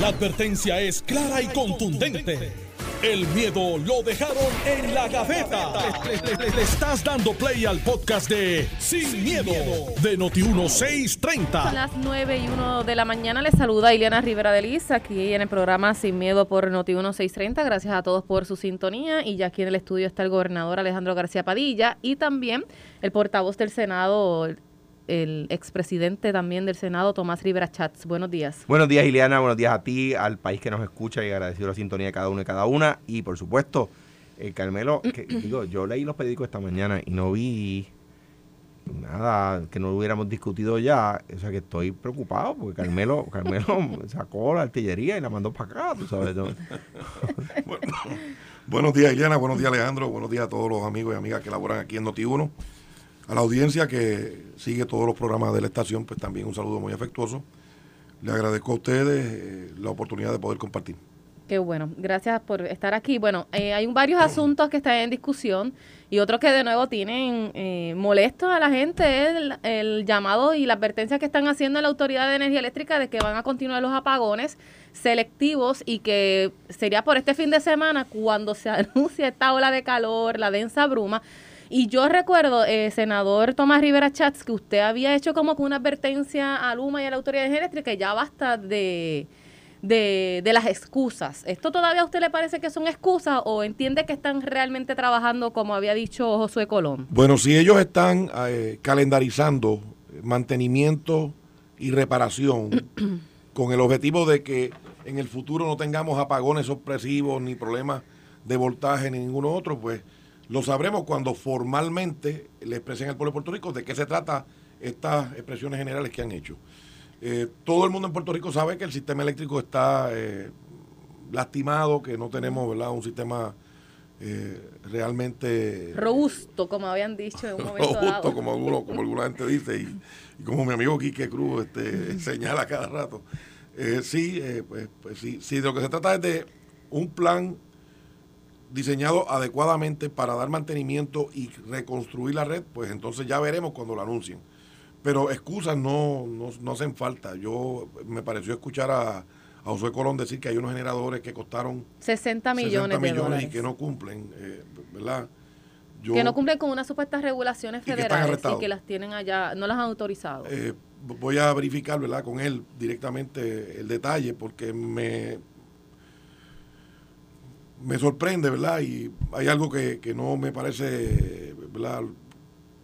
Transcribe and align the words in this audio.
La 0.00 0.08
advertencia 0.08 0.80
es 0.80 1.02
clara 1.02 1.40
y 1.40 1.46
contundente. 1.46 2.52
El 3.00 3.28
miedo 3.28 3.78
lo 3.78 4.02
dejaron 4.02 4.36
en 4.66 4.92
la 4.92 5.06
gaveta. 5.06 5.72
Le, 6.04 6.62
estás 6.62 7.04
dando 7.04 7.32
play 7.32 7.64
al 7.64 7.78
podcast 7.78 8.28
de 8.28 8.66
Sin, 8.80 9.22
miedo, 9.22 9.52
de 10.02 10.18
Noti1630. 10.18 11.62
Son 11.62 11.74
las 11.76 11.92
9 11.96 12.38
y 12.38 12.48
1 12.48 12.82
de 12.82 12.96
la 12.96 13.04
mañana. 13.04 13.40
Les 13.40 13.54
saluda 13.54 13.94
Ileana 13.94 14.20
Rivera 14.20 14.50
de 14.50 14.62
Liz 14.62 14.90
aquí 14.90 15.32
en 15.32 15.42
el 15.42 15.48
programa 15.48 15.94
Sin 15.94 16.18
Miedo 16.18 16.48
por 16.48 16.72
Noti1630. 16.72 17.64
Gracias 17.64 17.94
a 17.94 18.02
todos 18.02 18.24
por 18.24 18.46
su 18.46 18.56
sintonía. 18.56 19.24
Y 19.24 19.36
ya 19.36 19.46
aquí 19.46 19.62
en 19.62 19.68
el 19.68 19.76
estudio 19.76 20.08
está 20.08 20.24
el 20.24 20.30
gobernador 20.30 20.80
Alejandro 20.80 21.14
García 21.14 21.44
Padilla 21.44 21.98
y 22.02 22.16
también 22.16 22.64
el 23.00 23.12
portavoz 23.12 23.56
del 23.58 23.70
Senado, 23.70 24.48
el 25.06 25.46
expresidente 25.50 26.32
también 26.32 26.66
del 26.66 26.74
Senado, 26.74 27.12
Tomás 27.14 27.42
Rivera 27.42 27.70
Chats. 27.70 28.06
Buenos 28.06 28.30
días. 28.30 28.64
Buenos 28.66 28.88
días, 28.88 29.04
Ileana. 29.04 29.38
Buenos 29.38 29.56
días 29.56 29.72
a 29.72 29.82
ti, 29.82 30.14
al 30.14 30.38
país 30.38 30.60
que 30.60 30.70
nos 30.70 30.82
escucha 30.82 31.24
y 31.24 31.30
agradecido 31.30 31.68
la 31.68 31.74
sintonía 31.74 32.06
de 32.06 32.12
cada 32.12 32.28
uno 32.28 32.40
y 32.40 32.44
cada 32.44 32.66
una. 32.66 33.00
Y 33.06 33.22
por 33.22 33.36
supuesto, 33.36 33.90
el 34.38 34.48
eh, 34.48 34.52
Carmelo, 34.52 35.02
que, 35.14 35.24
digo, 35.24 35.64
yo 35.64 35.86
leí 35.86 36.04
los 36.04 36.16
periódicos 36.16 36.46
esta 36.46 36.60
mañana 36.60 37.00
y 37.04 37.10
no 37.10 37.32
vi 37.32 37.88
nada 39.00 39.66
que 39.70 39.80
no 39.80 39.94
hubiéramos 39.94 40.28
discutido 40.28 40.78
ya. 40.78 41.22
O 41.34 41.38
sea 41.38 41.50
que 41.50 41.58
estoy 41.58 41.92
preocupado 41.92 42.54
porque 42.54 42.82
Carmelo, 42.82 43.26
Carmelo 43.32 43.90
sacó 44.08 44.54
la 44.54 44.62
artillería 44.62 45.18
y 45.18 45.20
la 45.20 45.28
mandó 45.28 45.52
para 45.52 45.70
acá, 45.70 45.94
tú 45.98 46.06
sabes. 46.06 46.34
buenos 48.66 48.94
días, 48.94 49.12
Ileana. 49.12 49.36
Buenos 49.36 49.58
días, 49.58 49.70
Alejandro. 49.70 50.08
Buenos 50.08 50.30
días 50.30 50.44
a 50.44 50.48
todos 50.48 50.70
los 50.70 50.82
amigos 50.82 51.14
y 51.14 51.18
amigas 51.18 51.42
que 51.42 51.50
laboran 51.50 51.78
aquí 51.80 51.98
en 51.98 52.04
Noti1 52.04 52.50
a 53.26 53.34
la 53.34 53.40
audiencia 53.40 53.86
que 53.86 54.44
sigue 54.56 54.84
todos 54.84 55.06
los 55.06 55.14
programas 55.14 55.52
de 55.54 55.60
la 55.60 55.66
estación, 55.66 56.04
pues 56.04 56.20
también 56.20 56.46
un 56.46 56.54
saludo 56.54 56.80
muy 56.80 56.92
afectuoso. 56.92 57.42
Le 58.22 58.32
agradezco 58.32 58.72
a 58.72 58.74
ustedes 58.76 59.26
eh, 59.26 59.74
la 59.78 59.90
oportunidad 59.90 60.32
de 60.32 60.38
poder 60.38 60.58
compartir. 60.58 60.96
Qué 61.48 61.58
bueno, 61.58 61.90
gracias 61.98 62.40
por 62.40 62.62
estar 62.62 62.94
aquí. 62.94 63.18
Bueno, 63.18 63.46
eh, 63.52 63.74
hay 63.74 63.86
varios 63.86 64.22
asuntos 64.22 64.70
que 64.70 64.78
están 64.78 64.94
en 64.94 65.10
discusión 65.10 65.74
y 66.08 66.18
otros 66.20 66.40
que 66.40 66.50
de 66.50 66.64
nuevo 66.64 66.88
tienen 66.88 67.50
eh, 67.52 67.92
molestos 67.98 68.50
a 68.50 68.58
la 68.58 68.70
gente 68.70 69.26
el, 69.26 69.58
el, 69.62 70.06
llamado 70.06 70.54
y 70.54 70.64
la 70.64 70.74
advertencia 70.74 71.18
que 71.18 71.26
están 71.26 71.46
haciendo 71.46 71.82
la 71.82 71.88
Autoridad 71.88 72.28
de 72.30 72.36
Energía 72.36 72.60
Eléctrica 72.60 72.98
de 72.98 73.08
que 73.08 73.18
van 73.18 73.36
a 73.36 73.42
continuar 73.42 73.82
los 73.82 73.92
apagones 73.92 74.56
selectivos 74.94 75.82
y 75.84 75.98
que 75.98 76.50
sería 76.70 77.04
por 77.04 77.18
este 77.18 77.34
fin 77.34 77.50
de 77.50 77.60
semana 77.60 78.06
cuando 78.06 78.54
se 78.54 78.70
anuncie 78.94 79.28
esta 79.28 79.52
ola 79.52 79.70
de 79.70 79.82
calor, 79.82 80.38
la 80.38 80.50
densa 80.50 80.86
bruma, 80.86 81.20
y 81.76 81.88
yo 81.88 82.08
recuerdo, 82.08 82.64
eh, 82.64 82.92
senador 82.92 83.54
Tomás 83.54 83.80
Rivera 83.80 84.12
Chats, 84.12 84.44
que 84.44 84.52
usted 84.52 84.78
había 84.78 85.12
hecho 85.16 85.34
como 85.34 85.56
que 85.56 85.62
una 85.62 85.74
advertencia 85.74 86.54
a 86.54 86.72
Luma 86.76 87.02
y 87.02 87.06
a 87.06 87.10
la 87.10 87.16
Autoridad 87.16 87.46
Eléctrica 87.46 87.90
que 87.90 87.96
ya 87.96 88.14
basta 88.14 88.56
de, 88.56 89.26
de, 89.82 90.50
las 90.52 90.66
excusas. 90.66 91.42
¿Esto 91.48 91.72
todavía 91.72 92.02
a 92.02 92.04
usted 92.04 92.20
le 92.20 92.30
parece 92.30 92.60
que 92.60 92.70
son 92.70 92.86
excusas 92.86 93.40
o 93.44 93.64
entiende 93.64 94.06
que 94.06 94.12
están 94.12 94.40
realmente 94.40 94.94
trabajando 94.94 95.52
como 95.52 95.74
había 95.74 95.94
dicho 95.94 96.38
Josué 96.38 96.68
Colón? 96.68 97.08
Bueno, 97.10 97.38
si 97.38 97.56
ellos 97.56 97.76
están 97.80 98.30
eh, 98.46 98.78
calendarizando 98.80 99.80
mantenimiento 100.22 101.34
y 101.76 101.90
reparación 101.90 102.70
con 103.52 103.72
el 103.72 103.80
objetivo 103.80 104.26
de 104.26 104.44
que 104.44 104.70
en 105.06 105.18
el 105.18 105.26
futuro 105.26 105.66
no 105.66 105.76
tengamos 105.76 106.20
apagones 106.20 106.66
sorpresivos 106.66 107.42
ni 107.42 107.56
problemas 107.56 108.02
de 108.44 108.56
voltaje 108.56 109.10
ni 109.10 109.18
ninguno 109.18 109.50
otro, 109.50 109.80
pues 109.80 110.02
lo 110.48 110.62
sabremos 110.62 111.04
cuando 111.04 111.34
formalmente 111.34 112.48
le 112.60 112.76
expresen 112.76 113.08
al 113.08 113.16
pueblo 113.16 113.30
de 113.30 113.34
Puerto 113.34 113.52
Rico 113.52 113.72
de 113.72 113.84
qué 113.84 113.94
se 113.94 114.06
trata 114.06 114.46
estas 114.80 115.32
expresiones 115.32 115.78
generales 115.78 116.10
que 116.10 116.22
han 116.22 116.32
hecho. 116.32 116.56
Eh, 117.20 117.48
todo 117.64 117.84
el 117.86 117.90
mundo 117.90 118.08
en 118.08 118.12
Puerto 118.12 118.32
Rico 118.32 118.52
sabe 118.52 118.76
que 118.76 118.84
el 118.84 118.92
sistema 118.92 119.22
eléctrico 119.22 119.58
está 119.58 120.10
eh, 120.12 120.50
lastimado, 121.32 122.02
que 122.02 122.18
no 122.18 122.28
tenemos 122.28 122.68
¿verdad? 122.68 122.90
un 122.90 123.02
sistema 123.02 123.54
eh, 124.20 124.70
realmente 124.84 125.94
robusto, 125.96 126.68
como 126.68 126.86
habían 126.86 127.16
dicho 127.16 127.48
en 127.48 127.54
un 127.54 127.64
momento 127.64 127.94
robusto, 127.94 128.34
Como, 128.34 128.84
como 128.84 129.00
alguna 129.00 129.22
gente 129.24 129.46
dice, 129.46 129.78
y, 129.78 130.44
como 130.44 130.66
mi 130.66 130.74
amigo 130.74 130.98
Quique 130.98 131.30
Cruz 131.30 131.64
este, 131.64 132.18
señala 132.20 132.66
cada 132.66 132.88
rato. 132.88 133.22
sí, 134.02 134.42
pues, 134.68 134.88
pues 135.02 135.18
sí, 135.18 135.38
sí, 135.40 135.56
de 135.56 135.62
lo 135.62 135.74
que 135.74 135.80
se 135.80 135.88
trata 135.88 136.14
es 136.14 136.20
de 136.20 136.46
un 136.90 137.08
plan 137.08 137.56
diseñado 138.74 139.30
adecuadamente 139.30 140.10
para 140.10 140.34
dar 140.34 140.48
mantenimiento 140.48 141.28
y 141.32 141.48
reconstruir 141.68 142.34
la 142.34 142.44
red, 142.44 142.64
pues 142.72 142.90
entonces 142.90 143.24
ya 143.24 143.38
veremos 143.38 143.70
cuando 143.70 143.94
lo 143.94 144.02
anuncien. 144.02 144.40
Pero 145.00 145.30
excusas 145.30 145.76
no, 145.76 146.26
no, 146.26 146.72
hacen 146.72 146.96
falta. 146.96 147.36
Yo 147.36 147.88
me 148.04 148.22
pareció 148.22 148.52
escuchar 148.52 148.90
a, 148.90 149.18
a 149.18 149.24
Josué 149.64 149.92
Colón 149.92 150.16
decir 150.16 150.40
que 150.40 150.48
hay 150.48 150.56
unos 150.56 150.72
generadores 150.72 151.20
que 151.20 151.32
costaron 151.32 151.84
60 152.00 152.52
millones, 152.54 153.00
de 153.00 153.12
dólares. 153.12 153.44
y 153.44 153.48
que 153.48 153.62
no 153.62 153.76
cumplen, 153.76 154.28
eh, 154.36 154.64
¿verdad? 154.92 155.28
que 156.02 156.24
no 156.24 156.34
cumplen 156.34 156.58
con 156.58 156.70
unas 156.70 156.86
supuestas 156.86 157.22
regulaciones 157.22 157.82
federales 157.82 158.38
y 158.44 158.58
que, 158.58 158.68
las 158.68 158.82
tienen 158.82 159.14
allá, 159.14 159.54
no 159.54 159.66
las 159.66 159.76
han 159.76 159.84
autorizado. 159.84 160.44
Eh, 160.50 160.74
voy 161.00 161.38
a 161.38 161.50
verificar, 161.54 161.98
¿verdad? 161.98 162.22
Con 162.22 162.40
él 162.40 162.62
directamente 162.78 163.80
el 163.80 163.88
detalle 163.88 164.34
porque 164.34 164.74
me 164.74 165.38
me 167.84 167.98
sorprende, 167.98 168.50
¿verdad? 168.50 168.80
Y 168.80 169.10
hay 169.32 169.48
algo 169.48 169.70
que, 169.70 170.00
no 170.16 170.36
me 170.36 170.52
parece, 170.52 171.54
¿verdad? 171.72 172.02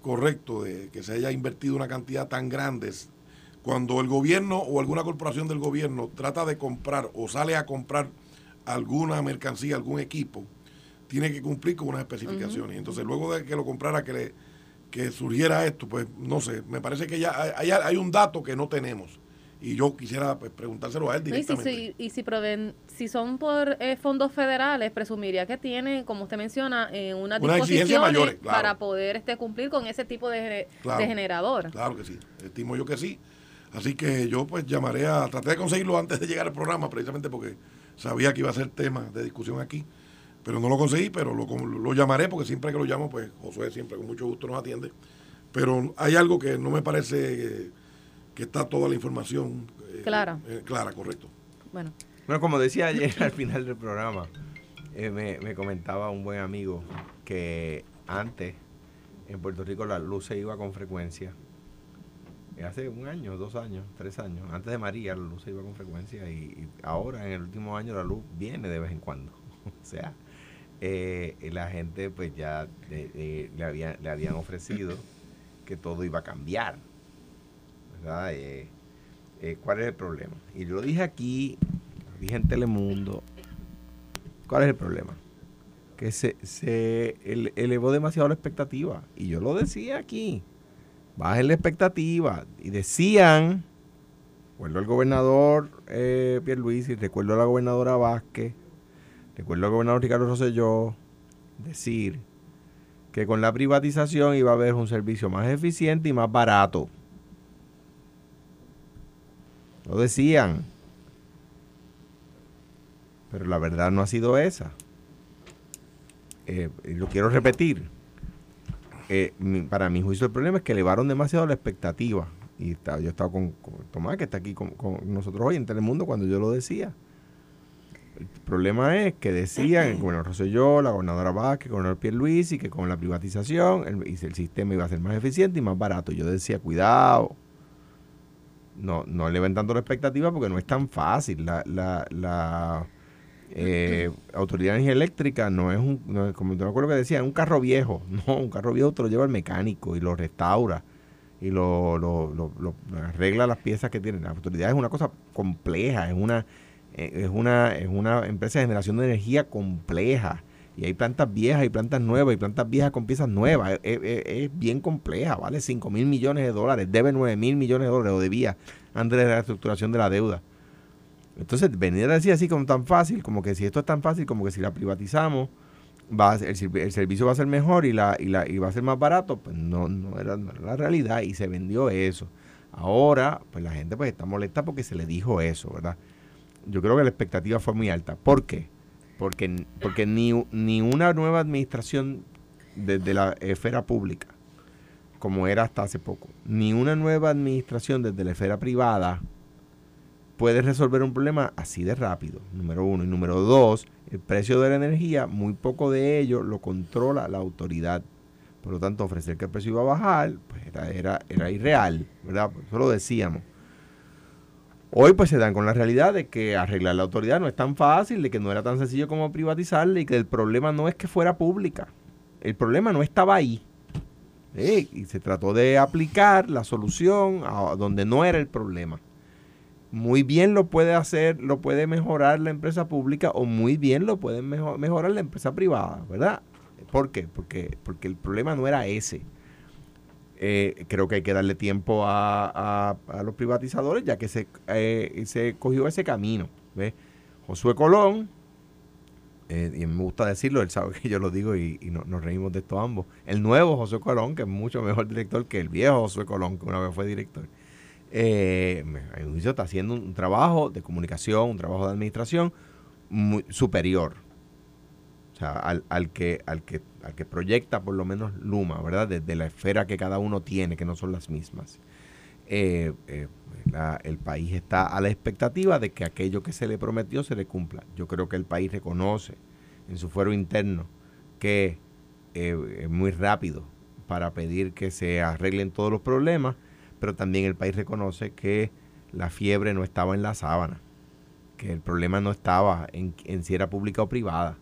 correcto 0.02 0.62
de 0.62 0.88
que 0.88 1.02
se 1.02 1.12
haya 1.12 1.30
invertido 1.30 1.76
una 1.76 1.88
cantidad 1.88 2.28
tan 2.28 2.48
grande. 2.48 2.92
Cuando 3.62 4.00
el 4.00 4.08
gobierno 4.08 4.58
o 4.58 4.80
alguna 4.80 5.02
corporación 5.02 5.48
del 5.48 5.58
gobierno 5.58 6.10
trata 6.14 6.46
de 6.46 6.56
comprar 6.56 7.10
o 7.14 7.28
sale 7.28 7.56
a 7.56 7.66
comprar 7.66 8.08
alguna 8.64 9.20
mercancía, 9.20 9.76
algún 9.76 10.00
equipo, 10.00 10.44
tiene 11.06 11.30
que 11.30 11.42
cumplir 11.42 11.76
con 11.76 11.88
unas 11.88 12.00
especificaciones. 12.00 12.78
Entonces, 12.78 13.04
luego 13.04 13.34
de 13.34 13.44
que 13.44 13.56
lo 13.56 13.64
comprara, 13.64 14.04
que, 14.04 14.12
le, 14.12 14.34
que 14.90 15.10
surgiera 15.10 15.66
esto, 15.66 15.86
pues 15.86 16.06
no 16.18 16.40
sé, 16.40 16.62
me 16.62 16.80
parece 16.80 17.06
que 17.06 17.18
ya 17.18 17.52
hay, 17.56 17.70
hay 17.70 17.96
un 17.96 18.10
dato 18.10 18.42
que 18.42 18.56
no 18.56 18.68
tenemos 18.68 19.20
y 19.62 19.76
yo 19.76 19.94
quisiera 19.97 20.38
pues, 20.38 20.50
preguntárselo 20.50 21.10
a 21.10 21.16
él 21.16 21.25
directamente. 21.25 21.94
Y 21.98 22.10
si, 22.10 22.10
si, 22.10 22.75
si 22.97 23.09
son 23.09 23.37
por 23.38 23.76
eh, 23.78 23.97
fondos 23.97 24.32
federales, 24.32 24.91
presumiría 24.91 25.47
que 25.47 25.59
tiene, 25.59 26.04
como 26.04 26.25
usted 26.25 26.38
menciona, 26.38 26.88
eh, 26.93 27.15
una, 27.15 27.38
una 27.38 27.54
disposiciones 27.56 28.37
para 28.43 28.78
poder 28.78 29.16
este 29.16 29.37
cumplir 29.37 29.69
con 29.69 29.87
ese 29.87 30.04
tipo 30.04 30.31
de, 30.31 30.69
de 30.82 31.06
generador. 31.06 31.71
Claro 31.71 31.97
que 31.97 32.04
sí, 32.04 32.19
estimo 32.43 32.76
yo 32.76 32.84
que 32.84 32.97
sí. 32.97 33.19
Así 33.72 33.94
que 33.94 34.28
yo 34.28 34.47
pues 34.47 34.66
llamaré 34.66 35.06
a, 35.06 35.28
traté 35.28 35.50
de 35.50 35.56
conseguirlo 35.56 35.97
antes 35.98 36.19
de 36.19 36.27
llegar 36.27 36.47
al 36.47 36.53
programa, 36.53 36.88
precisamente 36.88 37.28
porque 37.28 37.54
sabía 37.97 38.32
que 38.32 38.41
iba 38.41 38.50
a 38.50 38.54
ser 38.54 38.69
tema 38.69 39.10
de 39.12 39.22
discusión 39.22 39.60
aquí, 39.60 39.84
pero 40.42 40.59
no 40.59 40.69
lo 40.69 40.78
conseguí, 40.78 41.10
pero 41.10 41.34
lo, 41.34 41.47
lo 41.47 41.92
llamaré 41.92 42.28
porque 42.28 42.47
siempre 42.47 42.72
que 42.72 42.78
lo 42.78 42.84
llamo, 42.84 43.10
pues 43.10 43.31
Josué 43.42 43.71
siempre 43.71 43.98
con 43.98 44.06
mucho 44.06 44.27
gusto 44.27 44.47
nos 44.47 44.59
atiende. 44.59 44.91
Pero 45.53 45.94
hay 45.97 46.16
algo 46.16 46.38
que 46.38 46.59
no 46.59 46.71
me 46.71 46.81
parece 46.81 47.71
que 48.40 48.44
está 48.44 48.66
toda 48.66 48.88
la 48.88 48.94
información 48.94 49.70
eh, 49.92 50.00
clara. 50.02 50.40
Eh, 50.48 50.62
clara, 50.64 50.94
correcto. 50.94 51.28
Bueno. 51.74 51.92
Bueno, 52.26 52.40
como 52.40 52.58
decía 52.58 52.86
ayer 52.86 53.12
al 53.22 53.32
final 53.32 53.66
del 53.66 53.76
programa, 53.76 54.28
eh, 54.94 55.10
me, 55.10 55.54
comentaba 55.54 56.08
un 56.08 56.24
buen 56.24 56.40
amigo 56.40 56.82
que 57.26 57.84
antes 58.06 58.54
en 59.28 59.40
Puerto 59.40 59.62
Rico 59.62 59.84
la 59.84 59.98
luz 59.98 60.24
se 60.24 60.38
iba 60.38 60.56
con 60.56 60.72
frecuencia. 60.72 61.34
Hace 62.66 62.88
un 62.88 63.08
año, 63.08 63.36
dos 63.36 63.56
años, 63.56 63.84
tres 63.98 64.18
años. 64.18 64.50
Antes 64.50 64.72
de 64.72 64.78
María 64.78 65.14
la 65.14 65.20
luz 65.22 65.42
se 65.42 65.50
iba 65.50 65.60
con 65.60 65.74
frecuencia 65.74 66.30
y, 66.30 66.66
ahora 66.82 67.26
en 67.26 67.32
el 67.32 67.42
último 67.42 67.76
año 67.76 67.92
la 67.92 68.04
luz 68.04 68.24
viene 68.38 68.70
de 68.70 68.78
vez 68.78 68.90
en 68.90 69.00
cuando. 69.00 69.32
o 69.66 69.84
sea, 69.84 70.14
la 70.80 71.68
gente 71.68 72.08
pues 72.08 72.34
ya 72.34 72.68
le, 72.88 73.50
le 73.54 74.08
habían 74.08 74.34
ofrecido 74.34 74.96
que 75.66 75.76
todo 75.76 76.04
iba 76.04 76.20
a 76.20 76.24
cambiar 76.24 76.78
eh, 78.04 78.68
eh, 79.40 79.56
¿Cuál 79.62 79.80
es 79.80 79.86
el 79.86 79.94
problema? 79.94 80.34
Y 80.54 80.64
lo 80.64 80.80
dije 80.80 81.02
aquí, 81.02 81.58
lo 82.12 82.20
dije 82.20 82.36
en 82.36 82.48
Telemundo. 82.48 83.22
¿Cuál 84.47 84.62
es 84.62 84.68
el 84.68 84.74
problema? 84.74 85.14
Que 85.97 86.12
se, 86.12 86.36
se 86.42 87.16
elevó 87.56 87.92
demasiado 87.92 88.28
la 88.28 88.34
expectativa. 88.34 89.02
Y 89.16 89.28
yo 89.28 89.41
lo 89.41 89.54
decía 89.54 89.98
aquí. 89.98 90.42
Bajen 91.16 91.48
la 91.48 91.54
expectativa. 91.54 92.47
Y 92.58 92.70
decían, 92.70 93.64
recuerdo 94.53 94.78
al 94.78 94.86
gobernador 94.86 95.70
eh, 95.88 96.41
y 96.44 96.94
recuerdo 96.94 97.34
a 97.34 97.36
la 97.36 97.44
gobernadora 97.44 97.96
Vázquez, 97.96 98.54
recuerdo 99.36 99.66
al 99.66 99.72
gobernador 99.72 100.03
Ricardo 100.03 100.26
Rosselló, 100.26 100.94
decir 101.58 102.20
que 103.12 103.26
con 103.26 103.41
la 103.41 103.53
privatización 103.53 104.36
iba 104.36 104.50
a 104.50 104.54
haber 104.54 104.74
un 104.74 104.86
servicio 104.86 105.30
más 105.30 105.48
eficiente 105.48 106.08
y 106.08 106.12
más 106.12 106.30
barato. 106.30 106.88
Lo 109.91 109.98
decían. 109.98 110.65
Pero 113.33 113.47
la 113.47 113.59
verdad 113.59 113.91
no 113.91 114.03
ha 114.03 114.07
sido 114.07 114.39
esa. 114.39 114.71
Eh, 116.47 116.71
lo 116.84 117.09
quiero 117.09 117.28
repetir. 117.28 117.89
Eh, 119.09 119.33
para 119.69 119.91
mi 119.91 120.03
juicio 120.03 120.27
el 120.27 120.33
problema 120.33 120.59
es 120.59 120.65
que 120.65 120.72
elevaron 120.72 121.09
demasiado 121.09 121.45
la 121.47 121.54
expectativa 121.54 122.28
y 122.60 122.77
yo 122.84 123.09
estaba 123.09 123.33
con, 123.33 123.51
con 123.53 123.75
Tomás, 123.91 124.16
que 124.16 124.25
está 124.25 124.37
aquí 124.37 124.54
con, 124.54 124.75
nosotros 125.07 125.45
hoy 125.47 125.57
en 125.57 125.66
Telemundo, 125.66 126.07
cuando 126.07 126.27
yo 126.27 126.39
lo 126.39 126.51
decía. 126.51 126.92
El 128.19 128.27
problema 128.45 128.98
es 128.98 129.15
que 129.15 129.33
decían 129.33 129.89
el 129.89 129.97
gobernador 129.97 130.27
Rosselló, 130.27 130.83
la 130.83 130.91
gobernadora 130.91 131.33
Vázquez, 131.33 131.66
el 131.66 131.72
gobernador 131.72 131.98
Pierluisi, 131.98 132.59
que 132.59 132.69
con 132.69 132.89
la 132.89 132.98
privatización 132.98 134.04
el 134.07 134.34
sistema 134.34 134.75
iba 134.75 134.84
a 134.84 134.89
ser 134.89 135.01
más 135.01 135.16
eficiente 135.16 135.59
y 135.59 135.63
más 135.63 135.78
barato. 135.78 136.13
Yo 136.13 136.27
decía, 136.27 136.59
cuidado, 136.59 137.34
no, 138.76 139.04
no 139.06 139.28
eleven 139.28 139.54
la 139.74 139.80
expectativa 139.80 140.32
porque 140.32 140.48
no 140.48 140.58
es 140.58 140.64
tan 140.64 140.88
fácil. 140.88 141.44
La, 141.44 141.62
la, 141.66 142.06
la 142.10 142.86
eh, 143.50 144.10
Autoridad 144.32 144.72
de 144.72 144.78
Energía 144.78 144.92
Eléctrica 144.92 145.50
no 145.50 145.72
es 145.72 145.78
un, 145.78 146.02
no 146.06 146.28
es, 146.28 146.34
acuerdo 146.34 146.88
que 146.88 146.94
decía, 146.94 147.18
es 147.18 147.24
un 147.24 147.32
carro 147.32 147.60
viejo. 147.60 148.02
No, 148.26 148.36
un 148.36 148.50
carro 148.50 148.72
viejo 148.72 148.92
te 148.92 149.02
lo 149.02 149.08
lleva 149.08 149.24
el 149.24 149.30
mecánico 149.30 149.96
y 149.96 150.00
lo 150.00 150.14
restaura 150.14 150.84
y 151.40 151.50
lo, 151.50 151.98
lo, 151.98 152.32
lo, 152.34 152.52
lo 152.58 152.74
arregla 153.02 153.46
las 153.46 153.58
piezas 153.58 153.90
que 153.90 154.00
tiene. 154.00 154.20
La 154.20 154.30
autoridad 154.30 154.68
es 154.68 154.74
una 154.74 154.88
cosa 154.90 155.10
compleja, 155.32 156.08
es 156.08 156.14
una, 156.14 156.44
eh, 156.94 157.10
es 157.14 157.30
una, 157.30 157.74
es 157.74 157.88
una 157.88 158.26
empresa 158.26 158.58
de 158.58 158.66
generación 158.66 158.96
de 158.98 159.06
energía 159.06 159.48
compleja. 159.48 160.42
Y 160.80 160.86
hay 160.86 160.94
plantas 160.94 161.30
viejas, 161.30 161.60
hay 161.60 161.68
plantas 161.68 162.00
nuevas, 162.00 162.32
hay 162.32 162.38
plantas 162.38 162.71
viejas 162.71 162.91
con 162.91 163.04
piezas 163.04 163.28
nuevas. 163.28 163.78
Es, 163.82 164.50
bien 164.54 164.80
compleja, 164.80 165.36
vale 165.36 165.60
5 165.60 165.91
mil 165.91 166.06
millones 166.06 166.42
de 166.42 166.53
dólares, 166.53 166.88
debe 166.91 167.12
9 167.12 167.36
mil 167.36 167.54
millones 167.56 167.86
de 167.86 167.92
dólares, 167.92 168.15
o 168.15 168.18
debía 168.18 168.56
antes 168.94 169.18
de 169.18 169.27
la 169.27 169.34
reestructuración 169.34 169.92
de 169.92 169.98
la 169.98 170.09
deuda. 170.09 170.41
Entonces, 171.36 171.78
venir 171.78 172.09
a 172.09 172.15
decir 172.15 172.32
así 172.32 172.48
como 172.48 172.65
tan 172.65 172.86
fácil, 172.86 173.22
como 173.22 173.42
que 173.42 173.54
si 173.54 173.66
esto 173.66 173.80
es 173.80 173.84
tan 173.84 174.00
fácil, 174.00 174.24
como 174.24 174.42
que 174.42 174.53
si 174.53 174.62
la 174.62 174.72
privatizamos, 174.72 175.50
va 176.18 176.32
a 176.32 176.38
ser- 176.38 176.48
el, 176.48 176.92
servicio 176.92 177.27
va 177.27 177.32
a 177.32 177.34
ser 177.34 177.47
mejor 177.47 177.84
y, 177.84 177.92
la, 177.92 178.16
y, 178.18 178.28
la, 178.28 178.48
y 178.48 178.56
va 178.56 178.68
a 178.68 178.72
ser 178.72 178.82
más 178.82 178.98
barato, 178.98 179.36
pues 179.36 179.54
no, 179.54 179.86
no, 179.86 180.18
era, 180.18 180.38
no 180.38 180.50
era 180.50 180.62
la 180.62 180.77
realidad 180.77 181.21
y 181.21 181.34
se 181.34 181.47
vendió 181.47 181.91
eso. 181.91 182.27
Ahora, 182.72 183.42
pues 183.50 183.62
la 183.62 183.72
gente 183.72 183.98
pues 183.98 184.10
está 184.10 184.24
molesta 184.24 184.65
porque 184.65 184.82
se 184.82 184.94
le 184.94 185.04
dijo 185.04 185.42
eso, 185.42 185.71
¿verdad? 185.74 185.98
Yo 186.65 186.80
creo 186.80 186.97
que 186.97 187.03
la 187.03 187.10
expectativa 187.10 187.60
fue 187.60 187.74
muy 187.74 187.91
alta. 187.91 188.16
¿Por 188.16 188.47
qué? 188.47 188.79
Porque, 189.20 189.66
porque 189.82 190.06
ni, 190.06 190.32
ni 190.50 190.80
una 190.80 191.12
nueva 191.12 191.40
administración 191.40 192.24
desde 192.74 193.12
la 193.12 193.36
esfera 193.40 193.84
pública, 193.84 194.28
como 195.18 195.46
era 195.46 195.64
hasta 195.64 195.82
hace 195.82 195.98
poco, 195.98 196.28
ni 196.46 196.72
una 196.72 196.96
nueva 196.96 197.28
administración 197.28 198.02
desde 198.02 198.24
la 198.24 198.30
esfera 198.30 198.58
privada 198.58 199.20
puede 200.38 200.62
resolver 200.62 201.02
un 201.02 201.12
problema 201.12 201.52
así 201.56 201.84
de 201.84 201.94
rápido, 201.94 202.40
número 202.54 202.82
uno. 202.82 203.04
Y 203.04 203.06
número 203.06 203.42
dos, 203.42 203.86
el 204.10 204.20
precio 204.20 204.58
de 204.58 204.70
la 204.70 204.76
energía, 204.76 205.26
muy 205.26 205.52
poco 205.52 205.90
de 205.90 206.18
ello 206.18 206.42
lo 206.42 206.60
controla 206.60 207.28
la 207.28 207.36
autoridad. 207.36 208.02
Por 208.62 208.72
lo 208.72 208.80
tanto, 208.80 209.04
ofrecer 209.04 209.36
que 209.36 209.44
el 209.44 209.50
precio 209.50 209.72
iba 209.72 209.82
a 209.82 209.84
bajar, 209.84 210.32
pues 210.48 210.66
era, 210.66 210.90
era, 210.90 211.20
era 211.28 211.50
irreal, 211.50 212.06
¿verdad? 212.24 212.52
Eso 212.66 212.78
lo 212.78 212.88
decíamos. 212.88 213.42
Hoy 214.92 215.13
pues 215.13 215.31
se 215.31 215.39
dan 215.39 215.54
con 215.54 215.66
la 215.66 215.72
realidad 215.72 216.13
de 216.13 216.27
que 216.27 216.57
arreglar 216.57 216.97
la 216.97 217.04
autoridad 217.04 217.39
no 217.39 217.47
es 217.47 217.54
tan 217.54 217.77
fácil, 217.77 218.22
de 218.22 218.31
que 218.31 218.41
no 218.41 218.51
era 218.51 218.63
tan 218.63 218.78
sencillo 218.78 219.07
como 219.07 219.31
privatizarla 219.31 220.01
y 220.01 220.04
que 220.04 220.16
el 220.16 220.27
problema 220.27 220.72
no 220.72 220.89
es 220.89 220.97
que 220.97 221.07
fuera 221.07 221.39
pública. 221.39 221.89
El 222.41 222.57
problema 222.57 222.92
no 222.92 223.03
estaba 223.03 223.37
ahí. 223.37 223.63
Y 224.92 225.04
se 225.04 225.21
trató 225.21 225.53
de 225.53 225.78
aplicar 225.78 226.51
la 226.51 226.65
solución 226.65 227.42
a 227.47 227.77
donde 227.77 228.04
no 228.04 228.25
era 228.25 228.39
el 228.39 228.48
problema. 228.48 228.98
Muy 229.92 230.25
bien 230.25 230.54
lo 230.54 230.66
puede 230.66 230.95
hacer, 230.95 231.41
lo 231.41 231.60
puede 231.60 231.87
mejorar 231.87 232.41
la 232.41 232.51
empresa 232.51 232.89
pública 232.89 233.31
o 233.31 233.45
muy 233.45 233.77
bien 233.77 234.07
lo 234.07 234.16
puede 234.16 234.42
mejo- 234.42 234.77
mejorar 234.77 235.13
la 235.13 235.21
empresa 235.21 235.53
privada, 235.54 236.04
¿verdad? 236.09 236.42
¿Por 236.91 237.10
qué? 237.13 237.28
Porque, 237.33 237.77
porque 237.84 238.09
el 238.09 238.16
problema 238.16 238.57
no 238.57 238.66
era 238.66 238.87
ese. 238.87 239.22
Eh, 240.42 240.87
creo 240.89 241.07
que 241.07 241.16
hay 241.16 241.22
que 241.22 241.34
darle 241.34 241.54
tiempo 241.54 242.07
a, 242.07 242.97
a- 243.09 243.22
los 243.22 243.34
privatizadores 243.34 244.04
ya 244.04 244.16
que 244.16 244.27
se, 244.27 244.48
eh, 244.69 245.22
se 245.27 245.54
cogió 245.59 245.87
ese 245.87 246.03
camino. 246.03 246.48
¿ves? 246.75 246.95
Josué 247.47 247.75
Colón, 247.75 248.31
eh, 249.51 249.71
y 249.77 249.84
me 249.84 250.03
gusta 250.03 250.25
decirlo, 250.25 250.63
él 250.63 250.71
sabe 250.71 250.95
que 250.95 251.10
yo 251.10 251.19
lo 251.19 251.31
digo 251.31 251.57
y, 251.57 251.78
y 251.83 251.91
no- 251.91 252.04
nos 252.07 252.25
reímos 252.25 252.53
de 252.53 252.60
esto 252.60 252.81
ambos. 252.81 253.04
El 253.27 253.42
nuevo 253.42 253.77
Josué 253.77 254.01
Colón, 254.01 254.34
que 254.34 254.42
es 254.42 254.48
mucho 254.48 254.81
mejor 254.81 255.09
director 255.09 255.45
que 255.47 255.60
el 255.60 255.69
viejo 255.69 256.00
Josué 256.00 256.25
Colón, 256.25 256.59
que 256.59 256.64
una 256.64 256.81
vez 256.81 256.95
fue 256.95 257.07
director. 257.07 257.47
Eh, 258.11 258.83
está 259.37 259.62
haciendo 259.64 259.92
un 259.95 260.14
trabajo 260.14 260.71
de 260.71 260.81
comunicación, 260.81 261.50
un 261.50 261.57
trabajo 261.59 261.85
de 261.87 261.92
administración 261.92 262.52
muy 263.11 263.45
superior. 263.50 264.14
Sea, 265.40 265.52
al, 265.52 265.85
al 265.88 266.11
que, 266.11 266.42
al, 266.45 266.62
que, 266.62 266.83
al 267.02 267.14
que 267.14 267.25
proyecta 267.25 267.83
por 267.83 267.95
lo 267.95 268.04
menos 268.04 268.35
Luma, 268.37 268.83
¿verdad? 268.83 269.09
Desde 269.09 269.35
la 269.37 269.47
esfera 269.47 269.87
que 269.87 269.97
cada 269.97 270.19
uno 270.19 270.42
tiene, 270.42 270.76
que 270.76 270.85
no 270.85 270.97
son 270.97 271.12
las 271.12 271.31
mismas. 271.31 271.81
Eh, 272.47 272.92
eh, 273.07 273.26
el 274.04 274.19
país 274.19 274.52
está 274.52 274.87
a 274.87 275.00
la 275.00 275.09
expectativa 275.09 275.78
de 275.78 275.92
que 275.92 276.04
aquello 276.04 276.42
que 276.42 276.52
se 276.52 276.69
le 276.69 276.76
prometió 276.76 277.25
se 277.25 277.37
le 277.37 277.47
cumpla. 277.47 277.85
Yo 277.97 278.07
creo 278.07 278.28
que 278.28 278.37
el 278.37 278.45
país 278.45 278.71
reconoce 278.71 279.38
en 279.88 279.97
su 279.97 280.11
fuero 280.11 280.35
interno 280.35 280.88
que 281.38 281.78
eh, 282.35 282.81
es 282.81 282.90
muy 282.90 283.11
rápido 283.11 283.64
para 284.07 284.35
pedir 284.35 284.75
que 284.75 284.90
se 284.90 285.23
arreglen 285.23 285.71
todos 285.71 285.90
los 285.90 286.02
problemas, 286.02 286.54
pero 286.99 287.14
también 287.14 287.47
el 287.47 287.54
país 287.54 287.75
reconoce 287.75 288.33
que 288.33 288.73
la 289.11 289.31
fiebre 289.31 289.73
no 289.73 289.85
estaba 289.85 290.14
en 290.14 290.21
la 290.21 290.35
sábana, 290.35 290.83
que 291.57 291.73
el 291.73 291.81
problema 291.81 292.21
no 292.21 292.31
estaba 292.31 292.88
en, 292.92 293.14
en 293.25 293.42
si 293.42 293.54
era 293.54 293.71
pública 293.71 294.02
o 294.02 294.09
privada. 294.11 294.59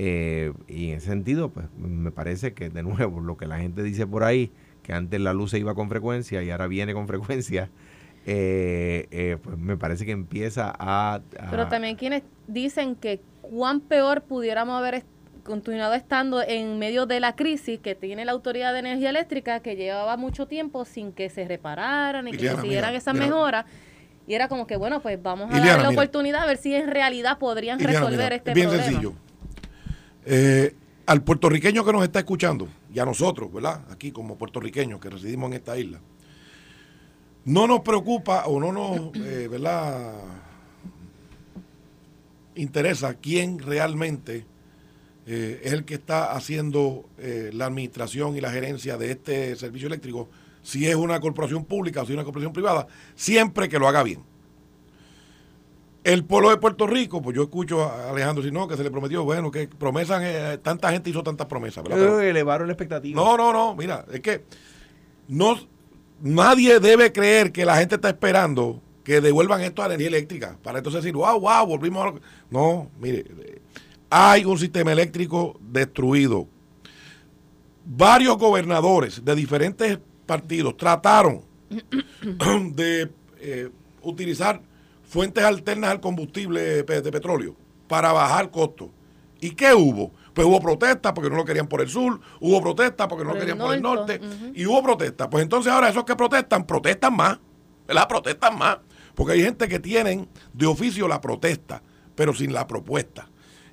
Eh, 0.00 0.52
y 0.68 0.90
en 0.92 0.98
ese 0.98 1.08
sentido, 1.08 1.50
pues 1.50 1.66
me 1.76 2.12
parece 2.12 2.54
que 2.54 2.70
de 2.70 2.84
nuevo 2.84 3.18
lo 3.20 3.36
que 3.36 3.46
la 3.46 3.58
gente 3.58 3.82
dice 3.82 4.06
por 4.06 4.22
ahí, 4.22 4.52
que 4.84 4.92
antes 4.92 5.20
la 5.20 5.32
luz 5.32 5.50
se 5.50 5.58
iba 5.58 5.74
con 5.74 5.88
frecuencia 5.88 6.40
y 6.42 6.50
ahora 6.50 6.68
viene 6.68 6.94
con 6.94 7.08
frecuencia, 7.08 7.68
eh, 8.26 9.08
eh, 9.10 9.38
pues 9.42 9.58
me 9.58 9.76
parece 9.76 10.06
que 10.06 10.12
empieza 10.12 10.72
a... 10.78 11.14
a- 11.16 11.50
Pero 11.50 11.66
también 11.68 11.96
quienes 11.96 12.22
dicen 12.46 12.94
que 12.94 13.20
cuán 13.42 13.80
peor 13.80 14.22
pudiéramos 14.22 14.78
haber 14.78 14.94
est- 14.94 15.06
continuado 15.42 15.94
estando 15.94 16.42
en 16.42 16.78
medio 16.78 17.06
de 17.06 17.18
la 17.20 17.34
crisis 17.34 17.80
que 17.80 17.94
tiene 17.94 18.24
la 18.24 18.32
Autoridad 18.32 18.72
de 18.74 18.80
Energía 18.80 19.10
Eléctrica, 19.10 19.60
que 19.60 19.76
llevaba 19.76 20.16
mucho 20.16 20.46
tiempo 20.46 20.84
sin 20.84 21.10
que 21.12 21.28
se 21.30 21.48
repararan 21.48 22.28
y 22.28 22.32
que 22.32 22.36
Liliana, 22.36 22.56
se 22.56 22.62
siguieran 22.62 22.90
mira, 22.90 22.98
esas 22.98 23.14
mira. 23.14 23.26
mejoras. 23.26 23.64
Y 24.26 24.34
era 24.34 24.46
como 24.48 24.66
que, 24.66 24.76
bueno, 24.76 25.00
pues 25.00 25.20
vamos 25.22 25.50
a 25.50 25.54
Liliana, 25.54 25.70
dar 25.72 25.82
la 25.84 25.88
mira. 25.90 26.02
oportunidad 26.02 26.42
a 26.42 26.46
ver 26.46 26.58
si 26.58 26.74
en 26.74 26.88
realidad 26.88 27.38
podrían 27.38 27.78
Liliana, 27.78 27.98
resolver 28.00 28.26
mira, 28.26 28.36
este 28.36 28.50
es 28.50 28.54
bien 28.54 28.68
problema. 28.68 28.86
sencillo. 28.90 29.12
Eh, 30.30 30.74
al 31.06 31.22
puertorriqueño 31.22 31.82
que 31.86 31.90
nos 31.90 32.02
está 32.02 32.18
escuchando, 32.18 32.68
y 32.92 32.98
a 32.98 33.06
nosotros, 33.06 33.50
¿verdad? 33.50 33.86
Aquí 33.90 34.12
como 34.12 34.36
puertorriqueños 34.36 35.00
que 35.00 35.08
residimos 35.08 35.48
en 35.48 35.54
esta 35.54 35.78
isla, 35.78 36.00
no 37.46 37.66
nos 37.66 37.80
preocupa 37.80 38.44
o 38.44 38.60
no 38.60 38.70
nos, 38.70 39.16
eh, 39.16 39.48
¿verdad? 39.48 40.16
Interesa 42.56 43.14
quién 43.14 43.58
realmente 43.58 44.44
eh, 45.26 45.62
es 45.64 45.72
el 45.72 45.86
que 45.86 45.94
está 45.94 46.32
haciendo 46.32 47.08
la 47.54 47.64
administración 47.64 48.36
y 48.36 48.42
la 48.42 48.50
gerencia 48.50 48.98
de 48.98 49.12
este 49.12 49.56
servicio 49.56 49.86
eléctrico, 49.86 50.28
si 50.62 50.86
es 50.86 50.94
una 50.94 51.20
corporación 51.20 51.64
pública 51.64 52.02
o 52.02 52.04
si 52.04 52.12
es 52.12 52.16
una 52.16 52.24
corporación 52.24 52.52
privada, 52.52 52.86
siempre 53.14 53.70
que 53.70 53.78
lo 53.78 53.88
haga 53.88 54.02
bien. 54.02 54.20
El 56.08 56.24
pueblo 56.24 56.48
de 56.48 56.56
Puerto 56.56 56.86
Rico, 56.86 57.20
pues 57.20 57.36
yo 57.36 57.42
escucho 57.42 57.84
a 57.84 58.08
Alejandro 58.08 58.42
si 58.42 58.50
no, 58.50 58.66
que 58.66 58.78
se 58.78 58.82
le 58.82 58.90
prometió, 58.90 59.24
bueno, 59.24 59.50
que 59.50 59.68
promesas, 59.68 60.22
eh, 60.24 60.58
tanta 60.62 60.90
gente 60.90 61.10
hizo 61.10 61.22
tantas 61.22 61.46
promesas, 61.46 61.84
¿verdad? 61.84 61.98
Pero- 61.98 62.20
elevaron 62.20 62.66
la 62.66 62.72
expectativa. 62.72 63.20
no, 63.20 63.36
no, 63.36 63.52
no, 63.52 63.76
mira, 63.76 64.06
es 64.10 64.20
que 64.20 64.42
no, 65.28 65.58
nadie 66.22 66.80
debe 66.80 67.12
creer 67.12 67.52
que 67.52 67.66
la 67.66 67.76
gente 67.76 67.96
está 67.96 68.08
esperando 68.08 68.80
que 69.04 69.20
devuelvan 69.20 69.60
esto 69.60 69.82
a 69.82 69.88
la 69.88 69.96
energía 69.96 70.16
eléctrica, 70.16 70.56
para 70.62 70.78
entonces 70.78 71.02
decir, 71.02 71.14
wow, 71.14 71.38
wow, 71.40 71.66
volvimos 71.66 72.02
a 72.02 72.06
lo 72.06 72.14
que-". 72.14 72.22
No, 72.48 72.90
mire, 72.98 73.26
hay 74.08 74.46
un 74.46 74.58
sistema 74.58 74.92
eléctrico 74.92 75.60
destruido. 75.60 76.48
Varios 77.84 78.38
gobernadores 78.38 79.22
de 79.22 79.34
diferentes 79.34 79.98
partidos 80.24 80.74
trataron 80.78 81.42
de 82.72 83.10
eh, 83.40 83.68
utilizar 84.00 84.62
fuentes 85.08 85.42
alternas 85.44 85.90
al 85.90 86.00
combustible 86.00 86.84
pe- 86.84 87.00
de 87.02 87.10
petróleo 87.10 87.56
para 87.88 88.12
bajar 88.12 88.50
costos. 88.50 88.88
¿Y 89.40 89.50
qué 89.50 89.72
hubo? 89.74 90.12
Pues 90.34 90.46
hubo 90.46 90.60
protestas 90.60 91.12
porque 91.12 91.30
no 91.30 91.36
lo 91.36 91.44
querían 91.44 91.66
por 91.66 91.80
el 91.80 91.88
sur, 91.88 92.20
hubo 92.40 92.60
protestas 92.60 93.06
porque 93.08 93.24
no 93.24 93.30
Por 93.30 93.36
lo 93.36 93.40
querían 93.40 93.58
por 93.58 93.74
el 93.74 93.82
norte, 93.82 94.20
y 94.54 94.66
hubo 94.66 94.82
protestas. 94.82 95.28
Pues 95.30 95.42
entonces 95.42 95.72
ahora 95.72 95.88
esos 95.88 96.04
que 96.04 96.14
protestan, 96.16 96.64
protestan 96.66 97.14
más, 97.16 97.38
¿verdad? 97.86 98.06
Protestan 98.08 98.58
más, 98.58 98.78
porque 99.14 99.32
hay 99.34 99.42
gente 99.42 99.66
que 99.68 99.78
tienen 99.80 100.28
de 100.52 100.66
oficio 100.66 101.08
la 101.08 101.20
protesta, 101.20 101.82
pero 102.14 102.34
sin 102.34 102.52
la 102.52 102.66
propuesta. 102.66 103.28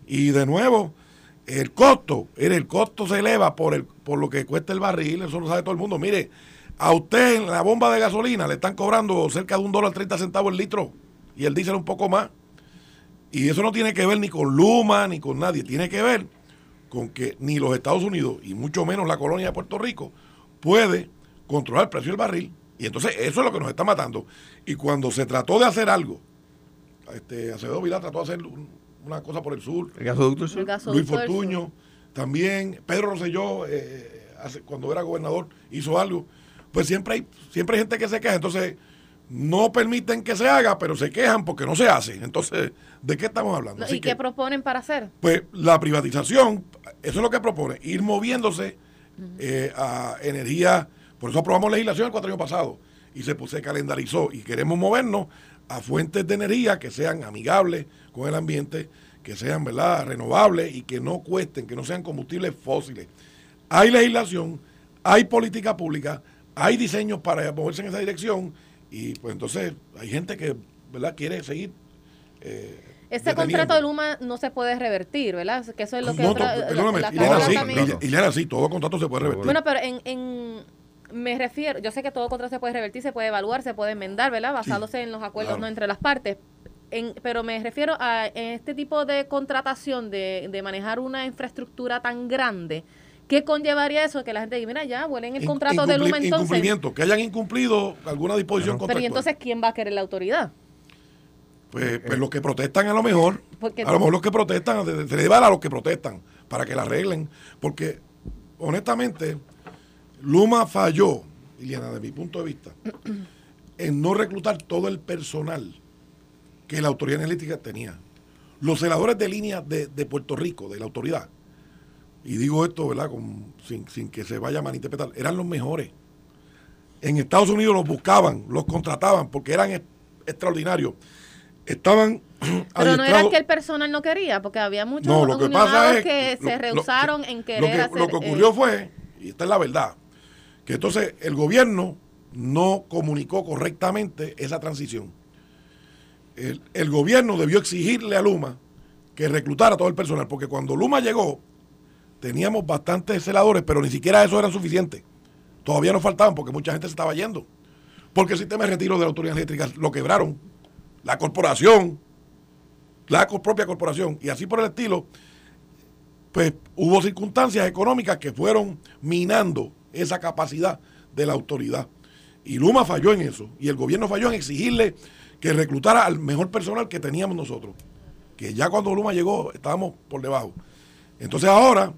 Y 0.07 0.29
de 0.29 0.45
nuevo, 0.45 0.93
el 1.47 1.71
costo, 1.73 2.27
el 2.35 2.67
costo 2.67 3.07
se 3.07 3.19
eleva 3.19 3.55
por, 3.55 3.73
el, 3.73 3.85
por 3.85 4.17
lo 4.19 4.29
que 4.29 4.45
cuesta 4.45 4.71
el 4.73 4.79
barril, 4.79 5.23
eso 5.23 5.39
lo 5.39 5.47
sabe 5.47 5.61
todo 5.61 5.71
el 5.73 5.77
mundo. 5.79 5.97
Mire, 5.99 6.29
a 6.77 6.91
usted 6.93 7.35
en 7.35 7.47
la 7.47 7.61
bomba 7.61 7.91
de 7.93 7.99
gasolina 7.99 8.47
le 8.47 8.55
están 8.55 8.75
cobrando 8.75 9.29
cerca 9.29 9.57
de 9.57 9.63
un 9.63 9.71
dólar 9.71 9.91
30 9.93 10.17
centavos 10.17 10.51
el 10.51 10.57
litro 10.57 10.91
y 11.35 11.45
el 11.45 11.53
diésel 11.53 11.75
un 11.75 11.85
poco 11.85 12.09
más. 12.09 12.29
Y 13.31 13.49
eso 13.49 13.61
no 13.61 13.71
tiene 13.71 13.93
que 13.93 14.05
ver 14.05 14.19
ni 14.19 14.29
con 14.29 14.55
Luma 14.55 15.07
ni 15.07 15.19
con 15.19 15.39
nadie, 15.39 15.63
tiene 15.63 15.89
que 15.89 16.01
ver 16.01 16.27
con 16.89 17.09
que 17.09 17.35
ni 17.39 17.59
los 17.59 17.73
Estados 17.75 18.03
Unidos 18.03 18.37
y 18.43 18.53
mucho 18.53 18.85
menos 18.85 19.07
la 19.07 19.17
colonia 19.17 19.47
de 19.47 19.51
Puerto 19.53 19.77
Rico 19.77 20.11
puede 20.61 21.09
controlar 21.47 21.83
el 21.85 21.89
precio 21.89 22.11
del 22.11 22.17
barril. 22.17 22.53
Y 22.77 22.85
entonces 22.85 23.15
eso 23.19 23.39
es 23.41 23.45
lo 23.45 23.51
que 23.51 23.59
nos 23.59 23.69
está 23.69 23.83
matando. 23.83 24.25
Y 24.65 24.75
cuando 24.75 25.11
se 25.11 25.25
trató 25.25 25.59
de 25.59 25.65
hacer 25.65 25.89
algo, 25.89 26.21
este, 27.13 27.51
Acevedo 27.53 27.81
Vilá 27.81 27.99
trató 27.99 28.19
de 28.19 28.23
hacer 28.23 28.45
un- 28.45 28.69
una 29.05 29.21
cosa 29.21 29.41
por 29.41 29.53
el 29.53 29.61
sur, 29.61 29.91
El 29.97 30.05
gasoducto 30.05 30.45
El 30.45 30.49
sur. 30.49 30.65
gasoducto 30.65 30.93
Luis 30.97 31.07
Fortuño 31.27 31.59
sur. 31.59 31.71
también, 32.13 32.81
Pedro 32.85 33.11
Rosselló, 33.11 33.65
eh, 33.67 34.29
hace- 34.41 34.61
cuando 34.61 34.91
era 34.91 35.01
gobernador, 35.03 35.47
hizo 35.71 35.99
algo. 35.99 36.25
Pues 36.71 36.87
siempre 36.87 37.13
hay, 37.15 37.27
siempre 37.51 37.75
hay 37.77 37.81
gente 37.81 37.97
que 37.97 38.07
se 38.09 38.19
queja. 38.19 38.35
Entonces, 38.35 38.75
no 39.29 39.71
permiten 39.71 40.23
que 40.23 40.35
se 40.35 40.47
haga, 40.47 40.77
pero 40.77 40.95
se 40.95 41.09
quejan 41.09 41.45
porque 41.45 41.65
no 41.65 41.75
se 41.75 41.87
hace. 41.87 42.15
Entonces, 42.15 42.71
¿de 43.01 43.17
qué 43.17 43.25
estamos 43.25 43.55
hablando? 43.55 43.85
Así 43.85 43.95
¿Y 43.95 44.01
que, 44.01 44.09
qué 44.09 44.15
proponen 44.15 44.61
para 44.61 44.79
hacer? 44.79 45.09
pues 45.19 45.43
la 45.51 45.79
privatización, 45.79 46.63
eso 47.01 47.19
es 47.19 47.23
lo 47.23 47.29
que 47.29 47.39
propone, 47.39 47.79
ir 47.83 48.01
moviéndose 48.01 48.77
eh, 49.39 49.71
a 49.75 50.17
energía, 50.21 50.87
por 51.19 51.29
eso 51.29 51.39
aprobamos 51.39 51.71
legislación 51.71 52.07
el 52.07 52.11
cuatro 52.11 52.27
años 52.27 52.39
pasado 52.39 52.79
y 53.13 53.23
se, 53.23 53.33
pues, 53.35 53.51
se 53.51 53.61
calendarizó 53.61 54.29
y 54.31 54.39
queremos 54.39 54.77
movernos 54.77 55.27
a 55.69 55.81
fuentes 55.81 56.27
de 56.27 56.35
energía 56.35 56.77
que 56.77 56.91
sean 56.91 57.23
amigables 57.23 57.85
con 58.11 58.27
el 58.27 58.35
ambiente, 58.35 58.89
que 59.23 59.35
sean 59.35 59.63
verdad 59.63 60.05
renovables 60.05 60.75
y 60.75 60.83
que 60.83 60.99
no 60.99 61.19
cuesten, 61.19 61.65
que 61.65 61.75
no 61.75 61.83
sean 61.83 62.03
combustibles 62.03 62.53
fósiles. 62.55 63.07
Hay 63.69 63.89
legislación, 63.89 64.61
hay 65.01 65.23
política 65.23 65.75
pública, 65.75 66.21
hay 66.53 66.77
diseños 66.77 67.21
para 67.21 67.51
moverse 67.51 67.81
en 67.81 67.87
esa 67.87 67.99
dirección 67.99 68.53
y 68.97 69.13
pues 69.15 69.33
entonces 69.33 69.73
hay 69.99 70.07
gente 70.09 70.37
que 70.37 70.55
verdad 70.91 71.15
quiere 71.15 71.43
seguir. 71.43 71.71
eh, 72.41 72.79
Ese 73.09 73.25
deteniendo. 73.31 73.35
contrato 73.41 73.73
de 73.75 73.81
Luma 73.81 74.17
no 74.21 74.37
se 74.37 74.51
puede 74.51 74.77
revertir, 74.79 75.35
¿verdad? 75.35 75.65
Que 75.75 75.83
eso 75.83 75.97
es 75.97 76.05
lo 76.05 76.15
que... 76.15 76.23
No, 76.23 76.31
otra- 76.31 76.53
to- 76.53 76.59
la- 76.61 76.67
perdóname, 76.67 76.99
la 77.01 77.09
Ileana, 77.09 77.27
Cámara 77.29 77.45
sí, 77.45 77.53
también- 77.55 77.79
Ile- 77.79 77.97
Ileana, 78.01 78.31
sí, 78.31 78.45
todo 78.45 78.69
contrato 78.69 78.97
se 78.99 79.07
puede 79.07 79.23
revertir. 79.23 79.45
Bueno, 79.45 79.63
pero 79.63 79.79
en, 79.81 80.01
en- 80.05 80.63
me 81.11 81.37
refiero, 81.37 81.79
yo 81.79 81.91
sé 81.91 82.01
que 82.03 82.11
todo 82.11 82.29
contrato 82.29 82.53
se 82.55 82.59
puede 82.59 82.73
revertir, 82.73 83.01
se 83.01 83.11
puede 83.11 83.27
evaluar, 83.27 83.61
se 83.63 83.73
puede 83.73 83.91
enmendar, 83.91 84.31
¿verdad? 84.31 84.53
Basándose 84.53 85.01
en 85.01 85.11
los 85.11 85.23
acuerdos 85.23 85.51
claro. 85.55 85.61
no 85.61 85.67
entre 85.67 85.87
las 85.87 85.97
partes. 85.97 86.37
En- 86.91 87.13
pero 87.21 87.43
me 87.43 87.61
refiero 87.61 87.95
a 87.99 88.27
en 88.27 88.53
este 88.53 88.73
tipo 88.73 89.05
de 89.05 89.27
contratación 89.27 90.09
de, 90.09 90.47
de 90.51 90.61
manejar 90.61 90.99
una 90.99 91.25
infraestructura 91.25 92.01
tan 92.01 92.27
grande. 92.27 92.83
¿Qué 93.27 93.43
conllevaría 93.43 94.03
eso? 94.05 94.23
Que 94.23 94.33
la 94.33 94.41
gente 94.41 94.55
diga, 94.57 94.67
mira, 94.67 94.83
ya, 94.83 95.07
vuelen 95.07 95.35
el 95.35 95.45
contrato 95.45 95.85
de 95.87 95.95
incumpli- 95.95 95.97
Luma 95.97 96.17
entonces. 96.17 96.31
Incumplimiento, 96.41 96.93
que 96.93 97.01
hayan 97.03 97.19
incumplido 97.19 97.95
alguna 98.05 98.35
disposición 98.35 98.75
Pero 98.75 98.79
contractual. 98.79 99.03
¿y 99.03 99.05
entonces 99.07 99.35
quién 99.39 99.61
va 99.63 99.69
a 99.69 99.73
querer 99.73 99.93
la 99.93 100.01
autoridad? 100.01 100.51
Pues, 101.71 101.99
pues 102.05 102.19
los 102.19 102.29
que 102.29 102.39
protestan 102.41 102.87
a 102.87 102.93
lo 102.93 103.01
mejor, 103.03 103.41
Porque- 103.59 103.81
a 103.81 103.91
lo 103.91 103.99
mejor 103.99 104.13
los 104.13 104.21
que 104.21 104.31
protestan, 104.31 104.85
se 105.09 105.17
le 105.17 105.27
va 105.27 105.39
a 105.45 105.49
los 105.49 105.59
que 105.59 105.69
protestan 105.69 106.21
para 106.47 106.65
que 106.65 106.75
la 106.75 106.83
arreglen. 106.83 107.27
Porque, 107.59 107.99
honestamente, 108.59 109.37
Luma 110.21 110.67
falló, 110.67 111.23
Liliana, 111.59 111.91
de 111.91 111.99
mi 111.99 112.11
punto 112.11 112.39
de 112.39 112.45
vista, 112.45 112.71
en 113.77 114.01
no 114.01 114.13
reclutar 114.13 114.57
todo 114.61 114.87
el 114.87 114.99
personal 114.99 115.73
que 116.67 116.81
la 116.81 116.87
autoridad 116.87 117.19
energética 117.21 117.57
tenía. 117.57 117.99
Los 118.61 118.79
celadores 118.79 119.17
de 119.17 119.27
línea 119.27 119.61
de, 119.61 119.87
de 119.87 120.05
Puerto 120.05 120.35
Rico, 120.35 120.69
de 120.69 120.79
la 120.79 120.85
autoridad, 120.85 121.29
y 122.25 122.35
digo 122.37 122.65
esto, 122.65 122.87
¿verdad? 122.89 123.09
Con- 123.09 123.53
sin, 123.65 123.87
sin 123.87 124.09
que 124.09 124.23
se 124.25 124.37
vaya 124.39 124.59
a 124.59 124.61
malinterpretar, 124.61 125.11
eran 125.15 125.37
los 125.37 125.45
mejores. 125.45 125.91
En 127.01 127.17
Estados 127.17 127.49
Unidos 127.49 127.73
los 127.75 127.85
buscaban, 127.85 128.45
los 128.49 128.65
contrataban 128.65 129.29
porque 129.29 129.53
eran 129.53 129.71
ex- 129.71 129.85
extraordinarios. 130.25 130.93
Estaban 131.65 132.21
Pero 132.75 132.97
no 132.97 133.03
era 133.05 133.29
que 133.29 133.37
el 133.37 133.45
personal 133.45 133.91
no 133.91 134.01
quería, 134.01 134.41
porque 134.41 134.59
había 134.59 134.85
muchos 134.85 135.07
No, 135.07 135.25
lo 135.25 135.37
que 135.37 135.49
pasa 135.49 135.97
es 135.97 136.03
que 136.03 136.37
lo- 136.41 136.49
se 136.49 136.55
lo- 136.55 136.61
rehusaron 136.61 137.23
en 137.25 137.39
lo 137.39 137.45
querer 137.45 137.71
que, 137.75 137.81
hacer... 137.81 137.97
Lo 137.99 138.07
que 138.07 138.15
eh, 138.15 138.19
ocurrió 138.27 138.53
fue, 138.53 138.91
y 139.21 139.29
esta 139.29 139.43
es 139.45 139.49
la 139.49 139.57
verdad, 139.57 139.95
que 140.65 140.73
entonces 140.73 141.15
el 141.21 141.35
gobierno 141.35 141.97
no 142.33 142.85
comunicó 142.89 143.45
correctamente 143.45 144.35
esa 144.37 144.59
transición. 144.59 145.11
El, 146.35 146.61
el 146.73 146.89
gobierno 146.89 147.37
debió 147.37 147.59
exigirle 147.59 148.17
a 148.17 148.21
Luma 148.21 148.57
que 149.15 149.27
reclutara 149.29 149.77
todo 149.77 149.87
el 149.87 149.95
personal, 149.95 150.27
porque 150.27 150.47
cuando 150.47 150.75
Luma 150.75 150.99
llegó, 150.99 151.39
teníamos 152.25 152.65
bastantes 152.65 153.23
celadores, 153.23 153.61
pero 153.61 153.83
ni 153.83 153.89
siquiera 153.91 154.23
eso 154.23 154.39
era 154.39 154.49
suficiente. 154.49 155.03
Todavía 155.63 155.93
nos 155.93 156.01
faltaban 156.01 156.33
porque 156.33 156.51
mucha 156.51 156.71
gente 156.71 156.87
se 156.87 156.91
estaba 156.91 157.13
yendo. 157.13 157.45
Porque 158.13 158.33
el 158.33 158.39
sistema 158.39 158.63
de 158.63 158.71
retiro 158.71 158.95
de 158.95 159.01
la 159.01 159.05
autoridad 159.05 159.37
eléctrica 159.37 159.69
lo 159.77 159.91
quebraron. 159.91 160.39
La 161.03 161.19
corporación, 161.19 161.99
la 163.09 163.27
propia 163.27 163.67
corporación, 163.67 164.17
y 164.23 164.29
así 164.29 164.47
por 164.47 164.59
el 164.59 164.65
estilo, 164.65 165.05
pues 166.31 166.53
hubo 166.75 166.99
circunstancias 166.99 167.67
económicas 167.67 168.17
que 168.17 168.33
fueron 168.33 168.79
minando 169.03 169.71
esa 169.93 170.19
capacidad 170.19 170.79
de 171.15 171.27
la 171.27 171.33
autoridad. 171.33 171.87
Y 172.43 172.57
Luma 172.57 172.85
falló 172.85 173.13
en 173.13 173.21
eso. 173.21 173.51
Y 173.59 173.69
el 173.69 173.75
gobierno 173.75 174.07
falló 174.07 174.29
en 174.29 174.33
exigirle 174.33 174.95
que 175.39 175.53
reclutara 175.53 176.07
al 176.07 176.17
mejor 176.17 176.49
personal 176.49 176.87
que 176.87 176.99
teníamos 176.99 177.37
nosotros. 177.37 177.75
Que 178.35 178.55
ya 178.55 178.67
cuando 178.71 178.95
Luma 178.95 179.13
llegó 179.13 179.53
estábamos 179.53 179.93
por 180.09 180.23
debajo. 180.23 180.53
Entonces 181.19 181.49
ahora, 181.49 181.93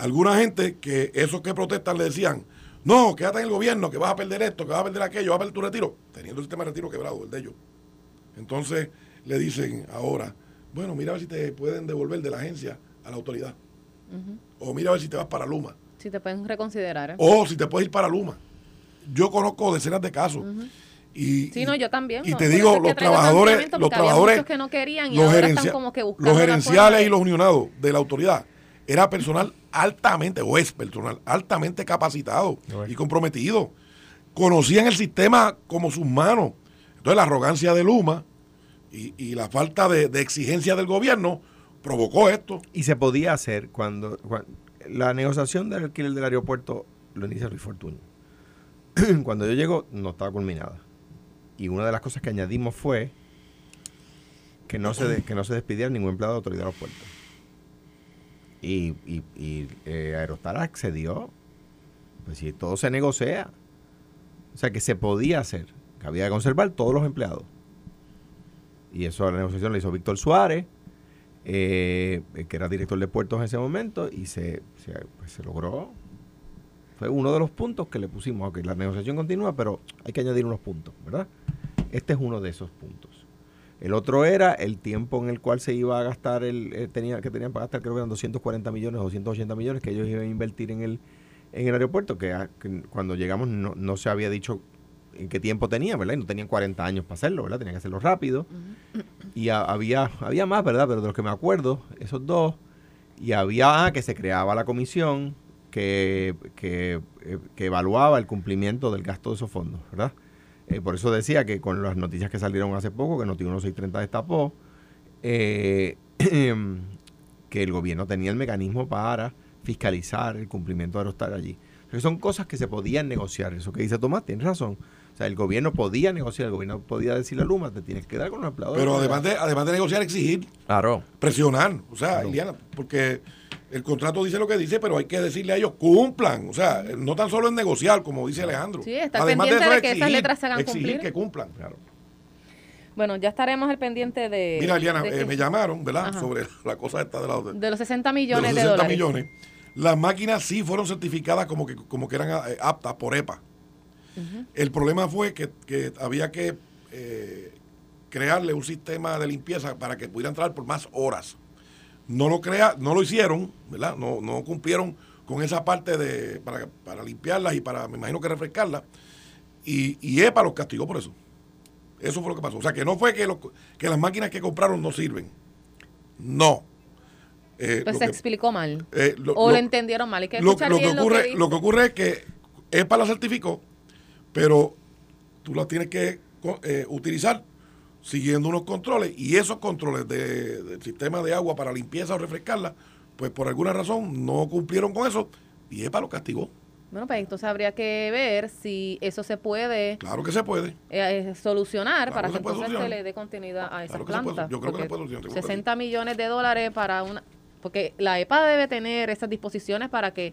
alguna 0.00 0.36
gente 0.36 0.78
que 0.78 1.10
esos 1.14 1.40
que 1.42 1.54
protestan 1.54 1.98
le 1.98 2.04
decían, 2.04 2.44
no, 2.84 3.14
quédate 3.14 3.38
en 3.38 3.44
el 3.44 3.50
gobierno, 3.50 3.90
que 3.90 3.98
vas 3.98 4.10
a 4.12 4.16
perder 4.16 4.42
esto, 4.42 4.64
que 4.64 4.72
vas 4.72 4.80
a 4.80 4.84
perder 4.84 5.02
aquello, 5.02 5.30
vas 5.30 5.36
a 5.36 5.38
perder 5.40 5.54
tu 5.54 5.60
retiro, 5.60 5.96
teniendo 6.12 6.40
el 6.40 6.44
sistema 6.46 6.64
de 6.64 6.70
retiro 6.70 6.88
quebrado, 6.90 7.22
el 7.24 7.30
de 7.30 7.38
ellos. 7.38 7.52
Entonces 8.38 8.88
le 9.26 9.38
dicen 9.38 9.86
ahora, 9.92 10.34
bueno, 10.72 10.94
mira 10.94 11.10
a 11.10 11.14
ver 11.14 11.20
si 11.22 11.26
te 11.26 11.52
pueden 11.52 11.86
devolver 11.86 12.20
de 12.22 12.30
la 12.30 12.38
agencia 12.38 12.78
a 13.04 13.10
la 13.10 13.16
autoridad. 13.16 13.54
O 14.58 14.74
mira 14.74 14.90
a 14.90 14.92
ver 14.92 15.02
si 15.02 15.08
te 15.08 15.16
vas 15.16 15.26
para 15.26 15.46
Luma. 15.46 15.76
Si 15.98 16.10
te 16.10 16.18
pueden 16.18 16.46
reconsiderar. 16.48 17.10
¿eh? 17.10 17.14
O 17.18 17.46
si 17.46 17.56
te 17.56 17.66
puedes 17.66 17.86
ir 17.86 17.90
para 17.92 18.08
Luma. 18.08 18.36
Yo 19.12 19.30
conozco 19.30 19.72
decenas 19.74 20.00
de 20.00 20.10
casos. 20.10 20.42
y, 21.14 21.48
Sí, 21.50 21.64
no, 21.64 21.74
yo 21.74 21.90
también. 21.90 22.22
Y 22.24 22.30
no, 22.30 22.36
te 22.38 22.48
digo, 22.48 22.78
los 22.80 22.94
trabajadores, 22.96 23.70
los 23.78 23.90
trabajadores, 23.90 24.36
muchos 24.38 24.46
que 24.46 24.56
no 24.58 24.68
querían 24.70 25.12
y 25.12 25.16
los, 25.16 25.32
gerencia- 25.32 25.70
como 25.72 25.92
que 25.92 26.02
gerenciales 26.34 27.06
y 27.06 27.08
los 27.10 27.20
unionados 27.20 27.68
de 27.80 27.92
la 27.92 27.98
autoridad 27.98 28.46
era 28.86 29.08
personal 29.10 29.52
altamente, 29.72 30.40
o 30.42 30.58
es 30.58 30.72
personal 30.72 31.20
altamente 31.24 31.84
capacitado 31.84 32.58
y 32.90 32.94
comprometido. 32.94 33.72
Conocían 34.34 34.86
el 34.86 34.96
sistema 34.96 35.56
como 35.66 35.90
sus 35.90 36.06
manos. 36.06 36.52
Entonces 36.96 37.16
la 37.16 37.22
arrogancia 37.24 37.74
de 37.74 37.82
Luma 37.84 38.24
y, 38.92 39.14
y 39.16 39.34
la 39.34 39.48
falta 39.48 39.88
de, 39.88 40.08
de 40.08 40.20
exigencia 40.20 40.76
del 40.76 40.86
gobierno 40.86 41.40
provocó 41.82 42.28
esto. 42.28 42.60
Y 42.72 42.82
se 42.84 42.96
podía 42.96 43.32
hacer 43.32 43.70
cuando, 43.70 44.16
cuan- 44.18 44.46
la 44.88 45.14
negociación 45.14 45.70
del 45.70 45.84
alquiler 45.84 46.12
del 46.12 46.24
aeropuerto 46.24 46.86
lo 47.14 47.26
inicia 47.26 47.48
Luis 47.48 47.62
Fortuño. 47.62 47.98
cuando 49.24 49.46
yo 49.46 49.52
llego 49.52 49.86
no 49.92 50.10
estaba 50.10 50.30
culminada. 50.30 50.78
Y 51.58 51.68
una 51.68 51.84
de 51.86 51.92
las 51.92 52.00
cosas 52.00 52.22
que 52.22 52.30
añadimos 52.30 52.74
fue 52.74 53.10
que 54.68 54.78
no 54.78 54.94
se, 54.94 55.06
de- 55.08 55.22
que 55.22 55.34
no 55.34 55.44
se 55.44 55.54
despidiera 55.54 55.90
ningún 55.90 56.10
empleado 56.10 56.34
de 56.34 56.38
autoridad 56.38 56.62
de 56.62 56.66
aeropuerto. 56.68 56.96
Y, 58.62 58.94
y, 59.06 59.22
y 59.36 59.68
eh, 59.86 60.16
Aerostar 60.16 60.56
accedió. 60.56 61.30
Pues 62.24 62.38
si 62.38 62.52
todo 62.52 62.76
se 62.76 62.90
negocia. 62.90 63.50
O 64.54 64.58
sea 64.58 64.70
que 64.70 64.80
se 64.80 64.96
podía 64.96 65.40
hacer. 65.40 65.66
Que 65.98 66.06
había 66.06 66.24
que 66.24 66.30
conservar 66.30 66.70
todos 66.70 66.94
los 66.94 67.04
empleados. 67.04 67.44
Y 68.92 69.04
eso 69.04 69.30
la 69.30 69.38
negociación 69.38 69.72
la 69.72 69.78
hizo 69.78 69.92
Víctor 69.92 70.18
Suárez 70.18 70.66
eh, 71.44 72.22
que 72.48 72.56
era 72.56 72.68
director 72.68 72.98
de 72.98 73.08
puertos 73.08 73.38
en 73.38 73.44
ese 73.44 73.58
momento, 73.58 74.08
y 74.10 74.26
se, 74.26 74.62
se, 74.76 74.92
pues, 75.18 75.32
se 75.32 75.42
logró. 75.42 75.90
Fue 76.98 77.08
uno 77.08 77.32
de 77.32 77.38
los 77.38 77.50
puntos 77.50 77.88
que 77.88 77.98
le 77.98 78.08
pusimos. 78.08 78.48
Ok, 78.48 78.58
la 78.64 78.74
negociación 78.74 79.16
continúa, 79.16 79.56
pero 79.56 79.80
hay 80.04 80.12
que 80.12 80.20
añadir 80.20 80.44
unos 80.44 80.60
puntos, 80.60 80.94
¿verdad? 81.04 81.26
Este 81.92 82.12
es 82.12 82.18
uno 82.20 82.40
de 82.40 82.50
esos 82.50 82.70
puntos. 82.70 83.09
El 83.80 83.94
otro 83.94 84.24
era 84.26 84.52
el 84.52 84.78
tiempo 84.78 85.22
en 85.22 85.30
el 85.30 85.40
cual 85.40 85.58
se 85.60 85.72
iba 85.74 85.98
a 85.98 86.02
gastar, 86.02 86.44
el 86.44 86.72
eh, 86.74 86.88
tenía 86.88 87.20
que 87.20 87.30
tenían 87.30 87.52
para 87.52 87.64
gastar, 87.64 87.80
creo 87.80 87.94
que 87.94 88.00
eran 88.00 88.08
240 88.10 88.70
millones, 88.72 89.00
280 89.00 89.56
millones 89.56 89.82
que 89.82 89.90
ellos 89.90 90.06
iban 90.06 90.22
a 90.22 90.26
invertir 90.26 90.70
en 90.70 90.82
el, 90.82 91.00
en 91.52 91.66
el 91.68 91.72
aeropuerto, 91.74 92.18
que, 92.18 92.32
a- 92.32 92.50
que 92.60 92.82
cuando 92.82 93.14
llegamos 93.14 93.48
no, 93.48 93.72
no 93.76 93.96
se 93.96 94.10
había 94.10 94.28
dicho 94.28 94.60
en 95.14 95.28
qué 95.28 95.40
tiempo 95.40 95.68
tenía, 95.68 95.96
¿verdad? 95.96 96.14
Y 96.14 96.16
no 96.18 96.26
tenían 96.26 96.46
40 96.46 96.84
años 96.84 97.04
para 97.04 97.14
hacerlo, 97.14 97.42
¿verdad? 97.42 97.58
Tenían 97.58 97.74
que 97.74 97.78
hacerlo 97.78 98.00
rápido. 98.00 98.46
Y 99.34 99.48
ha- 99.48 99.62
había, 99.64 100.10
había 100.20 100.44
más, 100.46 100.62
¿verdad? 100.62 100.86
Pero 100.86 101.00
de 101.00 101.06
los 101.08 101.14
que 101.16 101.22
me 101.22 101.30
acuerdo, 101.30 101.82
esos 102.00 102.24
dos. 102.26 102.56
Y 103.18 103.32
había 103.32 103.86
ah, 103.86 103.92
que 103.92 104.02
se 104.02 104.14
creaba 104.14 104.54
la 104.54 104.64
comisión 104.64 105.34
que, 105.70 106.34
que, 106.54 107.00
eh, 107.22 107.38
que 107.54 107.64
evaluaba 107.66 108.18
el 108.18 108.26
cumplimiento 108.26 108.90
del 108.90 109.02
gasto 109.02 109.30
de 109.30 109.36
esos 109.36 109.50
fondos, 109.50 109.80
¿verdad? 109.90 110.12
Eh, 110.70 110.80
por 110.80 110.94
eso 110.94 111.10
decía 111.10 111.44
que 111.44 111.60
con 111.60 111.82
las 111.82 111.96
noticias 111.96 112.30
que 112.30 112.38
salieron 112.38 112.74
hace 112.74 112.90
poco, 112.90 113.18
que 113.18 113.26
Noti 113.26 113.44
1630 113.44 114.00
destapó, 114.00 114.54
eh, 115.22 115.96
que 117.48 117.62
el 117.62 117.72
gobierno 117.72 118.06
tenía 118.06 118.30
el 118.30 118.36
mecanismo 118.36 118.88
para 118.88 119.34
fiscalizar 119.64 120.36
el 120.36 120.48
cumplimiento 120.48 120.98
de 120.98 121.02
Aerostar 121.02 121.34
allí. 121.34 121.58
O 121.88 121.90
sea, 121.90 122.00
son 122.00 122.18
cosas 122.18 122.46
que 122.46 122.56
se 122.56 122.68
podían 122.68 123.08
negociar. 123.08 123.52
Eso 123.54 123.72
que 123.72 123.82
dice 123.82 123.98
Tomás, 123.98 124.24
tiene 124.24 124.44
razón. 124.44 124.78
O 125.12 125.16
sea, 125.16 125.26
el 125.26 125.34
gobierno 125.34 125.72
podía 125.72 126.12
negociar, 126.12 126.46
el 126.46 126.52
gobierno 126.52 126.80
podía 126.80 127.14
decirle 127.14 127.42
a 127.42 127.46
Luma, 127.46 127.72
te 127.72 127.82
tienes 127.82 128.06
que 128.06 128.16
quedar 128.16 128.30
con 128.30 128.40
los 128.40 128.48
empleados. 128.50 128.78
Pero 128.78 128.96
además 128.96 129.22
de, 129.24 129.32
además 129.32 129.66
de 129.66 129.72
negociar, 129.72 130.00
exigir, 130.02 130.46
Claro. 130.66 131.02
presionar. 131.18 131.74
O 131.90 131.96
sea, 131.96 132.24
Iliana, 132.24 132.54
porque 132.76 133.20
El 133.70 133.82
contrato 133.84 134.24
dice 134.24 134.38
lo 134.38 134.48
que 134.48 134.58
dice, 134.58 134.80
pero 134.80 134.98
hay 134.98 135.04
que 135.04 135.20
decirle 135.20 135.52
a 135.52 135.56
ellos, 135.56 135.74
cumplan. 135.78 136.48
O 136.48 136.52
sea, 136.52 136.82
no 136.96 137.14
tan 137.14 137.30
solo 137.30 137.48
es 137.48 137.54
negociar, 137.54 138.02
como 138.02 138.26
dice 138.26 138.42
Alejandro. 138.42 138.82
Sí, 138.82 138.94
estar 138.94 139.24
pendiente 139.24 139.68
de 139.68 139.80
que 139.80 139.92
esas 139.92 140.10
letras 140.10 140.38
se 140.40 140.46
hagan 140.46 140.60
exigir 140.60 140.82
cumplir. 140.82 141.00
que 141.00 141.12
cumplan. 141.12 141.48
Bueno, 142.96 143.16
ya 143.16 143.28
estaremos 143.28 143.70
al 143.70 143.78
pendiente 143.78 144.28
de... 144.28 144.58
Mira, 144.60 144.76
Eliana, 144.76 145.02
de 145.02 145.20
eh, 145.20 145.24
me 145.24 145.36
llamaron, 145.36 145.84
¿verdad? 145.84 146.08
Ajá. 146.08 146.20
Sobre 146.20 146.42
la 146.64 146.76
cosa 146.76 147.00
esta 147.00 147.20
de 147.22 147.28
la... 147.28 147.40
de 147.40 147.52
de 147.52 147.70
los 147.70 147.78
60 147.78 148.08
los 148.08 148.14
millones 148.14 148.54
de 148.54 148.60
60 148.60 148.70
dólares. 148.70 148.90
millones. 148.90 149.26
Las 149.76 149.96
máquinas 149.96 150.42
sí 150.42 150.62
fueron 150.62 150.86
certificadas 150.86 151.46
como 151.46 151.64
que, 151.64 151.76
como 151.76 152.08
que 152.08 152.16
eran 152.16 152.50
eh, 152.50 152.56
aptas 152.60 152.94
por 152.94 153.16
EPA. 153.16 153.40
El 154.54 154.70
problema 154.70 155.08
fue 155.08 155.32
que, 155.32 155.50
que 155.64 155.92
había 155.98 156.30
que 156.30 156.58
eh, 156.92 157.54
crearle 158.10 158.52
un 158.52 158.64
sistema 158.64 159.18
de 159.18 159.26
limpieza 159.28 159.78
para 159.78 159.96
que 159.96 160.08
pudiera 160.08 160.28
entrar 160.28 160.52
por 160.52 160.66
más 160.66 160.88
horas. 160.92 161.38
No 162.10 162.28
lo 162.28 162.40
crea, 162.40 162.74
no 162.76 162.92
lo 162.92 163.02
hicieron, 163.04 163.52
¿verdad? 163.70 163.94
No, 163.96 164.20
no 164.20 164.42
cumplieron 164.42 164.96
con 165.26 165.44
esa 165.44 165.64
parte 165.64 165.96
de 165.96 166.40
para, 166.40 166.66
para 166.84 167.04
limpiarlas 167.04 167.54
y 167.54 167.60
para, 167.60 167.86
me 167.86 167.98
imagino 167.98 168.18
que 168.20 168.26
refrescarlas. 168.28 168.82
Y, 169.64 169.96
y 170.00 170.20
EPA 170.22 170.42
los 170.42 170.52
castigó 170.54 170.88
por 170.88 170.96
eso. 170.96 171.12
Eso 172.00 172.20
fue 172.20 172.30
lo 172.30 172.34
que 172.34 172.42
pasó. 172.42 172.58
O 172.58 172.62
sea, 172.62 172.72
que 172.72 172.84
no 172.84 172.98
fue 172.98 173.14
que, 173.14 173.28
los- 173.28 173.38
que 173.78 173.88
las 173.88 173.96
máquinas 173.98 174.28
que 174.30 174.40
compraron 174.40 174.82
no 174.82 174.90
sirven. 174.90 175.28
No. 176.18 176.64
Eh, 177.58 177.82
Pues 177.84 177.98
se 177.98 178.06
que- 178.06 178.10
explicó 178.10 178.50
mal. 178.50 178.84
eh, 178.90 179.14
lo- 179.16 179.34
o 179.34 179.46
lo- 179.46 179.52
lo 179.52 179.58
entendieron 179.58 180.08
mal. 180.10 180.22
Hay 180.22 180.28
que 180.28 180.40
lo, 180.40 180.56
que 180.56 180.64
ocurre, 180.64 181.34
lo 181.34 181.48
que 181.48 181.54
ocurre 181.54 181.86
es 181.86 181.92
que 181.92 182.24
EPA 182.72 182.96
la 182.96 183.06
certificó, 183.06 183.60
pero 184.32 184.74
tú 185.44 185.54
la 185.54 185.66
tienes 185.68 185.88
que 185.88 186.18
eh, 186.64 186.86
utilizar 186.88 187.44
siguiendo 188.02 188.48
unos 188.48 188.62
controles 188.62 189.12
y 189.16 189.36
esos 189.36 189.58
controles 189.58 190.06
de- 190.08 190.62
del 190.62 190.82
sistema 190.82 191.22
de 191.22 191.34
agua 191.34 191.54
para 191.56 191.72
limpieza 191.72 192.14
o 192.14 192.18
refrescarla, 192.18 192.74
pues 193.16 193.30
por 193.30 193.48
alguna 193.48 193.72
razón 193.72 194.24
no 194.24 194.48
cumplieron 194.48 194.92
con 194.94 195.06
eso 195.06 195.28
y 195.70 195.84
EPA 195.84 196.00
lo 196.00 196.08
castigó. 196.08 196.48
Bueno, 196.90 197.06
pues 197.06 197.20
entonces 197.20 197.44
habría 197.48 197.72
que 197.72 198.08
ver 198.10 198.48
si 198.48 198.98
eso 199.00 199.22
se 199.22 199.36
puede 199.36 199.96
Claro 199.98 200.24
que 200.24 200.32
se 200.32 200.42
puede. 200.42 200.74
eh, 200.88 201.34
solucionar 201.40 202.08
Claro 202.08 202.12
para 202.14 202.28
que 202.28 202.32
se 202.32 202.38
entonces 202.38 202.58
se 202.60 202.66
solucionar. 202.66 202.90
le 202.90 203.02
dé 203.04 203.14
continuidad 203.14 203.68
a 203.70 203.84
esa 203.84 203.92
Claro 203.92 204.06
que 204.06 204.12
se 204.12 204.18
puede, 204.22 204.34
planta. 204.34 204.50
yo 204.50 204.60
creo 204.60 204.72
que 204.72 204.82
se 204.82 204.88
puede 204.88 204.98
solucionar, 204.98 205.22
seguro 205.22 205.34
que 205.40 205.46
60 205.46 205.76
millones 205.76 206.16
de 206.16 206.24
dólares 206.26 206.70
para 206.72 207.02
una... 207.04 207.22
Porque 207.62 207.92
la 207.98 208.18
EPA 208.18 208.44
debe 208.46 208.66
tener 208.66 209.10
esas 209.10 209.28
disposiciones 209.30 209.88
para 209.90 210.12
que 210.12 210.32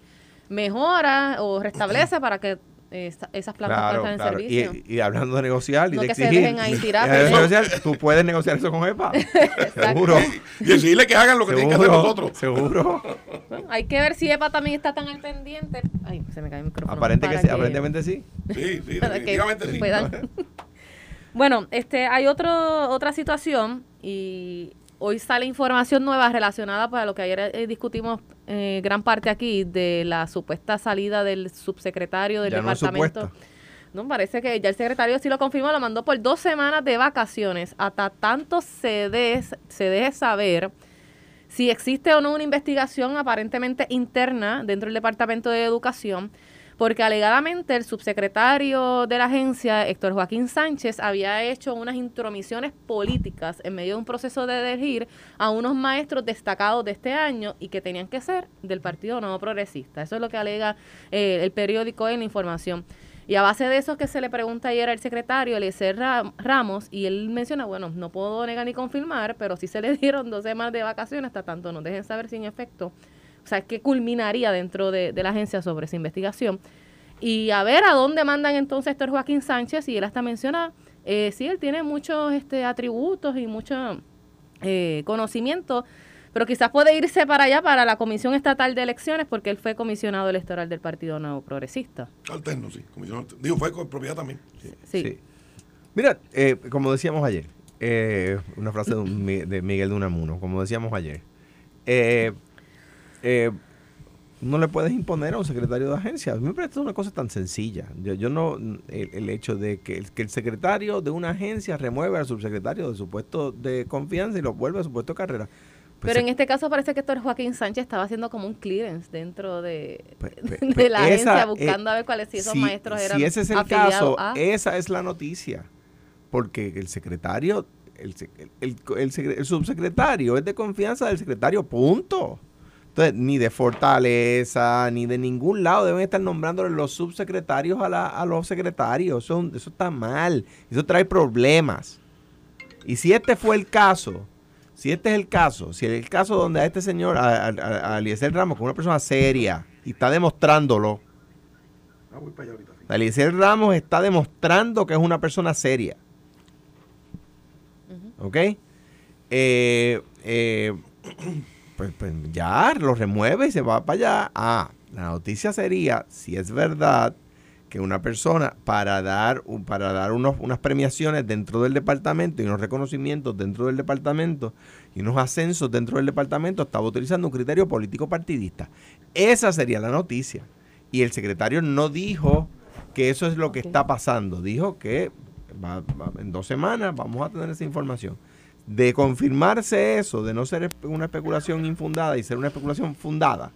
mejora 0.50 1.38
o 1.42 1.60
restablece 1.62 2.20
para 2.22 2.40
que 2.40 2.58
esa- 2.92 3.30
esas 3.34 3.54
plantas 3.56 3.78
Claro, 3.80 4.02
claro. 4.02 4.14
en 4.14 4.38
servicio. 4.38 4.72
Y, 4.86 4.96
y 4.96 5.00
hablando 5.02 5.36
de 5.36 5.42
negociar 5.42 5.92
y 5.94 5.96
No 5.98 6.02
de 6.04 6.08
que 6.08 6.16
se 6.16 6.24
exigir. 6.24 6.42
dejen 6.44 6.60
ahí 6.60 6.76
tirar, 6.78 7.08
y 7.08 7.12
de 7.12 7.18
pero- 7.26 7.36
negociar, 7.36 7.82
tú 7.82 7.94
puedes 7.98 8.24
negociar 8.24 8.58
eso 8.58 8.72
con 8.72 8.88
EPA. 8.88 9.12
Seguro. 9.74 10.18
Y 10.60 10.64
decirle 10.66 11.06
que 11.08 11.16
hagan 11.16 11.38
lo 11.38 11.46
que 11.46 11.54
tienen 11.54 11.70
que 11.70 11.76
hacer 11.76 11.88
Seguro. 11.88 12.04
nosotros. 12.04 12.38
Seguro. 12.38 13.04
Bueno, 13.50 13.68
hay 13.70 13.84
que 13.86 14.00
ver 14.00 14.16
si 14.16 14.32
EPA 14.32 14.50
también 14.52 14.76
está 14.76 14.94
tan 14.94 15.08
al 15.08 15.20
pendiente. 15.20 15.82
Ay, 16.06 16.24
se 16.34 16.42
me 16.42 16.50
cae 16.50 16.60
el 16.60 16.66
micrófono. 16.66 16.98
Aparente 16.98 17.28
que 17.30 17.38
sí, 17.40 17.50
aparentemente 17.50 18.04
sí. 18.04 18.24
Sí, 18.54 18.82
sí, 18.86 19.00
definitivamente 19.02 19.72
sí. 19.72 19.80
puedan- 19.80 20.30
bueno, 21.34 21.68
este, 21.72 22.08
hay 22.08 22.28
otro, 22.28 22.90
otra 22.90 23.12
situación 23.14 23.84
y 24.02 24.74
hoy 25.00 25.20
sale 25.20 25.46
información 25.46 26.04
nueva 26.06 26.30
relacionada 26.30 26.90
para 26.90 27.06
lo 27.06 27.14
que 27.16 27.22
ayer 27.24 27.52
eh, 27.54 27.68
discutimos 27.68 28.20
eh, 28.48 28.82
gran 28.84 29.04
parte 29.04 29.30
aquí 29.30 29.64
de 29.64 30.04
la 30.06 30.28
supuesta 30.28 30.78
salida 30.78 31.24
del 31.24 31.50
subsecretario 31.50 32.42
del 32.42 32.52
Ya 32.54 32.62
no 32.62 32.70
departamento. 32.70 33.22
supuesta. 33.22 33.48
No, 33.94 34.08
parece 34.08 34.42
que 34.42 34.60
ya 34.60 34.70
el 34.70 34.76
secretario 34.76 35.18
sí 35.20 35.30
lo 35.30 35.38
confirmó, 35.40 35.72
lo 35.72 35.80
mandó 35.80 36.04
por 36.04 36.22
dos 36.22 36.40
semanas 36.40 36.84
de 36.84 36.98
vacaciones. 36.98 37.74
Hasta 37.78 38.10
tanto 38.10 38.62
se, 38.62 39.10
des- 39.10 39.56
se 39.70 39.86
deje 39.86 40.12
saber 40.12 40.72
si 41.48 41.70
existe 41.70 42.14
o 42.14 42.22
no 42.22 42.34
una 42.34 42.44
investigación 42.44 43.18
aparentemente 43.18 43.88
interna 43.90 44.64
dentro 44.66 44.88
del 44.88 44.94
Departamento 44.96 45.50
de 45.50 45.64
Educación, 45.64 46.30
porque 46.78 47.02
alegadamente 47.04 47.76
el 47.76 47.84
subsecretario 47.84 49.08
de 49.08 49.18
la 49.18 49.26
agencia, 49.26 49.88
Héctor 49.88 50.14
Joaquín 50.14 50.48
Sánchez, 50.48 51.00
había 51.00 51.44
hecho 51.44 51.74
unas 51.74 51.96
intromisiones 51.96 52.72
políticas 52.86 53.62
en 53.64 53.76
medio 53.76 53.94
de 53.96 54.00
un 54.00 54.06
proceso 54.06 54.46
de 54.46 54.60
elegir 54.74 55.08
a 55.38 55.50
unos 55.50 55.74
maestros 55.76 56.24
destacados 56.26 56.86
de 56.86 56.92
este 56.92 57.14
año 57.14 57.56
y 57.60 57.70
que 57.70 57.82
tenían 57.82 58.08
que 58.08 58.22
ser 58.22 58.48
del 58.62 58.82
Partido 58.82 59.20
Nuevo 59.22 59.40
Progresista. 59.40 60.02
Eso 60.02 60.16
es 60.16 60.22
lo 60.22 60.30
que 60.30 60.38
alega 60.38 60.76
eh, 61.12 61.40
el 61.42 61.52
periódico 61.52 62.08
en 62.10 62.20
la 62.20 62.26
información. 62.26 62.86
Y 63.28 63.36
a 63.36 63.42
base 63.42 63.66
de 63.66 63.76
eso 63.78 63.98
que 63.98 64.08
se 64.08 64.22
le 64.22 64.30
pregunta 64.30 64.70
ayer 64.70 64.88
al 64.90 65.00
secretario, 65.00 65.58
Eliezer 65.58 65.98
Ra- 65.98 66.32
Ramos, 66.38 66.88
y 66.92 67.08
él 67.08 67.28
menciona, 67.30 67.66
bueno, 67.66 67.90
no 67.90 68.10
puedo 68.10 68.46
negar 68.46 68.66
ni 68.66 68.74
confirmar, 68.74 69.36
pero 69.36 69.58
sí 69.58 69.68
se 69.68 69.82
le 69.82 69.98
dieron 69.98 70.30
dos 70.30 70.44
semanas 70.44 70.72
de 70.72 70.84
vacaciones, 70.84 71.28
hasta 71.30 71.44
tanto 71.44 71.72
nos 71.74 71.84
dejen 71.84 72.04
saber 72.06 72.30
si 72.30 72.38
en 72.38 72.46
efecto, 72.46 72.94
o 73.48 73.50
sea, 73.50 73.62
qué 73.62 73.80
culminaría 73.82 74.52
dentro 74.52 74.92
de, 74.92 75.14
de 75.14 75.24
la 75.24 75.30
agencia 75.30 75.62
sobre 75.62 75.86
esa 75.86 75.96
investigación. 75.96 76.60
Y 77.22 77.50
a 77.52 77.64
ver 77.64 77.86
a 77.86 77.94
dónde 77.94 78.26
mandan 78.26 78.56
entonces 78.56 78.92
Héctor 78.92 79.10
Joaquín 79.10 79.42
Sánchez, 79.42 79.88
y 79.88 79.96
él 79.96 80.04
hasta 80.04 80.22
menciona, 80.22 80.74
eh, 81.06 81.32
sí, 81.34 81.48
él 81.48 81.60
tiene 81.60 81.82
muchos 81.82 82.34
este, 82.34 82.66
atributos 82.66 83.38
y 83.38 83.48
mucho 83.48 84.02
eh, 84.62 85.04
conocimiento, 85.06 85.86
pero 86.34 86.46
quizás 86.46 86.72
puede 86.72 86.94
irse 86.98 87.26
para 87.26 87.46
allá, 87.46 87.62
para 87.62 87.86
la 87.86 87.96
Comisión 87.96 88.34
Estatal 88.34 88.76
de 88.76 88.84
Elecciones, 88.84 89.26
porque 89.28 89.50
él 89.50 89.58
fue 89.58 89.76
comisionado 89.76 90.30
electoral 90.30 90.68
del 90.68 90.82
Partido 90.82 91.18
Nuevo 91.20 91.40
Progresista. 91.42 92.10
Alterno, 92.30 92.70
sí. 92.70 92.82
Comisión 92.94 93.20
alter- 93.20 93.38
Digo, 93.40 93.56
fue 93.56 93.72
con 93.72 93.88
propiedad 93.88 94.16
también. 94.16 94.42
Sí. 94.84 95.20
Mira, 95.96 96.20
eh, 96.34 96.58
como 96.70 96.92
decíamos 96.92 97.24
ayer, 97.24 97.46
eh, 97.80 98.40
una 98.58 98.72
frase 98.74 98.92
de, 98.92 98.98
un 98.98 99.24
Mi- 99.24 99.46
de 99.46 99.62
Miguel 99.62 99.90
de 99.90 99.96
Unamuno, 99.96 100.40
como 100.40 100.60
decíamos 100.60 100.92
ayer, 100.94 101.22
eh, 101.88 102.34
eh, 103.24 103.52
no 104.40 104.58
le 104.60 104.68
puedes 104.68 104.92
imponer 104.92 105.34
a 105.34 105.40
un 105.40 105.46
secretario 105.46 105.90
de 105.90 105.96
agencia. 105.96 106.34
A 106.34 106.36
mí 106.36 106.44
me 106.48 106.54
parece 106.54 106.80
una 106.80 106.94
cosa 106.94 107.10
tan 107.12 107.30
sencilla. 107.30 107.86
Yo, 108.04 108.14
yo 108.14 108.30
no, 108.30 108.56
el, 108.58 109.10
el 109.14 109.30
hecho 109.30 109.56
de 109.56 109.80
que 109.80 109.98
el, 109.98 110.12
que 110.12 110.22
el 110.22 110.30
secretario 110.30 111.02
de 111.02 111.10
una 111.10 111.32
agencia 111.32 111.76
remueve 111.78 112.18
al 112.20 112.26
subsecretario 112.26 112.92
de 112.92 112.96
su 112.98 113.08
puesto 113.10 113.52
de 113.52 113.86
confianza 113.88 114.38
y 114.38 114.42
lo 114.42 114.54
vuelve 114.54 114.80
a 114.80 114.84
su 114.84 114.92
puesto 114.92 115.14
de 115.14 115.18
carrera. 115.18 115.50
Pues 116.00 116.14
Pero 116.14 116.20
en 116.20 116.30
este 116.30 116.46
caso 116.46 116.70
parece 116.70 116.94
que 116.94 117.00
Héctor 117.00 117.20
Joaquín 117.22 117.56
Sánchez 117.56 117.82
estaba 117.82 118.04
haciendo 118.04 118.30
como 118.30 118.46
un 118.48 118.54
clearance 118.54 119.10
dentro 119.12 119.64
de, 119.64 120.06
Pues- 120.20 120.34
pues- 120.48 120.60
de 120.76 120.90
la 120.90 121.10
esa, 121.10 121.34
agencia, 121.34 121.42
eh, 121.42 121.46
buscando 121.48 121.90
a 121.90 121.96
ver 121.96 122.06
cuáles 122.06 122.30
si 122.30 122.38
esos 122.38 122.54
si- 122.54 122.60
maestros 122.60 123.02
eran 123.02 123.18
Si 123.18 123.24
ese 123.26 123.42
es 123.42 123.50
el 123.50 123.66
caso, 123.66 124.16
a- 124.20 124.34
esa 124.36 124.78
es 124.78 124.90
la 124.90 125.02
noticia. 125.02 125.64
Porque 126.30 126.74
el 126.76 126.88
secretario, 126.90 127.66
el, 127.98 128.14
el- 128.62 128.76
el 129.00 129.46
subsecretario 129.46 130.38
es 130.38 130.46
de 130.46 130.54
confianza 130.54 131.08
del 131.08 131.18
secretario, 131.18 131.64
punto. 131.64 132.40
Entonces, 132.98 133.14
ni 133.14 133.38
de 133.38 133.52
fortaleza, 133.52 134.90
ni 134.92 135.06
de 135.06 135.20
ningún 135.20 135.62
lado 135.62 135.86
deben 135.86 136.02
estar 136.02 136.20
nombrándole 136.20 136.72
los 136.72 136.94
subsecretarios 136.94 137.80
a, 137.80 137.90
la- 137.90 138.08
a 138.08 138.26
los 138.26 138.48
secretarios. 138.48 139.24
Eso, 139.26 139.52
eso 139.54 139.70
está 139.70 139.92
mal. 139.92 140.46
Eso 140.72 140.84
trae 140.84 141.06
problemas. 141.06 142.00
Y 142.88 142.96
si 142.96 143.14
este 143.14 143.36
fue 143.36 143.56
el 143.56 143.68
caso, 143.68 144.26
si 144.74 144.92
este 144.92 145.10
es 145.10 145.16
el 145.16 145.28
caso, 145.28 145.74
si 145.74 145.86
es 145.86 145.92
el 145.92 146.10
caso 146.10 146.38
donde 146.38 146.60
a 146.60 146.66
este 146.66 146.82
señor, 146.82 147.20
a, 147.20 147.46
a, 147.46 147.48
a- 147.50 147.96
a 147.96 148.00
Eliezer 148.00 148.34
Ramos, 148.34 148.58
que 148.58 148.64
es 148.64 148.66
una 148.66 148.74
persona 148.74 148.98
seria 148.98 149.68
y 149.86 149.92
está 149.92 150.10
demostrándolo, 150.10 151.00
Ah, 152.12 152.18
voy 152.20 152.32
para 152.32 152.46
allá 152.46 152.52
ahorita. 152.54 152.72
sí. 152.80 152.86
Eliezer 152.96 153.36
Ramos 153.36 153.76
está 153.76 154.02
demostrando 154.02 154.88
que 154.88 154.96
es 154.96 155.00
una 155.00 155.22
persona 155.22 155.54
seria. 155.54 155.98
¿Ok? 158.18 158.38
Eh, 159.30 160.02
eh, 160.24 160.74
pues, 161.78 161.92
pues 161.98 162.12
ya 162.34 162.74
lo 162.78 162.94
remueve 162.96 163.48
y 163.48 163.52
se 163.52 163.62
va 163.62 163.86
para 163.86 163.96
allá. 163.98 164.32
Ah, 164.36 164.72
la 164.94 165.04
noticia 165.12 165.54
sería, 165.54 166.06
si 166.10 166.36
es 166.36 166.52
verdad, 166.52 167.16
que 167.70 167.80
una 167.82 168.02
persona 168.02 168.56
para 168.64 169.02
dar, 169.02 169.44
para 169.66 169.92
dar 169.92 170.12
unos, 170.14 170.36
unas 170.40 170.58
premiaciones 170.60 171.28
dentro 171.28 171.62
del 171.64 171.74
departamento 171.74 172.42
y 172.42 172.46
unos 172.46 172.62
reconocimientos 172.62 173.36
dentro 173.38 173.66
del 173.66 173.76
departamento 173.78 174.54
y 174.96 175.02
unos 175.02 175.18
ascensos 175.18 175.70
dentro 175.70 175.98
del 175.98 176.06
departamento 176.06 176.64
estaba 176.64 176.88
utilizando 176.88 177.28
un 177.28 177.34
criterio 177.34 177.68
político 177.68 178.08
partidista. 178.08 178.70
Esa 179.14 179.52
sería 179.52 179.80
la 179.80 179.90
noticia. 179.90 180.44
Y 180.92 181.02
el 181.02 181.12
secretario 181.12 181.62
no 181.62 181.90
dijo 181.90 182.48
que 182.94 183.10
eso 183.10 183.28
es 183.28 183.36
lo 183.36 183.52
que 183.52 183.60
está 183.60 183.86
pasando. 183.86 184.42
Dijo 184.42 184.78
que 184.80 185.12
va- 185.64 185.82
va- 185.82 186.14
en 186.20 186.32
dos 186.32 186.48
semanas 186.48 186.96
vamos 186.96 187.22
a 187.28 187.30
tener 187.30 187.50
esa 187.50 187.66
información. 187.66 188.18
De 188.68 188.94
confirmarse 188.94 189.98
eso, 189.98 190.24
de 190.24 190.34
no 190.34 190.46
ser 190.46 190.70
una 190.84 191.06
especulación 191.06 191.66
infundada 191.66 192.18
y 192.18 192.24
ser 192.24 192.38
una 192.38 192.48
especulación 192.48 192.94
fundada, 192.96 193.52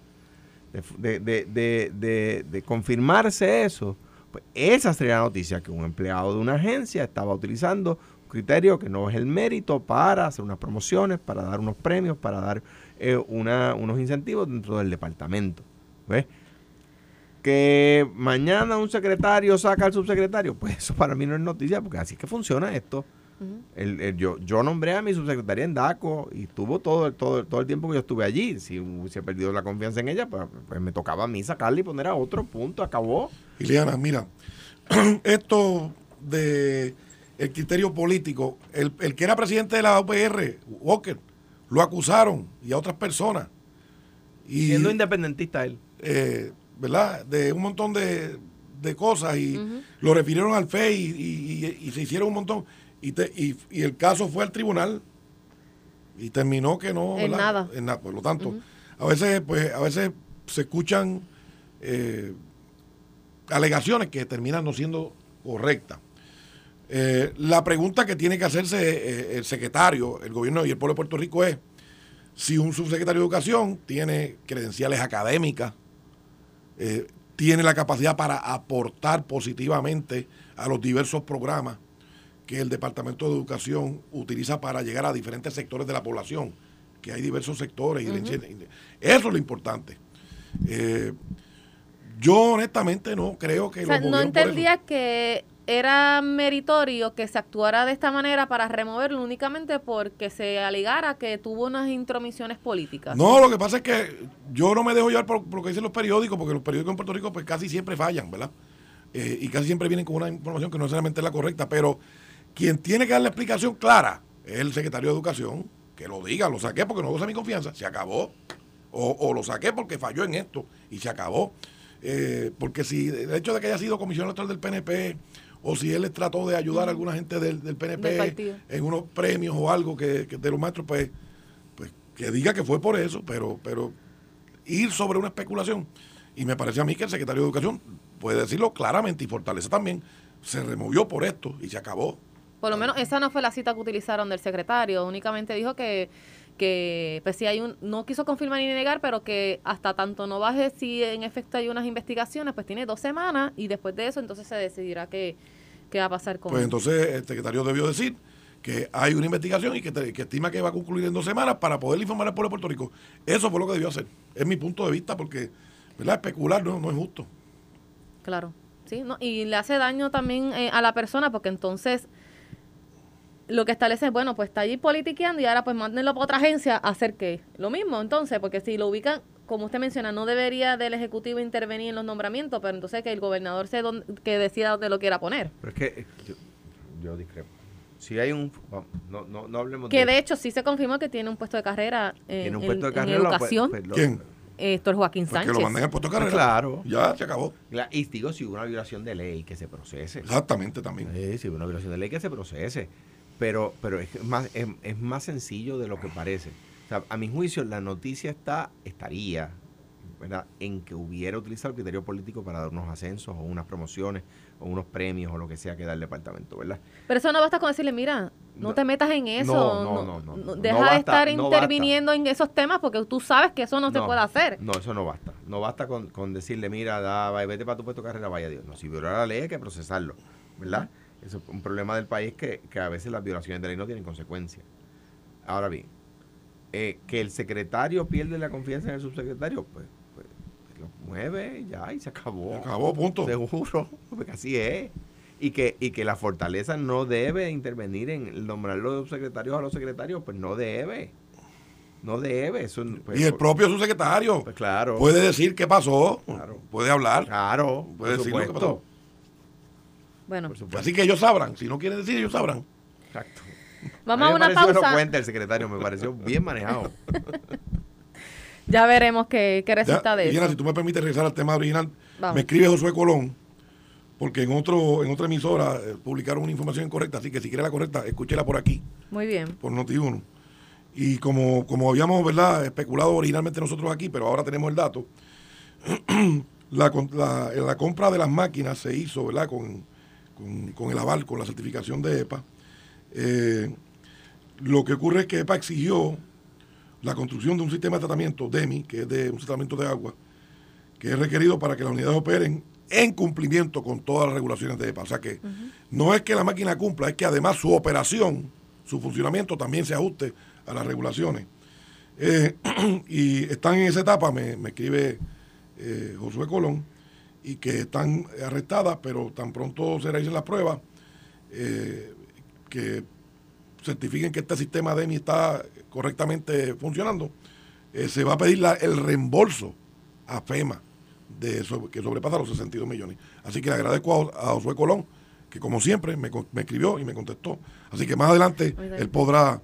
de, 0.72 0.82
fu- 0.82 0.96
de- 0.98 1.20
de- 1.20 1.46
de- 1.46 1.92
de- 1.94 2.46
de 2.50 2.62
confirmarse 2.62 3.64
eso, 3.66 3.98
pues 4.32 4.44
esa 4.56 4.94
sería 4.94 5.18
la 5.18 5.24
noticia, 5.26 5.62
que 5.62 5.70
un 5.70 5.84
empleado 5.84 6.34
de 6.34 6.40
una 6.40 6.54
agencia 6.56 7.04
estaba 7.04 7.34
utilizando 7.34 8.00
un 8.24 8.30
criterio 8.30 8.80
que 8.80 8.88
no 8.88 9.10
es 9.10 9.16
el 9.18 9.26
mérito 9.26 9.82
para 9.82 10.28
hacer 10.28 10.46
unas 10.46 10.58
promociones, 10.58 11.20
para 11.20 11.44
dar 11.44 11.60
unos 11.60 11.76
premios, 11.76 12.16
para 12.16 12.40
dar 12.40 12.64
eh, 12.98 13.18
una- 13.28 13.76
unos 13.76 14.00
incentivos 14.00 14.48
dentro 14.48 14.78
del 14.78 14.90
departamento. 14.90 15.62
¿Ves? 16.08 16.26
Que 17.42 18.08
mañana 18.16 18.78
un 18.78 18.90
secretario 18.90 19.58
saca 19.58 19.88
al 19.88 19.94
subsecretario, 19.94 20.54
pues 20.54 20.78
eso 20.78 20.94
para 20.94 21.16
mí 21.16 21.26
no 21.26 21.34
es 21.36 21.42
noticia, 21.42 21.82
porque 21.82 21.98
así 21.98 22.14
es 22.14 22.20
que 22.20 22.28
funciona 22.28 22.74
esto. 22.76 23.04
El- 23.76 24.00
el- 24.02 24.18
yo, 24.18 24.38
yo 24.40 24.62
nombré 24.64 24.94
a 24.96 25.02
mi 25.02 25.14
subsecretaria 25.14 25.66
en 25.66 25.74
DACO 25.74 26.30
y 26.34 26.44
estuvo 26.44 26.80
todo, 26.80 27.12
todo, 27.14 27.46
todo 27.46 27.62
el 27.62 27.68
tiempo 27.68 27.88
que 27.88 27.96
yo 27.96 28.00
estuve 28.02 28.24
allí. 28.26 28.60
Si 28.60 28.80
hubiese 28.80 29.24
perdido 29.24 29.52
la 29.52 29.64
confianza 29.64 30.00
en 30.00 30.10
ella, 30.10 30.28
pues, 30.28 30.44
pues 30.68 30.80
me 30.80 30.92
tocaba 30.92 31.24
a 31.24 31.28
mí 31.28 31.42
sacarla 31.44 31.80
y 31.80 31.84
poner 31.84 32.08
a 32.08 32.16
otro 32.16 32.44
punto, 32.46 32.84
acabó. 32.84 33.32
Ileana, 33.60 33.98
mira, 33.98 34.28
esto 35.24 35.94
de 36.22 36.94
el 37.38 37.52
criterio 37.52 37.94
político, 37.94 38.58
el, 38.74 38.92
el 39.00 39.16
que 39.16 39.24
era 39.24 39.36
presidente 39.36 39.76
de 39.76 39.82
la 39.82 40.00
UPR, 40.00 40.60
Walker, 40.80 41.18
lo 41.70 41.82
acusaron 41.82 42.48
y 42.64 42.72
a 42.74 42.78
otras 42.78 42.96
personas. 42.96 43.48
Y, 44.48 44.68
Siendo 44.68 44.92
independentista 44.92 45.66
él. 45.66 45.78
eh, 46.00 46.52
¿verdad? 46.80 47.26
De 47.26 47.54
un 47.54 47.62
montón 47.62 47.94
de, 47.94 48.38
de 48.82 48.96
cosas 48.96 49.38
y 49.38 49.60
lo 50.02 50.14
refirieron 50.14 50.54
al 50.54 50.68
FEI 50.68 50.96
y, 50.96 51.66
y- 51.66 51.78
y 51.88 51.92
se 51.92 52.02
hicieron 52.02 52.28
un 52.28 52.34
montón. 52.36 52.66
Y, 53.02 53.14
te- 53.14 53.32
y, 53.36 53.58
y 53.70 53.82
el 53.82 53.98
caso 53.98 54.28
fue 54.28 54.44
al 54.44 54.52
tribunal 54.52 55.02
y 56.18 56.30
terminó 56.30 56.78
que 56.78 56.94
no. 56.94 57.18
En 57.18 57.32
nada. 57.32 57.68
En 57.74 57.86
nada. 57.86 58.00
Por 58.00 58.14
lo 58.14 58.22
tanto, 58.22 58.56
a 59.00 59.06
veces, 59.06 59.42
pues, 59.42 59.74
a 59.74 59.80
veces 59.80 60.12
se 60.46 60.62
escuchan 60.62 61.22
eh, 61.82 62.34
alegaciones 63.50 64.10
que 64.10 64.26
terminan 64.26 64.64
no 64.64 64.74
siendo 64.74 65.14
correctas. 65.44 66.00
Eh, 66.90 67.34
la 67.38 67.64
pregunta 67.64 68.06
que 68.06 68.16
tiene 68.16 68.38
que 68.38 68.44
hacerse 68.46 68.78
eh, 69.34 69.38
el 69.38 69.46
secretario, 69.46 70.22
el 70.24 70.34
gobierno 70.34 70.66
y 70.66 70.72
el 70.72 70.78
pueblo 70.78 70.94
de 70.94 70.98
Puerto 70.98 71.18
Rico 71.18 71.44
es 71.44 71.58
si 72.36 72.58
un 72.58 72.74
subsecretario 72.74 73.20
de 73.22 73.26
Educación 73.26 73.78
tiene 73.86 74.38
credenciales 74.46 75.00
académicas, 75.00 75.74
eh, 76.78 77.08
tiene 77.36 77.64
la 77.64 77.74
capacidad 77.74 78.16
para 78.16 78.38
aportar 78.38 79.26
positivamente 79.26 80.28
a 80.56 80.68
los 80.68 80.80
diversos 80.82 81.24
programas 81.24 81.78
que 82.52 82.60
el 82.60 82.68
Departamento 82.68 83.30
de 83.30 83.36
Educación 83.36 84.02
utiliza 84.12 84.60
para 84.60 84.82
llegar 84.82 85.06
a 85.06 85.14
diferentes 85.14 85.54
sectores 85.54 85.88
de 85.88 85.94
la 85.94 86.04
población, 86.04 86.54
que 87.02 87.14
hay 87.14 87.22
diversos 87.22 87.58
sectores. 87.58 88.04
y 88.04 88.08
de- 88.08 88.68
Eso 89.00 89.18
es 89.30 89.34
lo 89.34 89.38
importante. 89.38 89.98
Eh, 90.68 91.14
yo 92.20 92.36
honestamente 92.38 93.16
no 93.16 93.38
creo 93.40 93.72
que 93.72 93.84
O 93.84 93.86
sea, 93.86 94.02
no 94.02 94.20
entendía 94.20 94.76
que 94.86 95.46
era 95.66 96.22
meritorio 96.22 97.16
que 97.16 97.26
se 97.26 97.38
actuara 97.38 97.86
de 97.86 97.94
esta 97.94 98.12
manera 98.12 98.50
para 98.50 98.68
removerlo 98.68 99.24
únicamente 99.24 99.80
porque 99.80 100.30
se 100.30 100.60
alegara 100.60 101.18
que 101.18 101.38
tuvo 101.38 101.68
unas 101.68 101.88
intromisiones 101.88 102.58
políticas. 102.58 103.16
No, 103.16 103.40
lo 103.40 103.50
que 103.50 103.58
pasa 103.58 103.78
es 103.78 103.84
que 103.84 104.28
yo 104.52 104.76
no 104.76 104.84
me 104.84 104.94
dejo 104.94 105.08
llevar 105.08 105.26
por, 105.26 105.42
por 105.46 105.60
lo 105.60 105.64
que 105.64 105.70
dicen 105.70 105.84
los 105.84 105.94
periódicos, 105.94 106.38
porque 106.38 106.54
los 106.54 106.64
periódicos 106.64 106.92
en 106.92 106.98
Puerto 106.98 107.14
Rico 107.14 107.32
pues 107.32 107.46
casi 107.46 107.70
siempre 107.70 107.96
fallan, 107.96 108.30
¿verdad? 108.30 108.52
Eh, 109.14 109.38
y 109.40 109.48
casi 109.48 109.68
siempre 109.68 109.88
vienen 109.88 110.06
con 110.06 110.18
una 110.18 110.28
información 110.28 110.70
que 110.70 110.78
no 110.78 110.84
necesariamente 110.84 111.22
es 111.22 111.24
la 111.24 111.32
correcta, 111.32 111.70
pero 111.70 111.98
quien 112.54 112.78
tiene 112.78 113.06
que 113.06 113.14
dar 113.14 113.22
la 113.22 113.30
explicación 113.30 113.76
clara 113.76 114.22
es 114.46 114.60
el 114.60 114.74
secretario 114.74 115.10
de 115.10 115.16
Educación, 115.16 115.70
que 115.96 116.08
lo 116.08 116.24
diga, 116.24 116.50
lo 116.50 116.60
saqué 116.60 116.86
porque 116.86 117.04
no 117.04 117.10
goza 117.10 117.26
mi 117.26 117.34
confianza, 117.34 117.74
se 117.74 117.86
acabó. 117.86 118.32
O, 118.94 119.16
o 119.20 119.34
lo 119.34 119.42
saqué 119.42 119.72
porque 119.72 119.98
falló 119.98 120.26
en 120.26 120.34
esto 120.34 120.66
y 120.90 121.00
se 121.00 121.08
acabó. 121.08 121.54
Eh, 122.02 122.52
porque 122.58 122.84
si 122.84 123.10
el 123.10 123.34
hecho 123.34 123.54
de 123.54 123.62
que 123.62 123.68
haya 123.68 123.78
sido 123.78 123.98
comisionado 123.98 124.32
electoral 124.32 124.50
del 124.50 124.60
PNP 124.60 125.18
o 125.64 125.76
si 125.76 125.94
él 125.94 126.10
trató 126.12 126.48
de 126.48 126.56
ayudar 126.56 126.88
a 126.88 126.92
alguna 126.92 127.14
gente 127.14 127.40
del, 127.40 127.62
del 127.62 127.76
PNP 127.76 128.32
Del 128.32 128.62
en 128.68 128.84
unos 128.84 129.04
premios 129.14 129.56
o 129.58 129.70
algo 129.70 129.96
que, 129.96 130.26
que 130.26 130.38
de 130.38 130.50
los 130.50 130.60
maestros, 130.60 130.86
pues, 130.88 131.10
pues 131.76 131.92
que 132.16 132.32
diga 132.32 132.54
que 132.54 132.64
fue 132.64 132.82
por 132.82 133.00
eso, 133.00 133.22
pero, 133.26 133.60
pero 133.64 133.94
ir 134.66 134.92
sobre 134.92 135.20
una 135.20 135.28
especulación. 135.28 135.88
Y 136.36 136.46
me 136.46 136.56
parece 136.56 136.82
a 136.82 136.86
mí 136.86 136.96
que 136.96 137.04
el 137.04 137.10
secretario 137.10 137.44
de 137.44 137.48
Educación 137.48 137.80
puede 138.20 138.42
decirlo 138.42 138.74
claramente 138.74 139.24
y 139.24 139.28
Fortaleza 139.28 139.70
también 139.70 140.02
se 140.42 140.64
removió 140.64 141.08
por 141.08 141.24
esto 141.24 141.56
y 141.62 141.70
se 141.70 141.78
acabó. 141.78 142.18
Por 142.62 142.70
lo 142.72 142.78
menos 142.78 142.96
esa 142.98 143.20
no 143.20 143.30
fue 143.30 143.42
la 143.42 143.52
cita 143.52 143.74
que 143.74 143.80
utilizaron 143.82 144.30
del 144.30 144.40
secretario, 144.40 145.06
únicamente 145.06 145.54
dijo 145.54 145.76
que 145.76 146.10
que 146.58 147.22
pues 147.24 147.38
si 147.38 147.48
hay 147.48 147.60
un 147.60 147.76
no 147.82 148.06
quiso 148.06 148.24
confirmar 148.24 148.60
ni 148.60 148.68
negar, 148.68 149.02
pero 149.02 149.24
que 149.24 149.62
hasta 149.64 149.96
tanto 149.96 150.28
no 150.28 150.40
baje 150.40 150.70
si 150.70 151.04
en 151.04 151.24
efecto 151.24 151.58
hay 151.58 151.70
unas 151.70 151.86
investigaciones, 151.88 152.54
pues 152.54 152.68
tiene 152.68 152.86
dos 152.86 153.00
semanas 153.00 153.52
y 153.56 153.68
después 153.68 153.96
de 153.96 154.06
eso 154.06 154.20
entonces 154.20 154.48
se 154.48 154.54
decidirá 154.56 155.08
qué, 155.08 155.36
qué 155.90 155.98
va 156.00 156.06
a 156.06 156.10
pasar 156.10 156.38
con 156.40 156.52
Pues 156.52 156.64
entonces 156.64 157.16
el 157.16 157.26
secretario 157.26 157.64
debió 157.64 157.88
decir 157.88 158.16
que 158.62 158.90
hay 158.94 159.16
una 159.16 159.26
investigación 159.26 159.76
y 159.76 159.82
que, 159.82 159.92
te- 159.92 160.14
que 160.14 160.22
estima 160.22 160.52
que 160.52 160.62
va 160.62 160.70
a 160.70 160.72
concluir 160.72 161.06
en 161.06 161.14
dos 161.14 161.26
semanas 161.26 161.56
para 161.56 161.80
poder 161.80 162.00
informar 162.00 162.28
al 162.28 162.36
pueblo 162.36 162.50
de 162.50 162.52
Puerto 162.52 162.68
Rico. 162.68 162.92
Eso 163.26 163.50
fue 163.50 163.60
lo 163.60 163.66
que 163.66 163.74
debió 163.74 163.88
hacer. 163.88 164.06
Es 164.36 164.46
mi 164.46 164.56
punto 164.56 164.86
de 164.86 164.92
vista 164.92 165.18
porque 165.18 165.50
¿verdad? 165.98 166.16
especular 166.16 166.64
no, 166.64 166.80
no 166.80 166.92
es 166.92 166.96
justo. 166.96 167.26
Claro, 168.22 168.54
sí, 168.86 169.02
¿no? 169.04 169.18
y 169.20 169.46
le 169.46 169.56
hace 169.56 169.78
daño 169.80 170.12
también 170.12 170.54
eh, 170.54 170.70
a 170.72 170.82
la 170.82 170.94
persona 170.94 171.32
porque 171.32 171.50
entonces 171.50 172.08
lo 173.52 173.66
que 173.66 173.72
establece 173.72 174.06
es, 174.08 174.12
bueno, 174.12 174.36
pues 174.36 174.50
está 174.50 174.62
allí 174.62 174.78
politiqueando 174.78 175.42
y 175.42 175.46
ahora 175.46 175.64
pues 175.64 175.76
mándenlo 175.76 176.14
para 176.14 176.24
otra 176.24 176.38
agencia 176.38 176.76
a 176.78 176.90
hacer 176.90 177.16
qué. 177.16 177.42
Lo 177.58 177.70
mismo, 177.70 178.00
entonces, 178.02 178.40
porque 178.40 178.62
si 178.62 178.78
lo 178.78 178.88
ubican, 178.88 179.22
como 179.46 179.66
usted 179.66 179.80
menciona, 179.80 180.12
no 180.12 180.26
debería 180.26 180.78
del 180.78 180.94
Ejecutivo 180.94 181.40
intervenir 181.40 181.90
en 181.90 181.96
los 181.96 182.06
nombramientos, 182.06 182.60
pero 182.62 182.74
entonces 182.76 183.04
que 183.04 183.12
el 183.12 183.20
gobernador 183.20 183.68
se 183.68 183.82
don- 183.82 184.04
que 184.24 184.38
decida 184.38 184.70
dónde 184.72 184.88
lo 184.90 185.00
quiera 185.00 185.20
poner. 185.20 185.50
Pero 185.62 185.74
es 185.74 185.78
que 185.78 185.86
eh, 186.02 186.06
yo, 186.28 186.36
yo 187.04 187.18
discrepo. 187.18 187.50
Si 188.00 188.18
hay 188.18 188.32
un... 188.32 188.52
vamos, 188.72 188.88
No, 189.10 189.26
no, 189.28 189.48
no 189.48 189.60
hablemos 189.60 189.90
Que 189.90 190.00
de... 190.00 190.06
de 190.14 190.18
hecho 190.18 190.36
sí 190.36 190.50
se 190.52 190.64
confirmó 190.64 190.98
que 190.98 191.08
tiene 191.10 191.30
un 191.30 191.38
puesto 191.38 191.56
de 191.58 191.62
carrera 191.64 192.16
eh, 192.28 192.44
Tiene 192.44 192.58
un 192.58 192.64
en, 192.64 192.68
puesto 192.68 192.86
de 192.86 192.90
en 192.90 192.96
carrera. 192.96 193.20
pues, 193.20 193.32
educación, 193.52 193.70
pues, 193.70 193.88
lo- 193.88 193.96
¿Quién? 193.96 194.22
Héctor 194.58 194.96
Joaquín 194.96 195.24
Pues 195.24 195.30
que 195.32 195.36
Sánchez. 195.38 195.54
lo 195.56 195.62
manden 195.62 195.84
al 195.84 195.90
puesto 195.90 196.08
de 196.08 196.14
carrera. 196.14 196.32
Claro. 196.32 196.84
Ya 196.86 197.16
se 197.18 197.24
acabó. 197.24 197.54
Y 197.92 198.04
digo, 198.06 198.32
si 198.32 198.46
hubo 198.46 198.54
una 198.54 198.66
violación 198.66 199.04
de 199.04 199.16
ley, 199.16 199.44
que 199.44 199.56
se 199.56 199.68
procese. 199.68 200.20
Exactamente 200.20 200.82
también. 200.84 201.10
Sí, 201.14 201.38
si 201.40 201.50
hubo 201.50 201.56
una 201.56 201.66
violación 201.66 201.92
de 201.92 201.98
ley, 201.98 202.10
que 202.10 202.20
se 202.20 202.30
procese. 202.30 202.88
Pero, 203.42 203.74
pero 203.82 204.00
es, 204.00 204.24
más, 204.24 204.56
es, 204.56 204.68
es 204.84 205.00
más 205.00 205.24
sencillo 205.24 205.80
de 205.80 205.88
lo 205.88 206.00
que 206.00 206.10
parece. 206.10 206.50
O 206.86 206.90
sea, 206.90 207.04
a 207.10 207.18
mi 207.18 207.28
juicio, 207.28 207.64
la 207.64 207.82
noticia 207.82 208.30
está 208.30 208.70
estaría 208.86 209.50
¿verdad? 210.20 210.46
en 210.60 210.82
que 210.82 210.94
hubiera 210.94 211.40
utilizado 211.40 211.70
el 211.70 211.76
criterio 211.78 212.04
político 212.06 212.44
para 212.44 212.60
dar 212.60 212.70
unos 212.70 212.88
ascensos 212.88 213.36
o 213.36 213.40
unas 213.42 213.66
promociones 213.66 214.22
o 214.60 214.66
unos 214.66 214.86
premios 214.86 215.34
o 215.34 215.40
lo 215.40 215.48
que 215.48 215.58
sea 215.58 215.76
que 215.76 215.86
da 215.86 215.94
el 215.94 216.00
departamento, 216.00 216.56
¿verdad? 216.56 216.80
Pero 217.08 217.18
eso 217.18 217.32
no 217.32 217.40
basta 217.40 217.58
con 217.58 217.70
decirle, 217.70 217.92
mira, 217.92 218.32
no, 218.56 218.68
No. 218.70 218.74
te 218.76 218.84
metas 218.84 219.10
en 219.10 219.28
eso. 219.28 219.56
No, 219.56 220.04
no, 220.06 220.22
no, 220.22 220.38
no, 220.38 220.56
deja 220.56 220.92
de 220.92 221.00
estar 221.00 221.28
interviniendo 221.28 222.14
en 222.14 222.28
esos 222.28 222.54
temas 222.54 222.78
porque 222.78 223.04
tú 223.06 223.20
sabes 223.20 223.54
que 223.54 223.64
eso 223.64 223.80
no, 223.80 223.92
se 223.92 224.04
puede 224.04 224.20
hacer. 224.20 224.62
No, 224.62 224.74
eso 224.74 224.94
no 224.94 225.04
basta. 225.04 225.34
No 225.48 225.62
basta 225.62 225.88
con, 225.88 226.12
con 226.12 226.32
decirle, 226.32 226.70
mira, 226.70 227.02
da, 227.02 227.32
vete 227.48 227.66
para 227.66 227.78
tu 227.78 227.84
puesto 227.84 228.04
de 228.04 228.08
carrera, 228.10 228.28
vaya 228.28 228.50
Dios. 228.50 228.64
No, 228.66 228.76
si 228.76 228.88
viola 228.88 229.14
la 229.14 229.26
ley 229.26 229.42
hay 229.42 229.50
que 229.50 229.58
procesarlo, 229.58 230.14
¿verdad? 230.60 230.92
Es 231.26 231.36
un 231.48 231.62
problema 231.62 231.96
del 231.96 232.08
país 232.08 232.34
que, 232.34 232.62
que 232.70 232.80
a 232.80 232.90
veces 232.90 233.12
las 233.12 233.24
violaciones 233.24 233.62
de 233.62 233.68
ley 233.70 233.78
no 233.78 233.86
tienen 233.86 234.04
consecuencias. 234.04 234.66
Ahora 235.46 235.70
bien, 235.70 235.86
eh, 236.74 237.00
que 237.08 237.22
el 237.22 237.32
secretario 237.32 238.08
pierde 238.08 238.38
la 238.38 238.50
confianza 238.50 238.90
en 238.90 238.96
el 238.96 239.02
subsecretario, 239.02 239.64
pues, 239.64 239.86
pues, 240.16 240.26
pues 240.68 240.80
lo 240.80 240.88
mueve 241.06 241.66
ya 241.70 241.94
y 241.94 242.00
se 242.00 242.10
acabó. 242.10 242.54
Se 242.54 242.60
acabó, 242.60 242.94
punto. 242.94 243.26
Seguro, 243.26 243.90
porque 244.10 244.32
así 244.32 244.56
es. 244.58 244.90
Y 245.40 245.52
que, 245.52 245.76
y 245.80 245.90
que 245.92 246.06
la 246.06 246.16
fortaleza 246.16 246.78
no 246.78 247.06
debe 247.06 247.50
intervenir 247.50 248.12
en 248.12 248.46
nombrar 248.46 248.78
los 248.78 249.10
subsecretarios 249.10 249.58
a 249.58 249.62
los 249.62 249.74
secretarios, 249.74 250.22
pues 250.24 250.38
no 250.38 250.56
debe. 250.56 251.12
No 252.04 252.20
debe. 252.20 252.64
Eso, 252.64 252.84
pues, 253.06 253.20
y 253.20 253.24
el 253.24 253.34
propio 253.36 253.68
subsecretario 253.68 254.44
pues 254.44 254.56
claro. 254.56 254.98
puede 254.98 255.20
decir 255.22 255.54
qué 255.56 255.68
pasó, 255.68 256.22
Claro. 256.26 256.58
puede 256.72 256.90
hablar, 256.92 257.26
Claro. 257.26 257.88
puede 257.98 258.18
decir 258.18 258.32
lo 258.32 258.40
que 258.40 258.54
pasó. 258.54 258.82
Bueno. 260.32 260.50
Así 260.78 260.94
que 260.94 261.02
ellos 261.02 261.20
sabrán. 261.20 261.58
Si 261.58 261.66
no 261.68 261.78
quieren 261.78 261.98
decir, 262.00 262.18
ellos 262.18 262.32
sabrán. 262.32 262.64
Exacto. 263.08 263.42
vamos 264.06 264.30
a 264.32 264.34
una 264.36 264.54
pausa. 264.54 264.72
elocuente 264.80 265.18
el 265.18 265.26
secretario, 265.26 265.68
me 265.68 265.78
pareció 265.78 266.14
bien 266.14 266.42
manejado. 266.42 266.90
Ya 268.68 268.86
veremos 268.86 269.28
qué, 269.28 269.64
qué 269.66 269.72
Ya, 269.72 269.76
resulta 269.76 270.16
de 270.16 270.26
Liliana, 270.26 270.46
eso. 270.46 270.52
si 270.54 270.56
tú 270.58 270.64
me 270.64 270.74
permites 270.74 271.02
regresar 271.04 271.26
al 271.26 271.34
tema 271.34 271.54
original, 271.58 271.90
Vamos. 272.22 272.36
me 272.36 272.42
escribe 272.42 272.68
Josué 272.68 272.94
Colón, 272.94 273.36
porque 274.18 274.44
en 274.44 274.54
otro 274.54 275.04
en 275.04 275.12
otra 275.12 275.26
emisora 275.26 275.76
eh, 275.76 275.96
publicaron 276.02 276.44
una 276.44 276.54
información 276.54 276.86
incorrecta, 276.86 277.18
así 277.18 277.30
que 277.32 277.42
si 277.42 277.50
quiere 277.50 277.64
la 277.64 277.72
correcta, 277.72 278.06
escúchela 278.06 278.46
por 278.46 278.56
aquí, 278.56 278.82
Muy 279.10 279.28
bien. 279.28 279.50
por 279.60 279.74
Noti1. 279.74 280.22
Y 280.96 281.18
como, 281.18 281.66
como 281.68 281.90
habíamos 281.90 282.24
¿verdad? 282.24 282.64
especulado 282.64 283.14
originalmente 283.14 283.60
nosotros 283.60 283.92
aquí, 283.92 284.08
pero 284.08 284.28
ahora 284.28 284.46
tenemos 284.46 284.70
el 284.70 284.76
dato, 284.78 285.06
la, 286.72 286.92
la 287.54 287.76
compra 287.76 288.10
de 288.10 288.18
las 288.20 288.30
máquinas 288.30 288.78
se 288.78 288.96
hizo 288.96 289.26
¿verdad? 289.26 289.48
Con, 289.50 289.84
con, 290.42 290.72
con 290.72 290.92
el 290.92 290.98
aval, 290.98 291.26
con 291.26 291.40
la 291.40 291.46
certificación 291.46 292.02
de 292.02 292.22
EPA. 292.22 292.44
Eh, 293.14 293.74
lo 294.60 294.84
que 294.84 294.94
ocurre 294.94 295.22
es 295.22 295.26
que 295.28 295.40
EPA 295.40 295.56
exigió 295.56 296.18
la 297.02 297.16
construcción 297.16 297.58
de 297.58 297.64
un 297.64 297.72
sistema 297.72 297.98
de 297.98 298.02
tratamiento, 298.02 298.50
DEMI, 298.50 298.84
que 298.84 299.02
es 299.02 299.08
de 299.08 299.30
un 299.30 299.38
tratamiento 299.38 299.76
de 299.76 299.88
agua, 299.88 300.14
que 301.00 301.10
es 301.10 301.20
requerido 301.20 301.58
para 301.58 301.76
que 301.76 301.84
las 301.84 301.94
unidades 301.94 302.18
operen 302.18 302.64
en 302.90 303.14
cumplimiento 303.14 303.84
con 303.84 304.02
todas 304.02 304.28
las 304.28 304.36
regulaciones 304.36 304.78
de 304.78 304.90
EPA. 304.90 305.02
O 305.04 305.06
sea 305.06 305.20
que 305.20 305.40
no 305.90 306.14
es 306.14 306.22
que 306.22 306.36
la 306.36 306.44
máquina 306.44 306.78
cumpla, 306.78 307.10
es 307.10 307.16
que 307.16 307.26
además 307.26 307.58
su 307.58 307.74
operación, 307.74 308.52
su 308.86 309.00
funcionamiento 309.00 309.58
también 309.58 309.86
se 309.86 309.94
ajuste 309.94 310.34
a 310.66 310.74
las 310.74 310.86
regulaciones. 310.86 311.46
Eh, 312.18 312.56
y 313.08 313.44
están 313.46 313.76
en 313.76 313.88
esa 313.88 314.02
etapa, 314.02 314.32
me, 314.32 314.58
me 314.58 314.70
escribe 314.70 315.18
eh, 315.80 316.16
Josué 316.20 316.48
Colón, 316.48 316.86
y 317.44 317.56
que 317.56 317.80
están 317.82 318.26
arrestadas, 318.46 318.98
pero 319.02 319.32
tan 319.34 319.52
pronto 319.52 320.00
se 320.00 320.12
realicen 320.12 320.34
las 320.34 320.44
pruebas, 320.44 320.80
eh, 321.52 322.14
que 322.70 323.04
certifiquen 323.84 324.32
que 324.32 324.40
este 324.42 324.56
sistema 324.58 324.94
de 324.96 325.04
EMI 325.06 325.16
está 325.16 325.64
correctamente 325.90 326.76
funcionando, 326.76 327.32
eh, 327.94 328.08
se 328.08 328.24
va 328.24 328.34
a 328.34 328.38
pedir 328.38 328.60
la- 328.60 328.74
el 328.76 328.98
reembolso 328.98 329.74
a 330.28 330.42
FEMA 330.42 330.82
de 331.40 331.60
eso, 331.60 331.90
que 331.90 332.02
sobrepasa 332.02 332.38
los 332.38 332.50
62 332.50 332.88
millones. 332.88 333.18
Así 333.44 333.60
que 333.62 333.70
le 333.70 333.76
agradezco 333.76 334.32
a, 334.34 334.50
a 334.52 334.54
Josué 334.54 334.76
Colón, 334.76 335.06
que 335.50 335.60
como 335.60 335.82
siempre 335.82 336.16
me, 336.16 336.30
escribió 336.62 337.00
y 337.00 337.04
me 337.06 337.14
contestó. 337.14 337.60
Así 337.90 338.06
que 338.06 338.16
más 338.16 338.30
adelante 338.30 338.74
él 339.02 339.10
podrá, 339.10 339.62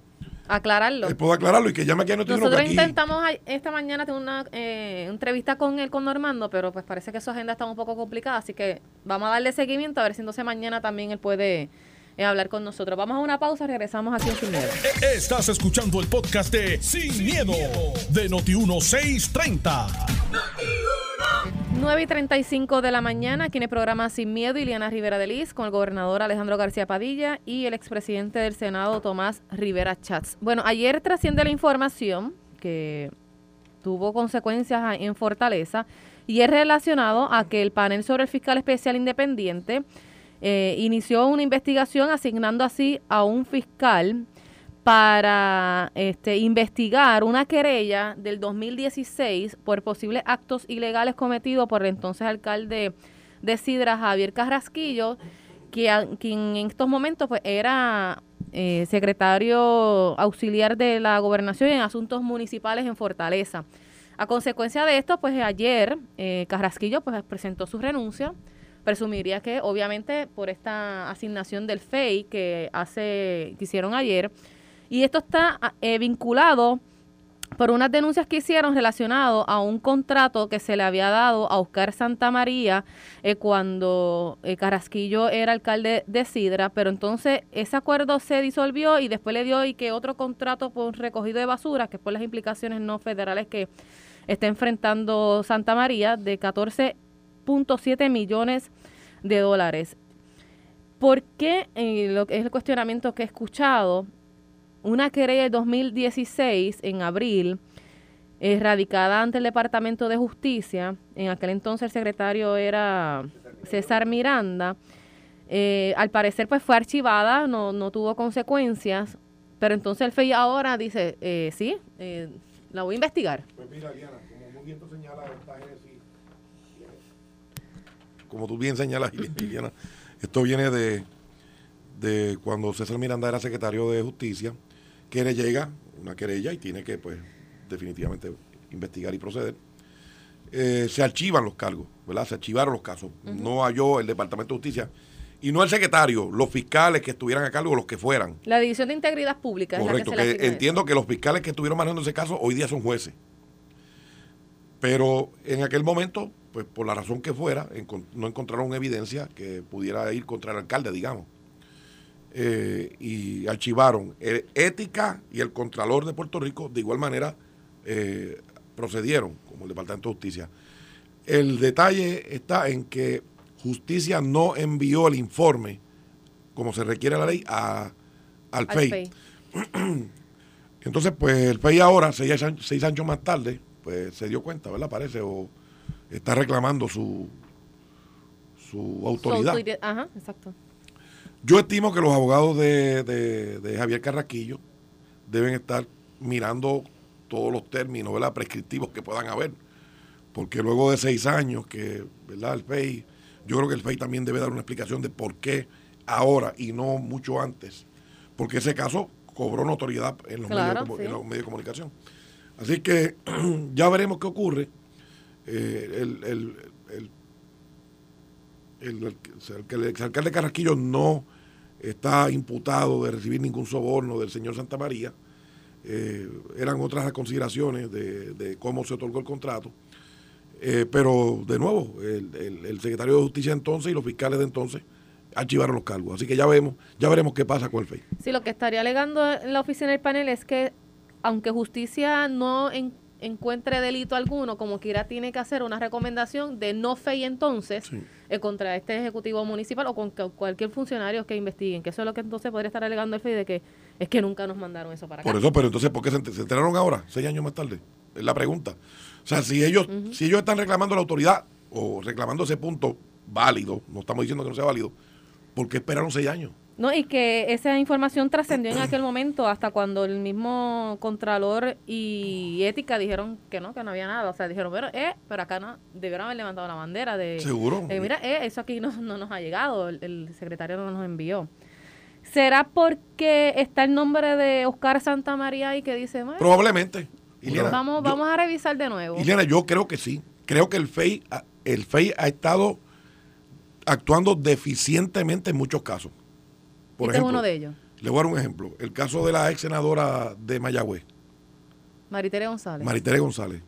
Aclararlo. 0.47 1.07
él 1.07 1.15
podrá 1.15 1.35
aclararlo 1.35 1.69
y 1.69 1.73
que 1.73 1.85
llame 1.85 2.03
aquí 2.03 2.11
a 2.13 2.17
Noti1 2.17 2.27
Nosotros 2.37 2.61
aquí- 2.61 2.71
intentamos 2.71 3.23
esta 3.45 3.71
mañana 3.71 4.05
tener 4.05 4.21
una 4.21 4.45
eh, 4.51 5.05
entrevista 5.09 5.57
con 5.57 5.79
él, 5.79 5.89
con 5.89 6.05
Normando, 6.05 6.49
pero 6.49 6.71
pues 6.71 6.85
parece 6.85 7.11
que 7.11 7.21
su 7.21 7.29
agenda 7.31 7.53
está 7.53 7.65
un 7.65 7.75
poco 7.75 7.95
complicada, 7.95 8.37
así 8.37 8.53
que 8.53 8.81
vamos 9.05 9.27
a 9.27 9.31
darle 9.31 9.51
seguimiento 9.51 9.99
a 10.01 10.03
ver 10.03 10.15
si 10.15 10.21
entonces 10.21 10.43
mañana 10.45 10.81
también 10.81 11.11
él 11.11 11.19
puede 11.19 11.69
eh, 12.17 12.25
hablar 12.25 12.49
con 12.49 12.63
nosotros. 12.63 12.97
Vamos 12.97 13.17
a 13.17 13.19
una 13.19 13.37
pausa, 13.39 13.67
regresamos 13.67 14.13
aquí 14.19 14.29
en 14.29 14.35
Sin 14.37 14.51
Miedo. 14.51 14.67
E- 15.03 15.15
Estás 15.17 15.49
escuchando 15.49 15.99
el 15.99 16.07
podcast 16.07 16.51
de 16.51 16.81
Sin, 16.81 17.23
miedo, 17.23 17.53
de 18.09 18.29
Noti1630. 18.29 19.87
9 21.79 22.01
y 22.01 22.07
35 22.07 22.81
de 22.81 22.91
la 22.91 23.01
mañana, 23.01 23.45
aquí 23.45 23.59
en 23.59 23.63
el 23.63 23.69
programa 23.69 24.09
Sin 24.09 24.33
Miedo, 24.33 24.57
Iliana 24.57 24.89
Rivera 24.89 25.19
de 25.19 25.27
Liz, 25.27 25.53
con 25.53 25.65
el 25.65 25.71
gobernador 25.71 26.23
Alejandro 26.23 26.57
García 26.57 26.87
Padilla 26.87 27.39
y 27.45 27.67
el 27.67 27.75
expresidente 27.75 28.39
del 28.39 28.55
Senado, 28.55 28.99
Tomás 28.99 29.43
Rivera 29.51 29.95
Chats. 29.99 30.37
Bueno, 30.41 30.63
ayer 30.65 30.99
trasciende 31.01 31.43
la 31.43 31.51
información 31.51 32.33
que 32.59 33.11
tuvo 33.83 34.11
consecuencias 34.11 34.97
en 34.99 35.13
Fortaleza 35.13 35.85
y 36.25 36.41
es 36.41 36.49
relacionado 36.49 37.31
a 37.31 37.47
que 37.47 37.61
el 37.61 37.71
panel 37.71 38.03
sobre 38.03 38.23
el 38.23 38.29
fiscal 38.29 38.57
especial 38.57 38.95
independiente 38.95 39.83
eh, 40.41 40.75
inició 40.79 41.27
una 41.27 41.43
investigación 41.43 42.09
asignando 42.09 42.63
así 42.63 42.99
a 43.07 43.23
un 43.23 43.45
fiscal 43.45 44.25
para 44.87 45.91
este, 45.95 46.37
investigar 46.37 47.25
una 47.25 47.43
querella 47.43 48.15
del 48.17 48.39
2016 48.39 49.57
por 49.65 49.83
posibles 49.83 50.23
actos 50.25 50.63
ilegales 50.69 51.13
cometidos 51.13 51.67
por 51.67 51.81
el 51.81 51.89
entonces 51.89 52.25
alcalde 52.25 52.93
de 53.41 53.57
Sidra, 53.57 53.97
Javier 53.97 54.31
Carrasquillo, 54.31 55.17
quien 55.71 56.17
en 56.23 56.67
estos 56.67 56.87
momentos 56.87 57.27
pues, 57.27 57.41
era 57.43 58.23
eh, 58.53 58.85
secretario 58.89 60.17
auxiliar 60.17 60.77
de 60.77 61.01
la 61.01 61.19
gobernación 61.19 61.69
en 61.69 61.81
asuntos 61.81 62.21
municipales 62.21 62.85
en 62.85 62.95
Fortaleza. 62.95 63.65
A 64.15 64.25
consecuencia 64.25 64.85
de 64.85 64.99
esto, 64.99 65.17
pues 65.19 65.37
ayer 65.43 65.97
eh, 66.17 66.45
Carrasquillo 66.47 67.01
pues, 67.01 67.21
presentó 67.23 67.67
su 67.67 67.77
renuncia. 67.77 68.33
Presumiría 68.85 69.41
que 69.41 69.59
obviamente 69.61 70.27
por 70.27 70.49
esta 70.49 71.11
asignación 71.11 71.67
del 71.67 71.81
FEI 71.81 72.23
que 72.23 72.69
hace 72.71 73.53
que 73.59 73.65
hicieron 73.65 73.93
ayer 73.93 74.31
y 74.89 75.03
esto 75.03 75.19
está 75.19 75.57
ah, 75.61 75.73
eh, 75.81 75.99
vinculado 75.99 76.79
por 77.55 77.71
unas 77.71 77.91
denuncias 77.91 78.27
que 78.27 78.37
hicieron 78.37 78.75
relacionado 78.75 79.49
a 79.49 79.61
un 79.61 79.79
contrato 79.79 80.49
que 80.49 80.59
se 80.59 80.75
le 80.75 80.83
había 80.83 81.09
dado 81.09 81.51
a 81.51 81.59
Oscar 81.59 81.93
Santa 81.93 82.29
María 82.29 82.83
eh, 83.23 83.35
cuando 83.35 84.37
eh, 84.43 84.57
Carrasquillo 84.57 85.29
era 85.29 85.53
alcalde 85.53 86.03
de 86.07 86.25
Sidra, 86.25 86.69
pero 86.69 86.89
entonces 86.89 87.41
ese 87.51 87.75
acuerdo 87.75 88.19
se 88.19 88.41
disolvió 88.41 88.99
y 88.99 89.07
después 89.07 89.33
le 89.33 89.43
dio 89.43 89.63
y 89.65 89.73
que 89.73 89.91
otro 89.91 90.15
contrato 90.15 90.69
por 90.69 90.97
recogido 90.97 91.39
de 91.39 91.45
basura, 91.45 91.87
que 91.87 91.97
es 91.97 92.03
por 92.03 92.13
las 92.13 92.21
implicaciones 92.21 92.81
no 92.81 92.99
federales 92.99 93.47
que 93.47 93.69
está 94.27 94.47
enfrentando 94.47 95.41
Santa 95.43 95.73
María, 95.73 96.17
de 96.17 96.39
14.7 96.39 98.09
millones 98.09 98.69
de 99.23 99.39
dólares. 99.39 99.95
¿Por 100.99 101.23
qué, 101.23 101.69
eh, 101.75 102.09
lo 102.09 102.23
es 102.23 102.43
el 102.43 102.51
cuestionamiento 102.51 103.13
que 103.13 103.23
he 103.23 103.25
escuchado, 103.25 104.05
una 104.87 105.09
querella 105.09 105.43
de 105.43 105.49
2016, 105.49 106.79
en 106.81 107.01
abril, 107.01 107.59
eh, 108.39 108.59
radicada 108.59 109.21
ante 109.21 109.39
el 109.39 109.43
Departamento 109.43 110.09
de 110.09 110.17
Justicia, 110.17 110.95
en 111.15 111.29
aquel 111.29 111.49
entonces 111.49 111.87
el 111.87 111.91
secretario 111.91 112.55
era 112.55 113.25
César 113.63 114.05
Miranda, 114.05 114.77
eh, 115.49 115.93
al 115.97 116.09
parecer 116.09 116.47
pues 116.47 116.61
fue 116.61 116.75
archivada, 116.75 117.47
no, 117.47 117.71
no 117.73 117.91
tuvo 117.91 118.15
consecuencias, 118.15 119.17
pero 119.59 119.73
entonces 119.73 120.05
el 120.05 120.11
FEI 120.11 120.33
ahora 120.33 120.77
dice, 120.77 121.17
eh, 121.21 121.51
sí, 121.55 121.77
eh, 121.99 122.29
la 122.71 122.83
voy 122.83 122.95
a 122.95 122.97
investigar. 122.97 123.43
Pues 123.55 123.69
mira, 123.69 123.91
Diana, 123.91 124.17
como 124.29 124.51
muy 124.51 124.65
bien 124.65 124.79
tú 124.79 124.87
señalas, 124.87 125.29
Génesis, 125.59 126.01
como 128.27 128.47
tú 128.47 128.57
bien 128.57 128.77
señalas, 128.77 129.11
Diana, 129.35 129.71
esto 130.21 130.43
viene 130.43 130.69
de, 130.69 131.03
de 131.99 132.37
cuando 132.43 132.73
César 132.73 132.97
Miranda 132.97 133.27
era 133.29 133.39
secretario 133.39 133.89
de 133.91 134.01
Justicia, 134.01 134.53
que 135.09 135.23
le 135.23 135.33
llega 135.33 135.69
una 136.01 136.15
querella 136.15 136.51
y 136.53 136.57
tiene 136.57 136.83
que, 136.83 136.97
pues, 136.97 137.17
definitivamente 137.69 138.31
investigar 138.71 139.13
y 139.13 139.17
proceder. 139.17 139.55
Eh, 140.51 140.87
se 140.89 141.03
archivan 141.03 141.43
los 141.43 141.55
cargos, 141.55 141.87
¿verdad? 142.05 142.25
Se 142.25 142.35
archivaron 142.35 142.73
los 142.73 142.81
casos. 142.81 143.11
No 143.23 143.63
halló 143.63 143.99
el 143.99 144.07
Departamento 144.07 144.53
de 144.53 144.57
Justicia 144.59 144.89
y 145.41 145.51
no 145.51 145.61
el 145.61 145.69
secretario, 145.69 146.29
los 146.31 146.49
fiscales 146.49 147.01
que 147.01 147.11
estuvieran 147.11 147.43
a 147.43 147.51
cargo, 147.51 147.75
los 147.75 147.85
que 147.85 147.97
fueran. 147.97 148.35
La 148.45 148.59
División 148.59 148.87
de 148.87 148.95
Integridad 148.95 149.37
Pública 149.39 149.77
Correcto, 149.77 150.11
es 150.11 150.17
la 150.17 150.23
que 150.23 150.29
se 150.29 150.37
que 150.37 150.41
asigna 150.41 150.53
entiendo 150.53 150.85
que 150.85 150.95
los 150.95 151.05
fiscales 151.05 151.41
que 151.41 151.49
estuvieron 151.51 151.77
manejando 151.77 152.01
ese 152.01 152.13
caso 152.13 152.39
hoy 152.39 152.55
día 152.55 152.67
son 152.67 152.81
jueces. 152.81 153.13
Pero 154.79 155.31
en 155.43 155.63
aquel 155.63 155.83
momento, 155.83 156.31
pues 156.51 156.65
por 156.65 156.85
la 156.85 156.93
razón 156.93 157.21
que 157.21 157.33
fuera, 157.33 157.69
no 158.13 158.27
encontraron 158.27 158.73
evidencia 158.73 159.27
que 159.27 159.61
pudiera 159.61 160.11
ir 160.13 160.25
contra 160.25 160.51
el 160.51 160.59
alcalde, 160.59 160.91
digamos. 160.91 161.25
Eh, 162.39 162.95
y 162.99 163.47
archivaron. 163.47 164.13
Eh, 164.19 164.45
Ética 164.53 165.23
y 165.31 165.39
el 165.39 165.51
Contralor 165.53 166.05
de 166.05 166.13
Puerto 166.13 166.39
Rico, 166.39 166.69
de 166.71 166.81
igual 166.81 166.99
manera, 166.99 167.35
eh, 167.83 168.39
procedieron, 168.75 169.33
como 169.47 169.63
el 169.63 169.69
Departamento 169.69 170.09
de 170.09 170.13
Justicia. 170.13 170.49
El 171.25 171.59
detalle 171.59 172.35
está 172.35 172.69
en 172.69 172.83
que 172.83 173.23
Justicia 173.63 174.21
no 174.21 174.55
envió 174.55 175.07
el 175.07 175.15
informe, 175.15 175.79
como 176.53 176.73
se 176.73 176.83
requiere 176.83 177.17
la 177.17 177.25
ley, 177.25 177.43
a, 177.47 177.91
al, 178.51 178.67
al 178.67 178.67
FEI. 178.67 178.89
FEI. 178.91 179.09
Entonces, 180.81 181.11
pues 181.17 181.35
el 181.37 181.57
FEI 181.59 181.79
ahora, 181.79 182.11
seis, 182.11 182.43
años- 182.43 182.67
seis 182.67 182.83
años 182.83 183.03
más 183.05 183.23
tarde, 183.23 183.59
pues 183.83 184.13
se 184.13 184.27
dio 184.29 184.43
cuenta, 184.43 184.69
¿verdad? 184.69 184.89
Parece, 184.91 185.21
o 185.21 185.49
está 186.11 186.35
reclamando 186.35 186.87
su, 186.87 187.27
su 188.69 189.01
autoridad. 189.07 189.53
Su 189.53 189.57
autoridad- 189.57 189.79
Ajá, 189.81 190.07
exacto. 190.15 190.53
Yo 191.43 191.59
estimo 191.59 191.93
que 191.93 192.01
los 192.01 192.13
abogados 192.13 192.57
de, 192.57 193.03
de- 193.03 193.59
de 193.59 193.77
Javier 193.77 194.01
Carraquillo 194.01 194.59
deben 195.29 195.53
estar 195.53 195.87
mirando 196.19 196.83
todos 197.27 197.51
los 197.51 197.69
términos, 197.69 198.13
¿verdad? 198.13 198.33
Prescriptivos 198.33 198.89
que 198.89 199.01
puedan 199.01 199.27
haber. 199.27 199.51
Porque 200.33 200.61
luego 200.61 200.91
de 200.91 200.97
seis 200.97 201.25
años 201.25 201.65
que, 201.67 202.03
¿verdad? 202.27 202.53
El 202.55 202.63
FEI, 202.63 203.05
yo 203.47 203.57
creo 203.57 203.69
que 203.69 203.75
el 203.75 203.81
FEI 203.81 203.97
también 203.97 204.25
debe 204.25 204.39
dar 204.39 204.49
una 204.49 204.59
explicación 204.61 205.01
de 205.01 205.09
por 205.09 205.35
qué 205.35 205.67
ahora 206.05 206.53
y 206.57 206.73
no 206.73 206.97
mucho 206.97 207.41
antes. 207.41 207.85
Porque 208.35 208.57
ese 208.57 208.75
caso 208.75 209.09
cobró 209.33 209.65
notoriedad 209.65 210.17
en 210.27 210.41
los, 210.41 210.49
Claro, 210.51 210.81
medios, 210.81 210.97
de 210.97 211.03
sí. 211.03 211.07
en 211.07 211.11
los 211.13 211.23
medios 211.23 211.37
de 211.39 211.43
comunicación. 211.43 211.91
Así 212.57 212.79
que 212.81 213.15
ya 213.73 213.89
veremos 213.89 214.17
qué 214.19 214.27
ocurre. 214.27 214.69
Eh, 215.45 215.89
el, 216.01 216.23
el- 216.23 216.55
el- 216.91 217.11
el- 218.81 219.15
el- 219.69 219.83
exalcalde 219.85 220.31
Carrasquillo 220.31 220.75
no 220.75 221.23
está 221.79 222.29
imputado 222.31 223.03
de 223.03 223.11
recibir 223.11 223.39
ningún 223.41 223.65
soborno 223.65 224.19
del 224.19 224.29
señor 224.29 224.55
Santa 224.55 224.77
María. 224.77 225.13
Eh, 225.83 226.27
eran 226.57 226.81
otras 226.81 227.03
las 227.03 227.13
consideraciones 227.13 227.91
de, 227.91 228.33
de 228.33 228.57
cómo 228.57 228.83
se 228.83 228.93
otorgó 228.95 229.19
el 229.19 229.25
contrato. 229.25 229.71
Eh, 230.59 230.85
pero, 230.91 231.43
de 231.47 231.59
nuevo, 231.59 231.95
el, 232.01 232.33
el- 232.65 232.65
secretario 232.81 233.15
de 233.17 233.21
Justicia 233.21 233.53
entonces 233.53 233.91
y 233.91 233.93
los 233.93 234.03
fiscales 234.03 234.39
de 234.39 234.45
entonces 234.45 234.81
archivaron 235.35 235.75
los 235.75 235.83
cargos. 235.83 236.15
Así 236.15 236.25
que 236.25 236.35
ya 236.35 236.47
vemos, 236.47 236.73
ya 236.99 237.09
veremos 237.09 237.33
qué 237.33 237.45
pasa 237.45 237.69
con 237.69 237.81
el 237.81 237.87
FEI. 237.87 238.01
Sí, 238.23 238.31
lo 238.31 238.41
que 238.41 238.49
estaría 238.49 238.81
alegando 238.81 239.21
la 239.45 239.61
oficina 239.61 239.91
del 239.91 239.99
panel 239.99 240.29
es 240.29 240.45
que, 240.45 240.73
aunque 241.21 241.51
justicia 241.51 242.27
no 242.27 242.71
encuentre 243.19 243.81
delito 243.81 244.15
alguno, 244.15 244.57
como 244.57 244.79
quiera 244.79 245.07
tiene 245.07 245.31
que 245.31 245.39
hacer 245.39 245.63
una 245.63 245.79
recomendación 245.79 246.59
de 246.59 246.73
no 246.73 246.95
fe 246.95 247.15
y 247.15 247.23
entonces 247.23 247.85
Sí. 247.85 248.01
eh, 248.29 248.39
contra 248.39 248.75
este 248.75 248.97
ejecutivo 248.97 249.43
municipal 249.45 249.87
o 249.87 249.95
con 249.95 250.11
cualquier 250.11 250.69
funcionario 250.69 251.25
que 251.25 251.35
investiguen, 251.35 251.81
que 251.83 251.89
eso 251.89 252.01
es 252.01 252.05
lo 252.05 252.13
que 252.13 252.21
entonces 252.21 252.51
podría 252.51 252.67
estar 252.67 252.83
alegando 252.83 253.15
el 253.15 253.21
FEI 253.21 253.33
de 253.33 253.45
que 253.45 253.61
es 253.99 254.09
que 254.09 254.21
nunca 254.21 254.45
nos 254.45 254.57
mandaron 254.57 254.93
eso 254.93 255.07
para 255.07 255.21
acá. 255.21 255.29
Por 255.31 255.39
eso, 255.39 255.51
pero 255.51 255.67
entonces, 255.67 255.89
¿por 255.89 256.03
qué 256.03 256.11
se 256.11 256.17
enteraron 256.17 256.75
ahora, 256.75 257.03
seis 257.07 257.25
años 257.25 257.43
más 257.43 257.53
tarde? 257.53 257.79
Es 258.15 258.23
la 258.23 258.33
pregunta. 258.33 258.75
O 259.23 259.27
sea, 259.27 259.41
si 259.41 259.63
ellos, 259.63 259.87
si 260.11 260.25
ellos 260.25 260.39
están 260.39 260.57
reclamando 260.57 260.93
la 260.95 261.01
autoridad 261.01 261.45
o 261.71 262.01
reclamando 262.01 262.43
ese 262.43 262.57
punto 262.57 262.95
válido, 263.25 263.81
no 263.87 264.01
estamos 264.01 264.23
diciendo 264.23 264.43
que 264.43 264.49
no 264.49 264.55
sea 264.55 264.65
válido, 264.65 264.91
¿por 265.55 265.67
qué 265.67 265.77
esperaron 265.77 266.11
seis 266.11 266.27
años? 266.27 266.51
No, 266.77 266.93
y 266.93 267.05
que 267.05 267.51
esa 267.53 267.79
información 267.79 268.29
trascendió 268.29 268.71
en 268.71 268.77
aquel 268.77 269.01
momento 269.01 269.47
hasta 269.47 269.71
cuando 269.71 270.05
el 270.05 270.19
mismo 270.19 270.97
Contralor 270.99 271.75
y 271.87 272.59
Ética 272.63 272.99
dijeron 272.99 273.39
que 273.49 273.59
no, 273.59 273.73
que 273.73 273.83
no 273.83 273.89
había 273.89 274.05
nada. 274.05 274.29
O 274.29 274.33
sea, 274.33 274.47
dijeron, 274.47 274.71
pero, 274.71 274.87
eh, 274.93 275.15
pero 275.27 275.41
acá 275.41 275.59
no, 275.59 275.77
debieron 275.95 276.25
haber 276.25 276.37
levantado 276.37 276.67
la 276.67 276.75
bandera 276.75 277.17
de... 277.17 277.39
Seguro. 277.39 277.87
Eh, 277.89 277.99
mira, 277.99 278.19
eh, 278.21 278.39
eso 278.45 278.61
aquí 278.61 278.79
no, 278.79 278.91
no 278.91 279.17
nos 279.17 279.31
ha 279.31 279.39
llegado, 279.41 279.89
el, 279.89 279.97
el 280.03 280.29
secretario 280.37 280.77
no 280.77 280.91
nos 280.91 281.03
envió. 281.03 281.47
¿Será 282.21 282.65
porque 282.71 283.53
está 283.57 283.83
el 283.85 283.95
nombre 283.95 284.35
de 284.35 284.67
Oscar 284.67 285.01
Santa 285.01 285.35
María 285.35 285.75
y 285.77 285.81
que 285.81 285.95
dice, 285.95 286.23
bueno, 286.23 286.37
Probablemente. 286.37 287.07
Vamos, 287.71 287.95
yo- 287.97 288.01
vamos 288.03 288.27
a 288.27 288.37
revisar 288.37 288.77
de 288.77 288.89
nuevo? 288.89 289.19
Ileana, 289.19 289.43
yo 289.43 289.65
creo 289.65 289.87
que 289.87 289.97
sí. 289.97 290.21
Creo 290.45 290.69
que 290.69 290.77
el 290.77 290.87
FEI, 290.87 291.23
el 291.65 291.85
FEI 291.85 292.13
ha 292.17 292.27
estado 292.27 292.77
actuando 293.85 294.35
deficientemente 294.35 295.49
en 295.51 295.57
muchos 295.57 295.81
casos. 295.81 296.11
Por 296.97 297.09
este 297.09 297.17
es 297.17 297.21
ejemplo, 297.21 297.29
uno 297.29 297.41
de 297.41 297.53
ellos, 297.53 297.75
le 297.99 298.09
voy 298.09 298.19
a 298.19 298.23
dar 298.23 298.31
un 298.33 298.39
ejemplo. 298.39 298.71
El 298.79 298.91
caso 298.93 299.25
de 299.25 299.31
la 299.31 299.49
ex 299.51 299.61
senadora 299.61 300.35
de 300.39 300.59
Mayagüez, 300.59 301.03
Maritere 302.09 302.47
González. 302.47 302.85
Maritere 302.85 303.19
González. 303.19 303.61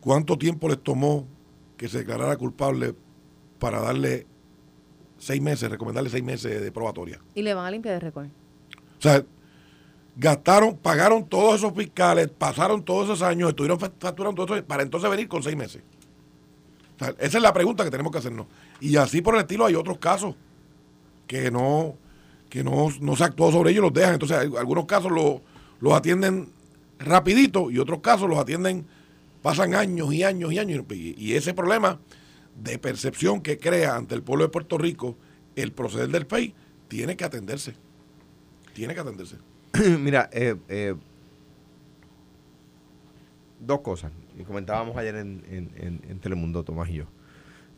¿Cuánto 0.00 0.36
tiempo 0.36 0.68
les 0.68 0.82
tomó 0.82 1.26
que 1.76 1.88
se 1.88 1.98
declarara 1.98 2.36
culpable 2.36 2.94
para 3.58 3.80
darle 3.80 4.26
seis 5.18 5.40
meses, 5.40 5.70
recomendarle 5.70 6.10
seis 6.10 6.22
meses 6.22 6.60
de 6.62 6.72
probatoria? 6.72 7.20
y 7.34 7.42
le 7.42 7.54
van 7.54 7.64
a 7.66 7.70
limpiar 7.70 7.94
de 7.94 8.00
récord. 8.00 8.26
O 8.26 9.00
sea, 9.02 9.24
gastaron, 10.16 10.76
pagaron 10.76 11.26
todos 11.26 11.56
esos 11.56 11.72
fiscales, 11.74 12.28
pasaron 12.28 12.84
todos 12.84 13.04
esos 13.04 13.22
años, 13.22 13.48
estuvieron 13.50 13.78
fa- 13.80 13.92
facturando 13.98 14.44
todo 14.44 14.56
eso 14.56 14.66
para 14.66 14.82
entonces 14.82 15.08
venir 15.10 15.28
con 15.28 15.42
seis 15.42 15.56
meses. 15.56 15.82
O 16.96 17.04
sea, 17.04 17.14
esa 17.18 17.38
es 17.38 17.42
la 17.42 17.52
pregunta 17.52 17.82
que 17.84 17.90
tenemos 17.90 18.12
que 18.12 18.18
hacernos. 18.18 18.46
Y 18.80 18.96
así 18.96 19.20
por 19.22 19.34
el 19.34 19.40
estilo 19.40 19.64
hay 19.64 19.74
otros 19.74 19.98
casos 19.98 20.34
que 21.26 21.50
no 21.50 21.96
que 22.50 22.62
no, 22.62 22.88
no 23.00 23.16
se 23.16 23.24
actuó 23.24 23.50
sobre 23.50 23.72
ellos, 23.72 23.82
los 23.82 23.92
dejan. 23.92 24.12
Entonces, 24.14 24.36
algunos 24.38 24.84
casos 24.86 25.10
lo- 25.10 25.42
los 25.80 25.92
atienden 25.92 26.50
rapidito 27.00 27.68
y 27.70 27.80
otros 27.80 27.98
casos 27.98 28.28
los 28.28 28.38
atienden, 28.38 28.86
pasan 29.42 29.74
años 29.74 30.14
y 30.14 30.22
años 30.22 30.52
y 30.52 30.58
años. 30.60 30.84
Y, 30.90 31.32
ese 31.34 31.52
problema 31.52 31.98
de 32.62 32.78
percepción 32.78 33.40
que 33.40 33.58
crea 33.58 33.96
ante 33.96 34.14
el 34.14 34.22
pueblo 34.22 34.44
de 34.44 34.50
Puerto 34.50 34.78
Rico 34.78 35.16
el 35.56 35.72
proceder 35.72 36.10
del 36.10 36.26
FEI 36.26 36.54
tiene 36.86 37.16
que 37.16 37.24
atenderse. 37.24 37.74
Tiene 38.72 38.94
que 38.94 39.00
atenderse. 39.00 39.36
Mira, 39.98 40.30
eh, 40.32 40.54
eh, 40.68 40.94
dos 43.58 43.80
cosas. 43.80 44.12
Y 44.38 44.44
comentábamos 44.44 44.96
ayer 44.96 45.16
en, 45.16 45.42
en- 45.50 45.70
en- 45.76 46.00
en 46.08 46.18
Telemundo, 46.20 46.62
Tomás 46.62 46.88
y 46.90 46.94
yo. 46.94 47.04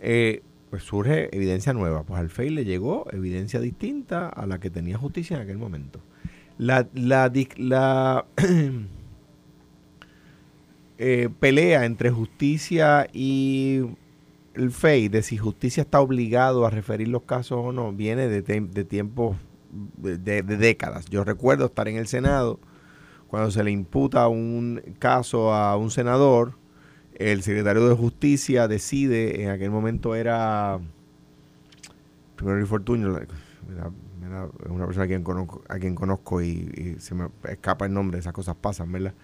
Eh, 0.00 0.42
pues 0.70 0.82
surge 0.82 1.34
evidencia 1.34 1.72
nueva. 1.72 2.02
Pues 2.04 2.20
al 2.20 2.30
FEI 2.30 2.50
le 2.50 2.64
llegó 2.64 3.06
evidencia 3.12 3.60
distinta 3.60 4.28
a 4.28 4.46
la 4.46 4.58
que 4.60 4.70
tenía 4.70 4.98
justicia 4.98 5.36
en 5.36 5.42
aquel 5.42 5.58
momento. 5.58 6.00
La, 6.58 6.88
la, 6.94 7.30
la 7.56 8.26
eh, 10.98 11.28
pelea 11.40 11.84
entre 11.84 12.10
justicia 12.10 13.08
y 13.12 13.82
el 14.54 14.70
FEI 14.70 15.08
de 15.08 15.22
si 15.22 15.36
justicia 15.36 15.82
está 15.82 16.00
obligado 16.00 16.64
a 16.66 16.70
referir 16.70 17.08
los 17.08 17.22
casos 17.22 17.58
o 17.62 17.72
no 17.72 17.92
viene 17.92 18.28
de, 18.28 18.42
de 18.42 18.84
tiempos 18.84 19.36
de- 19.98 20.16
de 20.18 20.42
décadas. 20.56 21.06
Yo 21.10 21.24
recuerdo 21.24 21.66
estar 21.66 21.88
en 21.88 21.96
el 21.96 22.06
Senado 22.06 22.58
cuando 23.28 23.50
se 23.50 23.62
le 23.64 23.70
imputa 23.70 24.28
un 24.28 24.80
caso 24.98 25.52
a 25.52 25.76
un 25.76 25.90
senador, 25.90 26.54
el 27.18 27.42
secretario 27.42 27.88
de 27.88 27.94
Justicia 27.94 28.68
decide, 28.68 29.42
en 29.42 29.50
aquel 29.50 29.70
momento 29.70 30.14
era 30.14 30.78
primero 32.36 32.58
Luis 32.58 32.68
Fortuño, 32.68 33.16
es 33.18 33.26
una 34.68 34.86
persona 34.86 35.04
a 35.04 35.08
quien 35.08 35.22
conozco, 35.22 35.62
a 35.68 35.78
quien 35.78 35.94
conozco 35.94 36.42
y, 36.42 36.70
y 36.74 37.00
se 37.00 37.14
me 37.14 37.28
escapa 37.48 37.86
el 37.86 37.94
nombre, 37.94 38.18
esas 38.18 38.34
cosas 38.34 38.56
pasan, 38.56 38.92
¿verdad? 38.92 39.14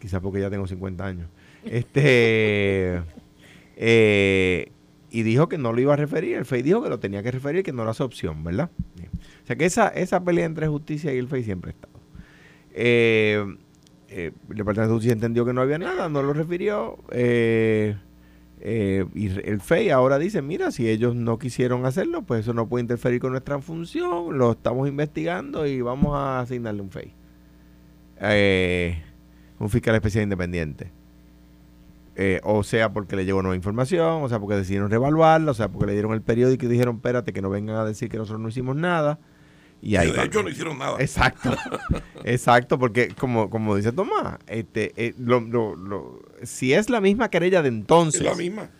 Quizás 0.00 0.20
porque 0.20 0.40
ya 0.40 0.50
tengo 0.50 0.66
50 0.66 1.04
años. 1.04 1.28
Este 1.64 3.02
eh, 3.76 4.72
y 5.10 5.22
dijo 5.22 5.48
que 5.48 5.58
no 5.58 5.74
lo 5.74 5.80
iba 5.80 5.92
a 5.92 5.96
referir, 5.96 6.38
el 6.38 6.46
FEI 6.46 6.62
dijo 6.62 6.82
que 6.82 6.88
lo 6.88 6.98
tenía 7.00 7.22
que 7.22 7.30
referir, 7.30 7.62
que 7.62 7.72
no 7.72 7.82
era 7.82 7.92
su 7.92 8.02
opción, 8.02 8.42
¿verdad? 8.44 8.70
O 9.44 9.46
sea 9.46 9.56
que 9.56 9.66
esa, 9.66 9.88
esa 9.88 10.24
pelea 10.24 10.46
entre 10.46 10.68
justicia 10.68 11.12
y 11.12 11.18
el 11.18 11.28
FEI 11.28 11.44
siempre 11.44 11.72
ha 11.72 11.74
estado. 11.74 11.92
Eh, 12.72 13.56
eh, 14.12 14.32
el 14.50 14.56
Departamento 14.56 14.92
de 14.92 14.94
Justicia 14.94 15.12
entendió 15.12 15.44
que 15.44 15.52
no 15.52 15.60
había 15.62 15.78
nada, 15.78 16.08
no 16.08 16.22
lo 16.22 16.32
refirió. 16.32 16.98
eh, 17.10 17.96
eh, 18.64 19.04
y 19.16 19.26
el 19.26 19.60
FEI 19.60 19.90
ahora 19.90 20.20
dice, 20.20 20.40
mira, 20.40 20.70
si 20.70 20.88
ellos 20.88 21.16
no 21.16 21.36
quisieron 21.36 21.84
hacerlo, 21.84 22.22
pues 22.22 22.42
eso 22.42 22.54
no 22.54 22.68
puede 22.68 22.82
interferir 22.82 23.20
con 23.20 23.32
nuestra 23.32 23.58
función, 23.58 24.38
lo 24.38 24.52
estamos 24.52 24.88
investigando 24.88 25.66
y 25.66 25.80
vamos 25.80 26.14
a 26.14 26.38
asignarle 26.40 26.80
un 26.80 26.90
FEI. 26.90 27.12
Eh, 28.20 29.02
un 29.58 29.68
fiscal 29.68 29.96
especial 29.96 30.22
independiente. 30.22 30.92
Eh, 32.14 32.40
o 32.44 32.62
sea 32.62 32.92
porque 32.92 33.16
le 33.16 33.24
llegó 33.24 33.42
nueva 33.42 33.56
información, 33.56 34.22
o 34.22 34.28
sea 34.28 34.38
porque 34.38 34.54
decidieron 34.54 34.90
revaluarla, 34.90 35.50
o 35.50 35.54
sea 35.54 35.68
porque 35.68 35.86
le 35.86 35.94
dieron 35.94 36.12
el 36.12 36.22
periódico 36.22 36.66
y 36.66 36.68
dijeron, 36.68 36.96
espérate, 36.96 37.32
que 37.32 37.42
no 37.42 37.50
vengan 37.50 37.74
a 37.76 37.84
decir 37.84 38.08
que 38.08 38.16
nosotros 38.16 38.40
no 38.40 38.48
hicimos 38.48 38.76
nada. 38.76 39.18
Y 39.84 39.96
ahí 39.96 40.12
de 40.12 40.16
va. 40.18 40.24
hecho, 40.24 40.42
no 40.44 40.48
hicieron 40.48 40.78
nada. 40.78 40.96
Exacto, 41.00 41.50
exacto, 42.24 42.78
porque 42.78 43.08
como, 43.18 43.50
como 43.50 43.74
dice 43.76 43.90
Tomás, 43.92 44.38
este, 44.46 44.92
eh, 44.96 45.12
lo- 45.18 45.40
lo- 45.40 45.74
lo- 45.74 46.20
si 46.44 46.72
es 46.72 46.88
la 46.88 47.00
misma 47.00 47.28
querella 47.30 47.62
de 47.62 47.68
entonces, 47.68 48.20
es 48.20 48.26
la 48.28 48.36
misma. 48.36 48.70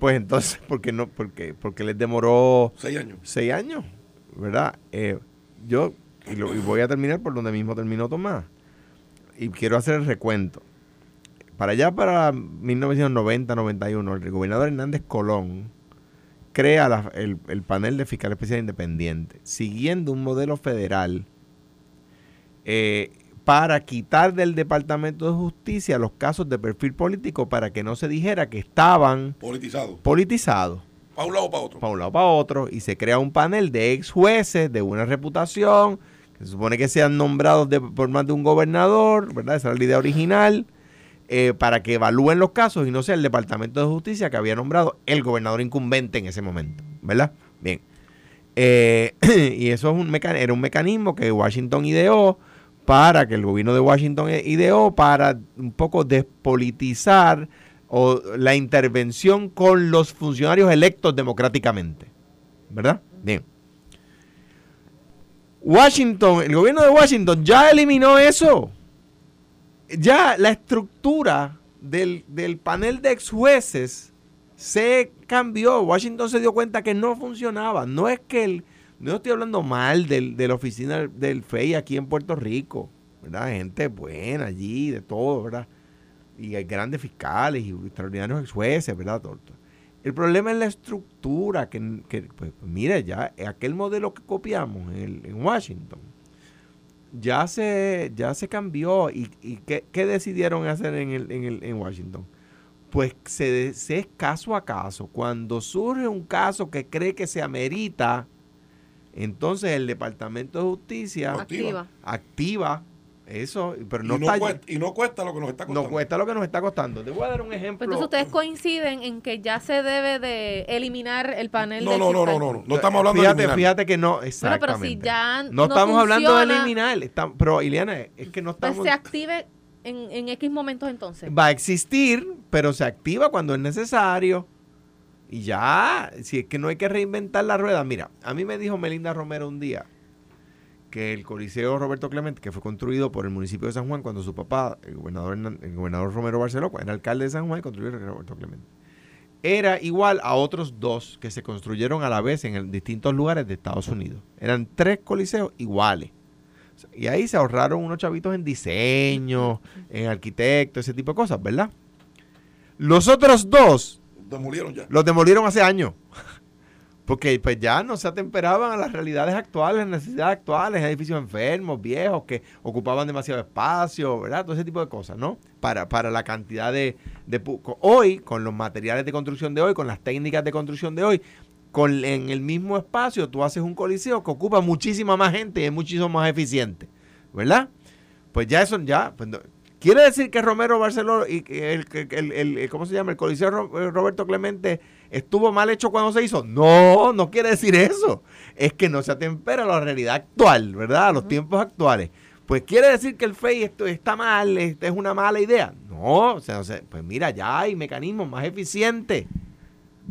pues 0.00 0.16
entonces, 0.16 0.58
¿por 0.66 0.80
qué 0.80 0.92
no? 0.92 1.08
Porque, 1.08 1.52
porque 1.52 1.84
les 1.84 1.98
demoró 1.98 2.72
Seis 2.78 2.96
años. 2.98 3.18
seis 3.22 3.52
años, 3.52 3.84
¿verdad? 4.34 4.78
Eh, 4.92 5.18
yo, 5.68 5.92
y, 6.30 6.36
lo- 6.36 6.54
y 6.54 6.58
voy 6.58 6.80
a 6.80 6.88
terminar 6.88 7.20
por 7.20 7.34
donde 7.34 7.52
mismo 7.52 7.74
terminó 7.74 8.08
Tomás, 8.08 8.44
y 9.38 9.50
quiero 9.50 9.76
hacer 9.76 9.96
el 9.96 10.06
recuento. 10.06 10.62
Para 11.58 11.72
allá, 11.72 11.90
para 11.94 12.32
1990-91, 12.32 14.22
el 14.22 14.30
gobernador 14.30 14.68
Hernández 14.68 15.02
Colón 15.06 15.70
crea 16.56 16.88
la- 16.88 17.12
el, 17.14 17.36
el 17.48 17.60
panel 17.62 17.98
de 17.98 18.06
fiscal 18.06 18.32
especial 18.32 18.60
independiente, 18.60 19.38
siguiendo 19.42 20.10
un 20.10 20.22
modelo 20.24 20.56
federal 20.56 21.26
eh, 22.64 23.10
para 23.44 23.78
quitar 23.84 24.32
del 24.32 24.54
Departamento 24.54 25.26
de 25.26 25.32
Justicia 25.36 25.98
los 25.98 26.12
casos 26.12 26.48
de 26.48 26.58
perfil 26.58 26.94
político 26.94 27.46
para 27.50 27.72
que 27.74 27.84
no 27.84 27.94
se 27.94 28.08
dijera 28.08 28.48
que 28.48 28.58
estaban 28.58 29.34
Politizado. 29.38 29.96
politizados 29.98 30.80
Para 31.14 31.28
un 31.28 31.34
lado 31.34 31.46
o 31.46 31.50
para 31.50 31.62
otro. 31.62 31.78
para 31.80 31.92
un 31.92 31.98
lado 31.98 32.12
para 32.12 32.24
otro 32.24 32.68
y 32.70 32.80
se 32.80 32.96
crea 32.96 33.18
un 33.18 33.30
panel 33.32 33.70
de 33.70 33.92
ex 33.92 34.10
jueces 34.10 34.72
de 34.72 34.80
buena 34.80 35.04
reputación 35.04 35.98
que 36.38 36.44
se 36.46 36.52
supone 36.52 36.78
que 36.78 36.88
sean 36.88 37.18
nombrados 37.18 37.68
de- 37.68 37.80
por 37.82 38.08
más 38.08 38.26
de 38.26 38.32
un 38.32 38.42
gobernador, 38.42 39.32
¿verdad? 39.34 39.56
Esa 39.56 39.68
era 39.68 39.76
la 39.78 39.84
idea 39.84 39.98
original, 39.98 40.64
eh, 41.28 41.54
para 41.58 41.82
que 41.82 41.94
evalúen 41.94 42.38
los 42.38 42.52
casos 42.52 42.86
y 42.86 42.90
no 42.90 43.02
sea 43.02 43.14
el 43.14 43.22
Departamento 43.22 43.80
de 43.80 43.86
Justicia 43.86 44.30
que 44.30 44.36
había 44.36 44.54
nombrado 44.54 44.98
el 45.06 45.22
gobernador 45.22 45.60
incumbente 45.60 46.18
en 46.18 46.26
ese 46.26 46.42
momento, 46.42 46.84
¿verdad? 47.02 47.32
Bien. 47.60 47.80
Eh, 48.54 49.14
y 49.58 49.70
eso 49.70 49.90
es 49.90 49.96
un 49.96 50.14
era 50.14 50.52
un 50.52 50.60
mecanismo 50.60 51.14
que 51.14 51.32
Washington 51.32 51.84
ideó 51.84 52.38
para 52.84 53.26
que 53.26 53.34
el 53.34 53.44
gobierno 53.44 53.74
de 53.74 53.80
Washington 53.80 54.30
eh, 54.30 54.42
ideó 54.46 54.94
para 54.94 55.38
un 55.56 55.72
poco 55.72 56.04
despolitizar 56.04 57.48
o 57.88 58.20
la 58.36 58.54
intervención 58.54 59.48
con 59.48 59.90
los 59.90 60.12
funcionarios 60.12 60.72
electos 60.72 61.14
democráticamente. 61.14 62.06
¿Verdad? 62.70 63.02
Bien. 63.22 63.44
Washington, 65.60 66.44
el 66.44 66.54
gobierno 66.54 66.82
de 66.82 66.90
Washington 66.90 67.44
ya 67.44 67.70
eliminó 67.70 68.18
eso. 68.18 68.70
Ya 69.88 70.36
la 70.36 70.50
estructura 70.50 71.60
del, 71.80 72.24
del 72.28 72.58
panel 72.58 73.00
de 73.00 73.12
ex 73.12 73.30
jueces 73.30 74.12
se 74.56 75.12
cambió. 75.26 75.82
Washington 75.82 76.28
se 76.28 76.40
dio 76.40 76.52
cuenta 76.52 76.82
que 76.82 76.94
no 76.94 77.14
funcionaba. 77.14 77.86
No 77.86 78.08
es 78.08 78.20
que 78.20 78.44
el, 78.44 78.64
no 78.98 79.16
estoy 79.16 79.32
hablando 79.32 79.62
mal 79.62 80.06
del, 80.08 80.36
de 80.36 80.48
la 80.48 80.54
oficina 80.54 81.06
del 81.06 81.42
FEI 81.42 81.74
aquí 81.74 81.96
en 81.96 82.06
Puerto 82.06 82.34
Rico, 82.34 82.90
¿verdad? 83.22 83.48
Gente 83.48 83.88
buena 83.88 84.46
allí, 84.46 84.90
de 84.90 85.02
todo, 85.02 85.44
¿verdad? 85.44 85.68
Y 86.38 86.54
hay 86.54 86.64
grandes 86.64 87.00
fiscales 87.00 87.64
y 87.64 87.70
extraordinarios 87.70 88.40
ex 88.40 88.50
jueces, 88.50 88.96
¿verdad? 88.96 89.20
Todo. 89.20 89.38
El 90.02 90.14
problema 90.14 90.52
es 90.52 90.58
la 90.58 90.66
estructura, 90.66 91.68
que, 91.68 92.02
que, 92.08 92.22
pues, 92.22 92.52
mira, 92.62 92.98
ya 93.00 93.34
aquel 93.46 93.74
modelo 93.74 94.14
que 94.14 94.22
copiamos 94.22 94.92
en 94.94 95.42
Washington, 95.42 95.98
ya 97.20 97.46
se, 97.46 98.12
ya 98.14 98.34
se 98.34 98.48
cambió. 98.48 99.10
¿Y, 99.10 99.30
y 99.42 99.56
qué, 99.56 99.84
qué 99.92 100.06
decidieron 100.06 100.66
hacer 100.66 100.94
en, 100.94 101.10
el, 101.10 101.30
en, 101.30 101.44
el, 101.44 101.64
en 101.64 101.76
Washington? 101.76 102.26
Pues 102.90 103.14
se, 103.24 103.68
es 103.68 104.08
caso 104.16 104.54
a 104.54 104.64
caso. 104.64 105.06
Cuando 105.06 105.60
surge 105.60 106.08
un 106.08 106.22
caso 106.22 106.70
que 106.70 106.86
cree 106.86 107.14
que 107.14 107.26
se 107.26 107.42
amerita, 107.42 108.26
entonces 109.12 109.70
el 109.72 109.86
Departamento 109.86 110.58
de 110.58 110.64
Justicia 110.64 111.32
Activa. 111.32 111.88
activa 112.02 112.82
eso, 113.26 113.74
pero 113.90 114.02
no, 114.04 114.16
y, 114.16 114.20
no 114.20 114.26
está 114.26 114.38
cuesta, 114.38 114.72
y 114.72 114.78
no 114.78 114.94
cuesta 114.94 115.24
lo 115.24 115.34
que 115.34 115.40
nos 115.40 115.48
está 115.50 115.66
costando. 115.66 115.82
no 115.82 115.90
cuesta 115.90 116.16
lo 116.18 116.26
que 116.26 116.34
nos 116.34 116.44
está 116.44 116.60
costando. 116.60 117.02
Te 117.02 117.10
voy 117.10 117.24
a 117.24 117.28
dar 117.28 117.42
un 117.42 117.52
ejemplo. 117.52 117.78
Pues 117.86 117.96
entonces 117.96 118.04
ustedes 118.04 118.26
coinciden 118.32 119.02
en 119.02 119.20
que 119.20 119.40
ya 119.40 119.58
se 119.60 119.82
debe 119.82 120.18
de 120.18 120.60
eliminar 120.68 121.34
el 121.36 121.50
panel 121.50 121.84
No, 121.84 121.90
del 121.92 122.00
no, 122.00 122.12
no, 122.12 122.24
no, 122.26 122.38
no, 122.38 122.52
no. 122.52 122.64
No 122.66 122.74
estamos 122.76 122.98
hablando 123.00 123.20
fíjate, 123.20 123.36
de 123.38 123.42
eliminar. 123.44 123.56
Fíjate 123.72 123.86
que 123.86 123.96
no, 123.96 124.10
Bueno, 124.12 124.26
exactamente. 124.26 124.66
pero 124.66 124.88
si 124.88 124.98
ya 124.98 125.42
no, 125.42 125.50
no 125.50 125.64
estamos 125.64 126.00
hablando 126.00 126.36
de 126.36 126.42
eliminar, 126.44 127.02
está- 127.02 127.32
pero 127.36 127.62
Ileana, 127.62 127.98
es 128.16 128.28
que 128.28 128.42
no 128.42 128.56
Pues 128.56 128.70
estamos... 128.70 128.84
se 128.86 128.90
active 128.92 129.46
en, 129.84 130.10
en 130.10 130.28
X 130.28 130.50
momentos 130.50 130.88
entonces. 130.88 131.30
va 131.36 131.46
a 131.46 131.50
existir, 131.50 132.26
pero 132.50 132.72
se 132.72 132.84
activa 132.84 133.30
cuando 133.30 133.54
es 133.54 133.60
necesario. 133.60 134.46
Y 135.28 135.42
ya, 135.42 136.12
si 136.22 136.38
es 136.38 136.44
que 136.46 136.58
no 136.58 136.68
hay 136.68 136.76
que 136.76 136.88
reinventar 136.88 137.44
la 137.44 137.56
rueda. 137.56 137.82
Mira, 137.82 138.10
a 138.22 138.32
mí 138.34 138.44
me 138.44 138.58
dijo 138.58 138.78
Melinda 138.78 139.12
Romero 139.12 139.48
un 139.48 139.58
día, 139.58 139.84
que 140.96 141.12
el 141.12 141.24
Coliseo 141.24 141.78
Roberto 141.78 142.08
Clemente, 142.08 142.40
que 142.40 142.50
fue 142.50 142.62
construido 142.62 143.12
por 143.12 143.26
el 143.26 143.30
municipio 143.30 143.66
de 143.66 143.74
San 143.74 143.86
Juan 143.86 144.00
cuando 144.00 144.22
su 144.22 144.34
papá, 144.34 144.78
el 144.82 144.94
gobernador, 144.94 145.36
el 145.60 145.74
gobernador 145.74 146.14
Romero 146.14 146.38
Barceló, 146.38 146.72
era 146.80 146.90
alcalde 146.90 147.26
de 147.26 147.30
San 147.32 147.46
Juan, 147.48 147.60
construyó 147.60 147.90
el 147.90 148.00
Roberto 148.00 148.34
Clemente. 148.34 148.66
Era 149.42 149.78
igual 149.78 150.20
a 150.22 150.36
otros 150.36 150.80
dos 150.80 151.18
que 151.20 151.30
se 151.30 151.42
construyeron 151.42 152.02
a 152.02 152.08
la 152.08 152.22
vez 152.22 152.46
en 152.46 152.70
distintos 152.70 153.12
lugares 153.12 153.46
de 153.46 153.52
Estados 153.52 153.88
Unidos. 153.88 154.22
Eran 154.40 154.66
tres 154.74 155.00
coliseos 155.04 155.52
iguales. 155.58 156.12
Y 156.94 157.08
ahí 157.08 157.28
se 157.28 157.36
ahorraron 157.36 157.84
unos 157.84 157.98
chavitos 157.98 158.34
en 158.34 158.42
diseño, 158.42 159.60
en 159.90 160.06
arquitecto, 160.06 160.80
ese 160.80 160.94
tipo 160.94 161.12
de 161.12 161.16
cosas, 161.16 161.42
¿verdad? 161.42 161.70
Los 162.78 163.06
otros 163.06 163.50
dos 163.50 164.00
demolieron 164.30 164.72
ya. 164.72 164.86
los 164.88 165.04
demolieron 165.04 165.44
hace 165.44 165.60
años. 165.60 165.92
Porque 167.06 167.38
pues 167.38 167.58
ya 167.60 167.84
no 167.84 167.96
se 167.96 168.08
atemperaban 168.08 168.72
a 168.72 168.76
las 168.76 168.92
realidades 168.92 169.34
actuales, 169.34 169.86
necesidades 169.86 170.38
actuales, 170.38 170.82
edificios 170.82 171.18
enfermos, 171.18 171.80
viejos, 171.80 172.24
que 172.24 172.42
ocupaban 172.64 173.06
demasiado 173.06 173.40
espacio, 173.40 174.20
¿verdad? 174.20 174.44
Todo 174.44 174.54
ese 174.54 174.64
tipo 174.64 174.80
de 174.80 174.88
cosas, 174.88 175.16
¿no? 175.16 175.38
Para, 175.60 175.88
para 175.88 176.10
la 176.10 176.24
cantidad 176.24 176.72
de, 176.72 176.96
de... 177.26 177.40
Hoy, 177.80 178.18
con 178.18 178.42
los 178.42 178.52
materiales 178.52 179.04
de 179.04 179.12
construcción 179.12 179.54
de 179.54 179.62
hoy, 179.62 179.72
con 179.72 179.86
las 179.86 180.00
técnicas 180.00 180.42
de 180.42 180.50
construcción 180.50 180.96
de 180.96 181.04
hoy, 181.04 181.22
con, 181.70 182.04
en 182.04 182.30
el 182.30 182.40
mismo 182.40 182.76
espacio 182.76 183.28
tú 183.28 183.44
haces 183.44 183.62
un 183.62 183.74
coliseo 183.74 184.24
que 184.24 184.30
ocupa 184.30 184.60
muchísima 184.60 185.16
más 185.16 185.32
gente 185.32 185.60
y 185.60 185.64
es 185.64 185.72
muchísimo 185.72 186.08
más 186.08 186.28
eficiente, 186.28 186.88
¿verdad? 187.32 187.68
Pues 188.32 188.48
ya 188.48 188.62
eso, 188.62 188.80
ya, 188.80 189.14
pues, 189.16 189.28
quiere 189.78 190.02
decir 190.02 190.30
que 190.30 190.42
Romero 190.42 190.80
Barceló 190.80 191.26
y 191.28 191.44
el, 191.48 191.86
el, 192.10 192.32
el, 192.32 192.68
¿cómo 192.68 192.84
se 192.84 192.94
llama? 192.94 193.12
El 193.12 193.16
coliseo 193.16 193.50
Roberto 193.50 194.26
Clemente 194.26 194.80
¿Estuvo 195.10 195.52
mal 195.52 195.70
hecho 195.70 195.90
cuando 195.90 196.12
se 196.12 196.22
hizo? 196.22 196.44
No, 196.44 197.12
no 197.12 197.30
quiere 197.30 197.50
decir 197.50 197.74
eso. 197.74 198.22
Es 198.54 198.72
que 198.72 198.88
no 198.88 199.02
se 199.02 199.12
atempera 199.12 199.64
a 199.64 199.66
la 199.66 199.80
realidad 199.80 200.16
actual, 200.16 200.74
¿verdad? 200.74 201.08
A 201.08 201.12
los 201.12 201.28
tiempos 201.28 201.60
actuales. 201.60 202.10
Pues 202.46 202.62
quiere 202.62 202.88
decir 202.88 203.16
que 203.16 203.24
el 203.24 203.34
FEI 203.34 203.64
esto 203.64 203.86
está 203.86 204.14
mal, 204.14 204.56
esta 204.56 204.86
es 204.86 204.92
una 204.92 205.14
mala 205.14 205.40
idea. 205.40 205.74
No, 205.88 206.34
o 206.34 206.40
sea, 206.40 206.62
pues 206.88 207.02
mira, 207.02 207.30
ya 207.30 207.58
hay 207.58 207.74
mecanismos 207.74 208.28
más 208.28 208.44
eficientes 208.44 209.26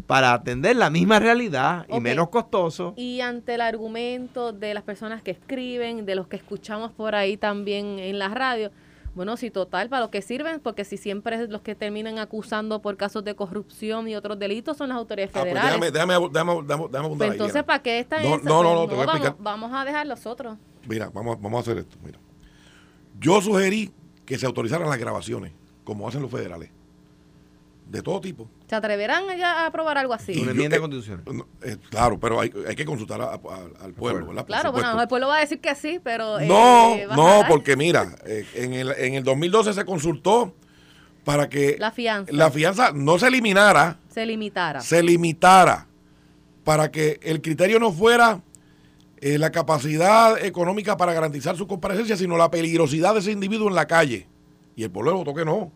para 0.07 0.33
atender 0.33 0.75
la 0.75 0.89
misma 0.89 1.19
realidad 1.19 1.85
y 1.89 1.99
menos 1.99 2.29
costoso. 2.29 2.93
Y 2.97 3.21
ante 3.21 3.55
el 3.55 3.61
argumento 3.61 4.51
de 4.51 4.73
las 4.73 4.83
personas 4.83 5.21
que 5.21 5.31
escriben, 5.31 6.05
de 6.05 6.15
los 6.15 6.27
que 6.27 6.35
escuchamos 6.35 6.91
por 6.91 7.15
ahí 7.15 7.37
también 7.37 7.99
en 7.99 8.19
la 8.19 8.27
radio, 8.29 8.71
bueno, 9.15 9.37
sí, 9.37 9.49
total, 9.49 9.89
para 9.89 10.03
lo 10.05 10.11
que 10.11 10.21
sirven, 10.21 10.59
porque 10.59 10.83
si 10.83 10.97
siempre 10.97 11.47
los 11.47 11.61
que 11.61 11.73
terminan 11.73 12.19
acusando 12.19 12.81
por 12.81 12.97
casos 12.97 13.23
de 13.23 13.35
corrupción 13.35 14.07
y 14.07 14.15
otros 14.15 14.37
delitos 14.37 14.77
son 14.77 14.89
las 14.89 14.97
autoridades 14.97 15.31
ah, 15.35 15.39
pues 15.39 15.53
federales. 15.53 15.93
déjame, 15.93 16.19
déjame, 16.21 16.59
déjame, 16.63 16.87
déjame 16.91 17.15
pues 17.15 17.31
entonces, 17.31 17.63
¿para 17.63 17.81
qué 17.81 17.99
están 17.99 18.23
no, 18.23 18.37
no, 18.37 18.63
no, 18.63 18.75
no, 18.75 18.87
te 18.87 18.95
voy 18.95 19.03
a 19.03 19.05
explicar. 19.05 19.35
Vamos, 19.39 19.71
a 19.73 19.85
dejar 19.85 20.05
los 20.05 20.25
otros. 20.25 20.57
Mira, 20.87 21.09
vamos, 21.13 21.41
vamos 21.41 21.57
a 21.59 21.61
hacer 21.61 21.77
esto. 21.79 21.97
Mira, 22.03 22.19
yo 23.19 23.41
sugerí 23.41 23.91
que 24.25 24.37
se 24.37 24.45
autorizaran 24.45 24.89
las 24.89 24.99
grabaciones, 24.99 25.53
como 25.83 26.07
hacen 26.07 26.21
los 26.21 26.29
federales 26.29 26.74
de 27.87 28.01
todo 28.01 28.19
tipo. 28.19 28.49
¿Se 28.67 28.75
atreverán 28.75 29.25
ya 29.37 29.63
a 29.63 29.67
aprobar 29.67 29.97
algo 29.97 30.13
así? 30.13 30.39
Una 30.41 30.51
enmienda 30.51 30.77
de 30.77 30.81
constitución. 30.81 31.23
Eh, 31.61 31.77
claro, 31.89 32.19
pero 32.19 32.39
hay, 32.39 32.51
hay 32.67 32.75
que 32.75 32.85
consultar 32.85 33.21
al 33.21 33.93
pueblo, 33.93 34.27
¿verdad? 34.27 34.45
Claro, 34.45 34.71
bueno, 34.71 34.99
el 34.99 35.07
pueblo 35.07 35.27
va 35.27 35.37
a 35.37 35.41
decir 35.41 35.59
que 35.59 35.75
sí, 35.75 35.99
pero... 36.03 36.39
Eh, 36.39 36.47
no, 36.47 36.95
no, 37.15 37.43
porque 37.47 37.75
mira, 37.75 38.15
eh, 38.25 38.45
en, 38.55 38.73
el, 38.73 38.91
en 38.97 39.13
el 39.15 39.23
2012 39.23 39.73
se 39.73 39.85
consultó 39.85 40.55
para 41.23 41.47
que... 41.47 41.77
La 41.79 41.91
fianza. 41.91 42.31
La 42.33 42.51
fianza 42.51 42.91
no 42.91 43.19
se 43.19 43.27
eliminara. 43.27 43.99
Se 44.09 44.25
limitara. 44.25 44.81
Se 44.81 45.03
limitara. 45.03 45.87
Para 46.63 46.89
que 46.89 47.19
el 47.21 47.41
criterio 47.41 47.79
no 47.79 47.91
fuera 47.91 48.41
la 49.21 49.51
capacidad 49.51 50.43
económica 50.43 50.97
para 50.97 51.13
garantizar 51.13 51.55
su 51.55 51.65
comparecencia, 51.65 52.15
sino 52.15 52.37
la 52.37 52.51
peligrosidad 52.51 53.13
de 53.13 53.21
ese 53.21 53.31
individuo 53.31 53.67
en 53.69 53.75
la 53.75 53.87
calle. 53.87 54.27
Y 54.75 54.83
el 54.83 54.91
pueblo 54.91 55.15
votó 55.15 55.33
que 55.33 55.45
no. 55.45 55.71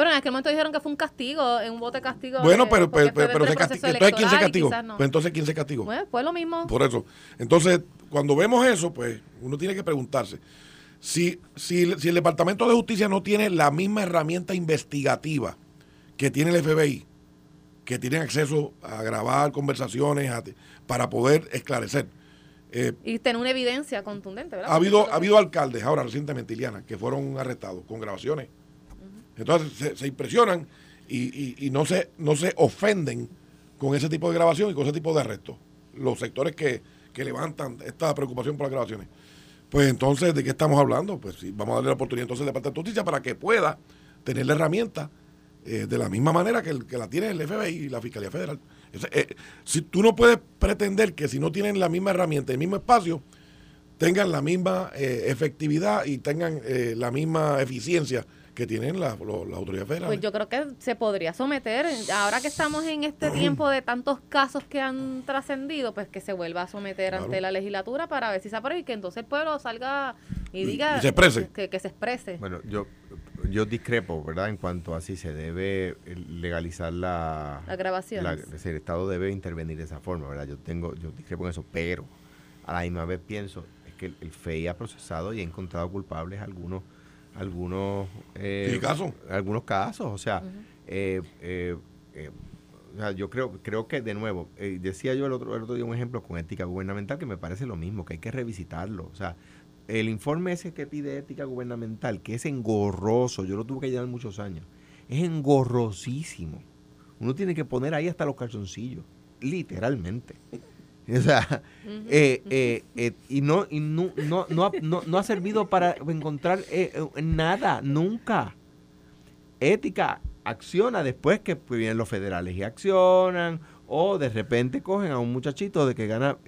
Pero 0.00 0.12
en 0.12 0.16
aquel 0.16 0.32
momento 0.32 0.48
dijeron 0.48 0.72
que 0.72 0.80
fue 0.80 0.90
un 0.90 0.96
castigo, 0.96 1.60
en 1.60 1.74
un 1.74 1.78
voto 1.78 1.98
de 1.98 2.00
castigo. 2.00 2.40
Bueno, 2.40 2.66
pero, 2.70 2.90
pero, 2.90 3.12
pero, 3.12 3.44
se. 3.44 3.52
Entonces, 3.52 4.12
¿quién 4.16 4.30
se 4.30 4.38
castigó? 4.38 4.70
Pues 4.70 5.00
entonces, 5.00 5.30
¿quién 5.30 5.44
se 5.44 5.52
castigó? 5.52 5.86
Fue 6.10 6.22
lo 6.22 6.32
mismo. 6.32 6.66
Por 6.66 6.82
eso. 6.82 7.04
Entonces, 7.38 7.82
cuando 8.08 8.34
vemos 8.34 8.66
eso, 8.66 8.94
pues 8.94 9.20
uno 9.42 9.58
tiene 9.58 9.74
que 9.74 9.84
preguntarse. 9.84 10.38
Si, 11.00 11.38
si, 11.54 11.92
si 11.98 12.08
el 12.08 12.14
Departamento 12.14 12.66
de 12.66 12.74
Justicia 12.74 13.10
no 13.10 13.22
tiene 13.22 13.50
la 13.50 13.70
misma 13.70 14.04
herramienta 14.04 14.54
investigativa 14.54 15.58
que 16.16 16.30
tiene 16.30 16.50
el 16.50 16.64
FBI, 16.64 17.04
que 17.84 17.98
tiene 17.98 18.20
acceso 18.20 18.72
a 18.80 19.02
grabar 19.02 19.52
conversaciones 19.52 20.32
para 20.86 21.10
poder 21.10 21.46
esclarecer. 21.52 22.08
Eh, 22.72 22.94
y 23.04 23.18
tener 23.18 23.38
una 23.38 23.50
evidencia 23.50 24.02
contundente, 24.02 24.56
¿verdad? 24.56 24.72
Ha 24.72 24.76
habido, 24.76 25.12
ha 25.12 25.16
habido 25.16 25.36
alcaldes 25.36 25.82
ahora 25.82 26.04
recientemente, 26.04 26.54
Iliana, 26.54 26.86
que 26.86 26.96
fueron 26.96 27.36
arrestados 27.36 27.84
con 27.86 28.00
grabaciones 28.00 28.48
entonces 29.40 29.98
se, 29.98 30.06
impresionan 30.06 30.66
y, 31.08 31.68
no, 31.70 31.84
se, 31.84 32.10
no 32.18 32.36
se 32.36 32.52
ofenden 32.56 33.28
con 33.78 33.94
ese 33.94 34.08
tipo 34.08 34.28
de 34.28 34.34
grabación 34.34 34.70
y 34.70 34.74
con 34.74 34.84
ese 34.84 34.92
tipo 34.92 35.12
de 35.14 35.20
arrestos. 35.20 35.56
Los 35.96 36.18
sectores 36.18 36.54
que, 36.54 36.82
levantan 37.16 37.76
esta 37.84 38.14
preocupación 38.14 38.56
por 38.56 38.64
las 38.64 38.70
grabaciones. 38.70 39.06
Pues 39.68 39.90
entonces, 39.90 40.34
¿de 40.34 40.42
qué 40.42 40.50
estamos 40.50 40.80
hablando? 40.80 41.18
Pues 41.18 41.36
sí, 41.36 41.52
vamos 41.54 41.72
a 41.72 41.76
darle 41.76 41.88
la 41.88 41.94
oportunidad 41.94 42.22
entonces 42.22 42.40
al 42.42 42.46
Departamento 42.46 42.80
de 42.80 42.84
Justicia 42.84 43.04
para 43.04 43.20
que 43.20 43.34
pueda 43.34 43.78
tener 44.24 44.46
la 44.46 44.54
herramienta 44.54 45.10
eh, 45.66 45.86
de 45.86 45.98
la 45.98 46.08
misma 46.08 46.32
manera 46.32 46.62
que, 46.62 46.78
que, 46.86 46.96
la 46.96 47.10
tiene 47.10 47.28
el 47.28 47.46
FBI 47.46 47.68
y 47.68 47.88
la 47.90 48.00
Fiscalía 48.00 48.30
Federal. 48.30 48.58
Eh, 49.12 49.34
si 49.64 49.82
tú 49.82 50.02
no 50.02 50.16
puedes 50.16 50.38
pretender 50.58 51.14
que 51.14 51.28
si 51.28 51.38
no 51.38 51.52
tienen 51.52 51.78
la 51.78 51.90
misma 51.90 52.10
herramienta, 52.10 52.52
el 52.52 52.58
mismo 52.58 52.76
espacio, 52.76 53.22
tengan 53.98 54.32
la 54.32 54.40
misma 54.40 54.90
eh, 54.94 55.24
efectividad 55.26 56.06
y 56.06 56.16
tengan 56.18 56.62
la 56.96 57.10
misma 57.10 57.60
eficiencia 57.60 58.24
que 58.60 58.66
tienen 58.66 59.00
las 59.00 59.18
la, 59.18 59.56
autoridades 59.56 59.88
federales. 59.88 60.06
Pues 60.06 60.20
yo 60.20 60.32
creo 60.32 60.50
que 60.50 60.66
se 60.80 60.94
podría 60.94 61.32
someter, 61.32 61.86
ahora 62.12 62.42
que 62.42 62.48
estamos 62.48 62.84
en 62.84 63.04
este 63.04 63.30
tiempo 63.30 63.70
de 63.70 63.80
tantos 63.80 64.20
casos 64.28 64.64
que 64.64 64.82
han 64.82 65.22
trascendido, 65.24 65.94
pues 65.94 66.08
que 66.08 66.20
se 66.20 66.34
vuelva 66.34 66.62
a 66.62 66.68
someter 66.68 67.14
ante 67.14 67.40
la 67.40 67.52
legislatura 67.52 68.06
para 68.06 68.30
ver 68.30 68.42
si 68.42 68.50
se 68.50 68.56
aprueba 68.56 68.78
y 68.78 68.84
que 68.84 68.92
entonces 68.92 69.22
el 69.22 69.24
pueblo 69.24 69.58
salga 69.58 70.14
y 70.52 70.66
diga 70.66 71.00
se 71.00 71.08
exprese. 71.08 71.48
Que, 71.48 71.78
se 71.78 71.88
exprese. 71.88 72.36
Bueno, 72.36 72.60
yo 72.68 72.86
yo 73.48 73.64
discrepo, 73.64 74.22
¿verdad? 74.22 74.50
En 74.50 74.58
cuanto 74.58 74.94
a 74.94 75.00
si 75.00 75.16
se 75.16 75.32
debe 75.32 75.96
legalizar 76.28 76.92
la, 76.92 77.62
la 77.66 77.76
grabación. 77.76 78.26
el 78.26 78.76
Estado 78.76 79.08
debe 79.08 79.30
intervenir 79.30 79.78
de 79.78 79.84
esa 79.84 80.00
forma, 80.00 80.28
¿verdad? 80.28 80.46
Yo 80.46 80.58
tengo 80.58 80.94
yo 80.96 81.12
discrepo 81.12 81.44
en 81.44 81.50
eso, 81.50 81.64
pero 81.72 82.04
a 82.66 82.74
la 82.74 82.82
misma 82.82 83.06
vez 83.06 83.20
pienso 83.26 83.64
es 83.86 83.94
que 83.94 84.04
el, 84.04 84.16
el 84.20 84.32
FEI 84.32 84.66
ha 84.66 84.76
procesado 84.76 85.32
y 85.32 85.40
ha 85.40 85.42
encontrado 85.42 85.90
culpables 85.90 86.42
algunos 86.42 86.82
algunos 87.34 88.08
eh, 88.34 88.78
casos? 88.80 89.12
algunos 89.28 89.64
casos 89.64 90.06
o 90.06 90.18
sea 90.18 90.42
eh, 90.86 91.22
eh, 91.40 91.76
eh, 92.14 92.30
o 92.94 92.98
sea, 92.98 93.12
yo 93.12 93.30
creo 93.30 93.52
creo 93.62 93.86
que 93.86 94.00
de 94.00 94.14
nuevo 94.14 94.48
decía 94.56 95.14
yo 95.14 95.26
el 95.26 95.32
otro 95.32 95.54
el 95.56 95.62
otro 95.62 95.74
día 95.74 95.84
un 95.84 95.94
ejemplo 95.94 96.22
con 96.22 96.38
ética 96.38 96.64
gubernamental 96.64 97.18
que 97.18 97.26
me 97.26 97.36
parece 97.36 97.66
lo 97.66 97.76
mismo 97.76 98.04
que 98.04 98.14
hay 98.14 98.18
que 98.18 98.30
revisitarlo 98.30 99.08
o 99.12 99.14
sea 99.14 99.36
el 99.86 100.08
informe 100.08 100.52
ese 100.52 100.72
que 100.72 100.86
pide 100.86 101.16
ética 101.16 101.44
gubernamental 101.44 102.20
que 102.20 102.34
es 102.34 102.46
engorroso 102.46 103.44
yo 103.44 103.56
lo 103.56 103.64
tuve 103.64 103.82
que 103.82 103.90
llevar 103.90 104.08
muchos 104.08 104.38
años 104.38 104.66
es 105.10 105.24
engorrosísimo. 105.24 106.62
Uno 107.18 107.34
tiene 107.34 107.54
que 107.54 107.64
poner 107.64 107.94
ahí 107.94 108.08
hasta 108.08 108.24
los 108.24 108.36
calzoncillos 108.36 109.04
literalmente 109.40 110.36
O 111.18 111.20
sea, 111.20 111.62
eh, 112.08 112.42
eh, 112.50 112.84
eh, 112.94 113.12
y, 113.28 113.40
no, 113.40 113.66
y 113.68 113.80
no, 113.80 114.10
no, 114.16 114.46
no, 114.48 115.02
no, 115.06 115.18
ha 115.18 115.22
servido 115.22 115.68
para 115.68 115.96
encontrar 116.06 116.60
nada, 117.22 117.80
nunca. 117.82 118.54
Ética 119.58 120.20
acciona 120.44 121.02
después 121.02 121.40
que 121.40 121.58
vienen 121.68 121.98
los 121.98 122.08
federales 122.08 122.54
y 122.54 122.62
accionan, 122.62 123.60
o 123.86 124.18
de 124.18 124.28
repente 124.28 124.82
cogen 124.82 125.10
a 125.10 125.18
un 125.18 125.32
muchachito 125.32 125.86
de 125.86 125.94
que 125.94 126.06
gana 126.06 126.38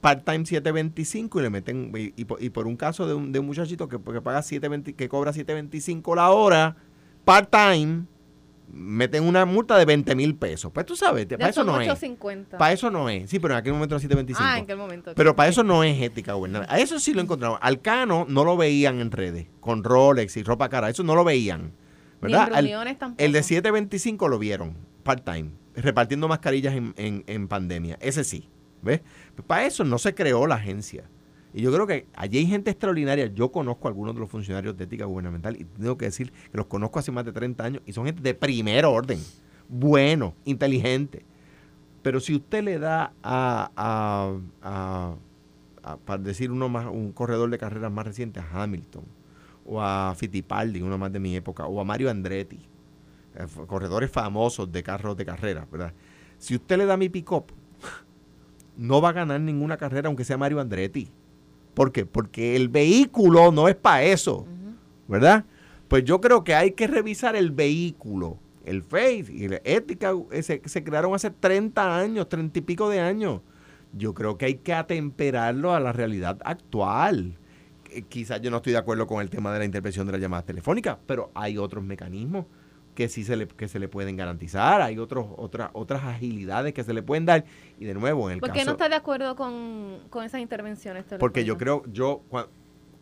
part-time 0.00 0.44
7.25 0.44 1.38
y 1.38 1.42
le 1.42 1.50
meten, 1.50 1.92
y, 1.94 2.24
por, 2.50 2.66
un 2.66 2.76
caso 2.76 3.06
de 3.06 3.14
un, 3.14 3.32
de 3.32 3.38
un 3.38 3.46
muchachito 3.46 3.88
que, 3.88 3.98
que 3.98 4.20
paga 4.22 4.40
7.20, 4.40 4.96
que 4.96 5.08
cobra 5.08 5.32
7.25 5.32 6.16
la 6.16 6.30
hora, 6.30 6.76
part-time, 7.24 8.06
meten 8.72 9.24
una 9.24 9.44
multa 9.44 9.76
de 9.76 9.84
20 9.84 10.14
mil 10.14 10.36
pesos. 10.36 10.72
Pues 10.72 10.86
tú 10.86 10.96
sabes, 10.96 11.26
para 11.26 11.48
eso 11.48 11.64
no 11.64 11.80
es. 11.80 11.88
Para 12.58 12.72
eso 12.72 12.90
no 12.90 13.08
es. 13.08 13.30
Sí, 13.30 13.38
pero 13.38 13.54
en 13.54 13.58
aquel 13.58 13.72
momento 13.72 13.94
era 13.94 14.00
725. 14.00 14.42
Ah, 14.42 14.58
en 14.58 14.64
aquel 14.64 14.76
momento. 14.76 15.12
Pero 15.14 15.36
para 15.36 15.48
eso 15.48 15.62
no 15.62 15.84
es 15.84 16.00
ética 16.00 16.34
gubernamental. 16.34 16.74
A 16.74 16.80
eso 16.80 16.98
sí 17.00 17.14
lo 17.14 17.20
encontramos. 17.20 17.58
Al 17.62 17.80
Cano 17.80 18.26
no 18.28 18.44
lo 18.44 18.56
veían 18.56 19.00
en 19.00 19.10
redes, 19.10 19.46
con 19.60 19.84
Rolex 19.84 20.36
y 20.36 20.42
ropa 20.42 20.68
cara. 20.68 20.88
Eso 20.88 21.02
no 21.02 21.14
lo 21.14 21.24
veían. 21.24 21.72
¿Verdad? 22.20 22.50
el 23.16 23.32
de 23.32 23.42
725 23.42 24.28
lo 24.28 24.38
vieron, 24.38 24.76
part-time, 25.04 25.52
repartiendo 25.74 26.28
mascarillas 26.28 26.74
en, 26.74 26.94
en 26.96 27.48
pandemia. 27.48 27.96
Ese 28.00 28.24
sí. 28.24 28.50
¿Ves? 28.82 29.00
Para 29.46 29.66
eso 29.66 29.84
no 29.84 29.98
se 29.98 30.14
creó 30.14 30.46
la 30.46 30.56
agencia. 30.56 31.04
Y 31.52 31.62
yo 31.62 31.72
creo 31.72 31.86
que 31.86 32.06
allí 32.14 32.38
hay 32.38 32.46
gente 32.46 32.70
extraordinaria. 32.70 33.26
Yo 33.26 33.50
conozco 33.50 33.88
a 33.88 33.90
algunos 33.90 34.14
de 34.14 34.20
los 34.20 34.30
funcionarios 34.30 34.76
de 34.76 34.84
ética 34.84 35.04
gubernamental 35.04 35.56
y 35.60 35.64
tengo 35.64 35.98
que 35.98 36.04
decir 36.06 36.30
que 36.30 36.56
los 36.56 36.66
conozco 36.66 36.98
hace 36.98 37.10
más 37.10 37.24
de 37.24 37.32
30 37.32 37.64
años 37.64 37.82
y 37.86 37.92
son 37.92 38.06
gente 38.06 38.22
de 38.22 38.34
primer 38.34 38.84
orden, 38.84 39.18
bueno, 39.68 40.34
inteligente. 40.44 41.24
Pero 42.02 42.20
si 42.20 42.34
usted 42.34 42.62
le 42.64 42.78
da 42.78 43.12
a, 43.22 44.40
para 46.04 46.22
decir 46.22 46.50
uno 46.50 46.68
más, 46.68 46.86
un 46.86 47.12
corredor 47.12 47.50
de 47.50 47.58
carreras 47.58 47.92
más 47.92 48.06
reciente, 48.06 48.40
a 48.40 48.62
Hamilton, 48.62 49.04
o 49.66 49.82
a 49.82 50.14
Fittipaldi, 50.16 50.82
uno 50.82 50.98
más 50.98 51.12
de 51.12 51.20
mi 51.20 51.36
época, 51.36 51.66
o 51.66 51.80
a 51.80 51.84
Mario 51.84 52.10
Andretti, 52.10 52.60
eh, 53.34 53.46
corredores 53.66 54.10
famosos 54.10 54.70
de 54.72 54.82
carros 54.82 55.16
de 55.16 55.24
carreras, 55.24 55.70
¿verdad? 55.70 55.92
Si 56.38 56.54
usted 56.54 56.78
le 56.78 56.86
da 56.86 56.96
mi 56.96 57.08
pick-up, 57.08 57.52
no 58.76 59.00
va 59.00 59.10
a 59.10 59.12
ganar 59.12 59.40
ninguna 59.40 59.76
carrera 59.76 60.08
aunque 60.08 60.24
sea 60.24 60.38
Mario 60.38 60.60
Andretti. 60.60 61.10
¿Por 61.80 61.92
qué? 61.92 62.04
Porque 62.04 62.56
el 62.56 62.68
vehículo 62.68 63.52
no 63.52 63.66
es 63.66 63.74
para 63.74 64.02
eso, 64.02 64.46
¿verdad? 65.08 65.46
Pues 65.88 66.04
yo 66.04 66.20
creo 66.20 66.44
que 66.44 66.54
hay 66.54 66.72
que 66.72 66.86
revisar 66.86 67.36
el 67.36 67.52
vehículo. 67.52 68.36
El 68.66 68.82
Face 68.82 69.24
y 69.30 69.48
la 69.48 69.62
ética 69.64 70.12
se, 70.42 70.60
se 70.62 70.84
crearon 70.84 71.14
hace 71.14 71.30
30 71.30 71.98
años, 71.98 72.28
30 72.28 72.58
y 72.58 72.60
pico 72.60 72.90
de 72.90 73.00
años. 73.00 73.40
Yo 73.94 74.12
creo 74.12 74.36
que 74.36 74.44
hay 74.44 74.54
que 74.56 74.74
atemperarlo 74.74 75.72
a 75.72 75.80
la 75.80 75.94
realidad 75.94 76.38
actual. 76.44 77.38
Eh, 77.90 78.02
quizás 78.02 78.42
yo 78.42 78.50
no 78.50 78.58
estoy 78.58 78.74
de 78.74 78.78
acuerdo 78.78 79.06
con 79.06 79.22
el 79.22 79.30
tema 79.30 79.50
de 79.50 79.60
la 79.60 79.64
intervención 79.64 80.04
de 80.04 80.12
las 80.12 80.20
llamadas 80.20 80.44
telefónicas, 80.44 80.98
pero 81.06 81.30
hay 81.34 81.56
otros 81.56 81.82
mecanismos 81.82 82.44
que 82.94 83.08
sí 83.08 83.24
se 83.24 83.36
le, 83.36 83.46
que 83.46 83.68
se 83.68 83.78
le 83.78 83.88
pueden 83.88 84.16
garantizar, 84.16 84.82
hay 84.82 84.98
otros, 84.98 85.26
otras, 85.36 85.70
otras 85.72 86.04
agilidades 86.04 86.74
que 86.74 86.84
se 86.84 86.92
le 86.92 87.02
pueden 87.02 87.24
dar. 87.24 87.44
Y 87.78 87.84
de 87.84 87.94
nuevo, 87.94 88.28
en 88.28 88.34
el 88.34 88.40
¿Por 88.40 88.52
qué 88.52 88.64
no 88.64 88.72
está 88.72 88.88
de 88.88 88.96
acuerdo 88.96 89.36
con, 89.36 90.00
esas 90.24 90.40
intervenciones? 90.40 91.04
Porque 91.18 91.44
yo 91.44 91.56
creo, 91.56 91.84
yo 91.86 92.22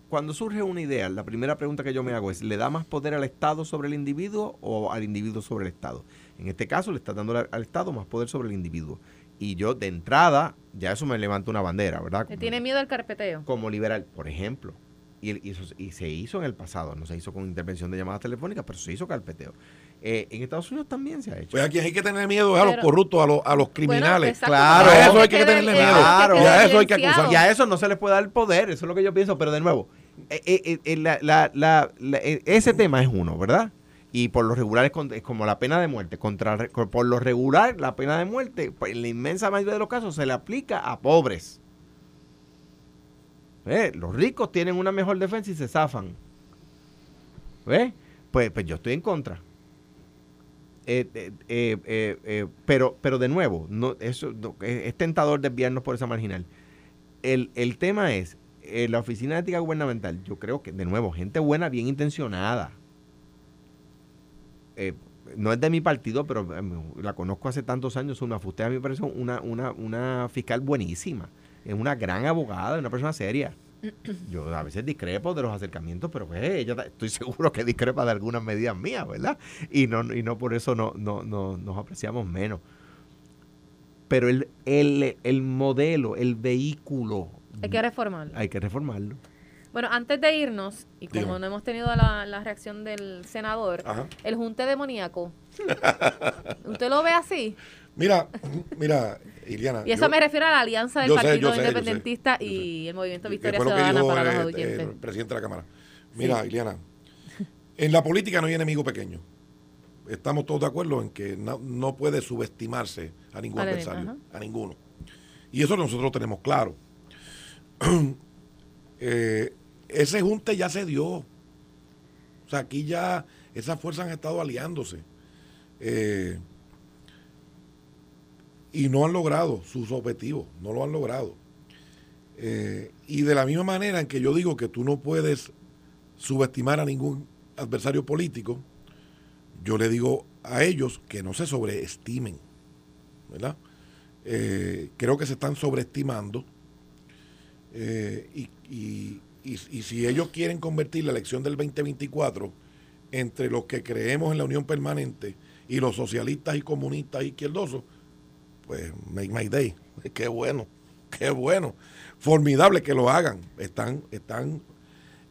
cuando, 0.09 0.33
surge 0.33 0.63
una 0.63 0.81
idea, 0.81 1.09
la 1.09 1.25
primera 1.25 1.59
pregunta 1.59 1.85
que 1.85 1.93
yo 1.93 2.03
me 2.03 2.13
hago 2.13 2.31
es, 2.31 2.43
¿le 2.43 2.57
da 2.57 2.71
más 2.71 2.87
poder 2.87 3.15
al 3.15 3.25
Estado 3.25 3.65
sobre 3.65 3.89
el 3.89 3.95
individuo 3.95 4.59
o 4.61 4.91
al 4.91 5.05
individuo 5.05 5.43
sobre 5.43 5.67
el 5.67 5.73
Estado? 5.73 6.05
En 6.39 6.49
este 6.49 6.67
caso, 6.67 6.93
le 6.93 6.99
está 6.99 7.13
dando 7.13 7.37
al 7.37 7.63
Estado 7.63 7.93
más 7.93 8.07
poder 8.07 8.29
sobre 8.29 8.49
el 8.49 8.55
individuo. 8.55 9.01
Y 9.39 9.55
yo, 9.55 9.75
de 9.75 9.87
entrada, 9.87 10.57
ya 10.73 10.93
eso 10.93 11.07
me 11.07 11.19
levanta 11.19 11.51
una 11.51 11.61
bandera, 11.61 12.01
¿verdad? 12.01 12.27
¿Le 12.29 12.37
tiene 12.37 12.61
miedo 12.61 12.79
al 12.79 12.89
carpeteo? 12.89 13.45
Como 13.45 13.71
liberal, 13.71 14.05
por 14.05 14.29
ejemplo. 14.29 14.75
Y, 15.21 15.51
y, 15.51 15.91
se 15.93 16.09
hizo 16.09 16.39
en 16.39 16.45
el 16.45 16.55
pasado, 16.55 16.95
no 16.95 17.05
se 17.05 17.17
hizo 17.17 17.33
con 17.33 17.45
intervención 17.45 17.91
de 17.91 17.99
llamadas 17.99 18.21
telefónicas, 18.21 18.65
pero 18.65 18.79
se 18.79 18.93
hizo 18.93 19.09
carpeteo. 19.09 19.53
Eh, 20.01 20.29
en 20.31 20.43
Estados 20.43 20.71
Unidos 20.71 20.89
también 20.89 21.23
se 21.23 21.33
ha 21.33 21.39
hecho. 21.39 21.51
Pues 21.51 21.65
aquí 21.65 21.79
hay 21.81 21.93
que 21.93 22.03
tener 22.03 22.29
miedo 22.29 22.55
a 22.57 22.65
los 22.65 22.77
corruptos, 22.77 23.23
a 23.23 23.27
los, 23.27 23.41
a 23.45 23.57
los 23.57 23.71
criminales. 23.71 24.39
claro. 24.39 24.91
A 24.91 25.07
eso 25.07 25.21
hay 25.21 25.29
que 25.29 25.45
tenerle 25.45 25.73
miedo. 25.73 25.87
Claro. 25.87 26.37
Y 26.37 26.45
a 26.45 26.65
eso 26.65 26.79
hay 26.79 26.87
que 26.87 26.95
acusar. 26.95 27.33
Y 27.33 27.35
a 27.35 27.51
eso 27.51 27.67
no 27.67 27.77
se 27.77 27.89
les 27.89 27.99
puede 27.99 28.15
dar 28.15 28.31
poder, 28.31 28.71
eso 28.71 28.85
es 28.85 28.89
lo 28.89 28.95
que 28.95 29.03
yo 29.03 29.13
pienso. 29.13 29.37
Pero 29.39 29.51
de 29.51 29.61
nuevo, 29.61 29.89
eh, 30.31 30.79
eh, 30.85 30.97
la, 30.97 31.19
la, 31.53 31.91
ese 32.45 32.75
tema 32.75 33.03
es 33.03 33.09
uno, 33.09 33.37
¿verdad? 33.37 33.73
Y 34.13 34.29
por 34.29 34.45
lo 34.45 34.55
regular 34.55 34.85
es, 34.85 35.23
como 35.23 35.47
la 35.47 35.59
pena 35.59 35.81
de 35.81 35.89
muerte. 35.89 36.17
Contra, 36.17 36.57
por 36.69 37.05
lo 37.05 37.19
regular, 37.19 37.81
la 37.81 37.97
pena 37.97 38.19
de 38.19 38.25
muerte, 38.25 38.71
pues, 38.71 38.93
en 38.93 39.03
la 39.03 39.09
inmensa 39.09 39.51
mayoría 39.51 39.75
de 39.75 39.79
los 39.81 39.89
casos, 39.89 40.15
se 40.15 40.27
le 40.27 40.33
aplica 40.33 40.79
a 40.79 41.01
pobres. 41.01 41.61
Los 43.95 44.15
ricos 44.15 44.51
tienen 44.51 44.77
una 44.77 44.93
mejor 44.93 45.19
defensa 45.19 45.51
y 45.51 45.55
se 45.55 45.69
zafan. 45.69 46.17
¿Ves? 47.67 47.93
Pues, 48.31 48.51
pues 48.51 48.65
yo 48.65 48.77
estoy 48.77 48.95
en 48.95 49.03
contra. 49.03 49.41
Eh, 50.91 51.07
eh, 51.49 51.77
eh, 52.25 52.47
pero, 52.65 52.97
pero 53.03 53.19
de 53.19 53.29
nuevo, 53.29 53.67
no, 53.69 53.95
eso 54.01 54.33
es, 54.63 54.95
tentador 54.95 55.39
desviarnos 55.39 55.83
por 55.83 55.95
esa 55.95 56.07
marginal. 56.07 56.47
El, 57.23 57.51
el 57.55 57.77
tema 57.77 58.15
es, 58.15 58.39
la 58.89 58.99
Oficina 58.99 59.35
de 59.35 59.43
Ética 59.43 59.59
Gubernamental, 59.59 60.25
yo 60.25 60.39
creo 60.39 60.63
que, 60.63 60.73
de 60.73 60.87
nuevo, 60.87 61.13
gente 61.13 61.41
buena, 61.41 61.69
bien 61.69 61.89
intencionada. 61.89 62.73
no 65.37 65.53
es 65.53 65.61
de 65.61 65.69
mi 65.69 65.83
partido, 65.83 66.27
pero 66.27 66.49
la 66.97 67.13
conozco 67.13 67.51
hace 67.51 67.63
tantos 67.63 67.99
años, 67.99 68.23
una 68.23 68.39
usted 68.39 68.65
a 68.65 68.69
mí 68.71 68.77
me 68.77 68.81
parece 68.81 69.03
una, 69.03 69.43
una, 69.43 69.73
una 69.73 70.31
fiscal 70.31 70.63
buenísima, 70.63 71.29
es 71.67 71.75
una 71.75 71.97
gran 71.97 72.25
abogada, 72.25 72.79
una 72.79 72.89
persona 72.89 73.13
seria. 73.13 73.53
Yo 74.31 74.55
a 74.55 74.63
veces 74.63 74.85
discrepo 74.85 75.35
de 75.35 75.43
los 75.43 75.53
acercamientos, 75.53 76.11
pero 76.11 76.27
pues 76.27 76.43
ella 76.43 76.75
estoy 76.85 77.09
seguro 77.09 77.53
que 77.53 77.65
discrepa 77.65 78.05
de 78.05 78.11
algunas 78.11 78.43
medidas 78.43 78.77
mías, 78.77 79.07
¿verdad? 79.07 79.39
Y 79.71 79.87
no, 79.87 80.03
y 80.13 80.23
no 80.23 80.39
por 80.39 80.55
eso 80.55 80.75
no, 80.75 80.93
no, 80.97 81.23
no 81.23 81.57
nos 81.57 81.79
apreciamos 81.79 82.27
menos. 82.27 82.61
Pero 84.09 84.29
el, 84.29 84.49
el, 84.65 85.43
modelo, 85.43 86.17
el 86.17 86.35
vehículo. 86.35 87.29
Hay 87.63 87.69
que 87.69 87.83
reformarlo. 87.83 88.33
Hay 88.37 88.49
que 88.49 88.59
reformarlo. 88.59 89.17
Bueno, 89.71 89.89
antes 89.91 90.19
de 90.19 90.35
irnos, 90.35 90.87
y 90.99 91.09
como 91.09 91.39
no 91.39 91.47
hemos 91.47 91.63
tenido 91.63 91.95
la, 91.95 92.25
la 92.25 92.43
reacción 92.43 92.85
del 92.85 93.27
senador, 93.27 93.85
el 94.25 94.35
junte 94.35 94.65
demoníaco. 94.65 95.31
¿Usted 96.65 96.89
lo 96.89 97.03
ve 97.03 97.11
así? 97.11 97.55
Mira, 97.99 98.29
mira, 98.79 99.19
Iliana. 99.45 99.83
Y 99.85 99.91
eso 99.91 100.09
me 100.09 100.21
refiero 100.21 100.47
a 100.47 100.51
la 100.51 100.61
alianza 100.61 101.01
del 101.01 101.13
Partido 101.13 101.55
Independentista 101.55 102.37
y 102.41 102.87
el 102.87 102.95
Movimiento 102.95 103.29
Victoria 103.29 103.61
Ciudadana 103.61 104.05
para 104.05 104.25
los 104.25 104.47
oyentes. 104.47 104.79
El, 104.79 104.95
presidente 104.95 105.35
de 105.35 105.41
la 105.41 105.43
Cámara. 105.43 105.65
Mira, 106.15 106.47
Iliana, 106.47 106.79
en 107.77 107.93
la 107.93 108.03
política 108.05 108.41
no 108.41 108.47
hay 108.47 108.55
enemigo 108.55 108.85
pequeño. 108.85 109.21
Estamos 110.09 110.47
todos 110.47 110.61
de 110.61 110.67
acuerdo 110.69 111.03
en 111.03 111.11
que 111.11 111.37
no, 111.37 111.97
puede 111.97 112.21
subestimarse 112.21 113.13
a 113.33 113.41
ningún 113.41 113.61
adversario, 113.61 114.17
a 114.33 114.39
ninguno. 114.39 114.77
Y 115.51 115.65
eso 115.65 115.77
nosotros 115.77 116.13
tenemos 116.13 116.39
claro. 116.41 116.77
Eh, 119.01 119.55
ese 119.87 120.21
junte 120.23 120.57
ya 120.57 120.69
se 120.69 120.85
dio. 120.85 121.05
O 121.07 121.25
sea, 122.49 122.59
aquí 122.59 122.85
ya 122.85 123.25
esas 123.55 123.81
fuerzas 123.81 124.07
han 124.07 124.13
estado 124.13 124.41
aliándose. 124.41 125.05
Eh, 125.79 126.41
y 128.79 128.89
no 128.89 129.05
han 129.05 129.13
logrado 129.13 129.61
sus 129.65 129.91
objetivos, 129.91 130.47
no 130.63 130.73
lo 130.73 130.85
han 130.85 130.93
logrado. 130.93 131.35
Eh, 132.37 132.93
y 133.09 133.23
de 133.23 133.35
la 133.35 133.45
misma 133.45 133.65
manera 133.65 133.99
en 133.99 134.07
que 134.07 134.21
yo 134.21 134.33
digo 134.33 134.57
que 134.57 134.69
tú 134.69 134.85
no 134.85 135.01
puedes 135.01 135.51
subestimar 136.17 136.79
a 136.79 136.85
ningún 136.85 137.27
adversario 137.57 138.07
político, 138.07 138.61
yo 139.65 139.79
le 139.79 139.89
digo 139.89 140.27
a 140.45 140.63
ellos 140.63 141.01
que 141.09 141.25
no 141.25 141.35
se 141.35 141.45
sobreestimen, 141.45 142.39
¿verdad? 143.29 143.57
Eh, 144.25 144.91
creo 144.97 145.19
que 145.19 145.27
se 145.27 145.33
están 145.33 145.57
sobreestimando 145.57 146.45
eh, 147.75 148.31
y, 148.33 149.21
y 149.43 149.83
si 149.83 150.07
ellos 150.07 150.29
quieren 150.29 150.59
convertir 150.59 151.03
la 151.03 151.11
elección 151.11 151.43
del 151.43 151.57
2024 151.57 152.53
entre 153.11 153.51
los 153.51 153.65
que 153.65 153.83
creemos 153.83 154.31
en 154.31 154.39
la 154.39 154.45
unión 154.45 154.63
permanente 154.63 155.35
y 155.67 155.81
los 155.81 155.97
socialistas 155.97 156.55
y 156.55 156.63
comunistas 156.63 157.25
izquierdosos, 157.25 157.83
pues 158.69 158.93
make 159.11 159.31
my 159.31 159.49
day. 159.49 159.75
Qué 160.13 160.29
bueno, 160.29 160.69
qué 161.19 161.31
bueno. 161.31 161.75
Formidable 162.19 162.83
que 162.83 162.95
lo 162.95 163.09
hagan. 163.09 163.41
Están, 163.57 164.05
están, 164.11 164.63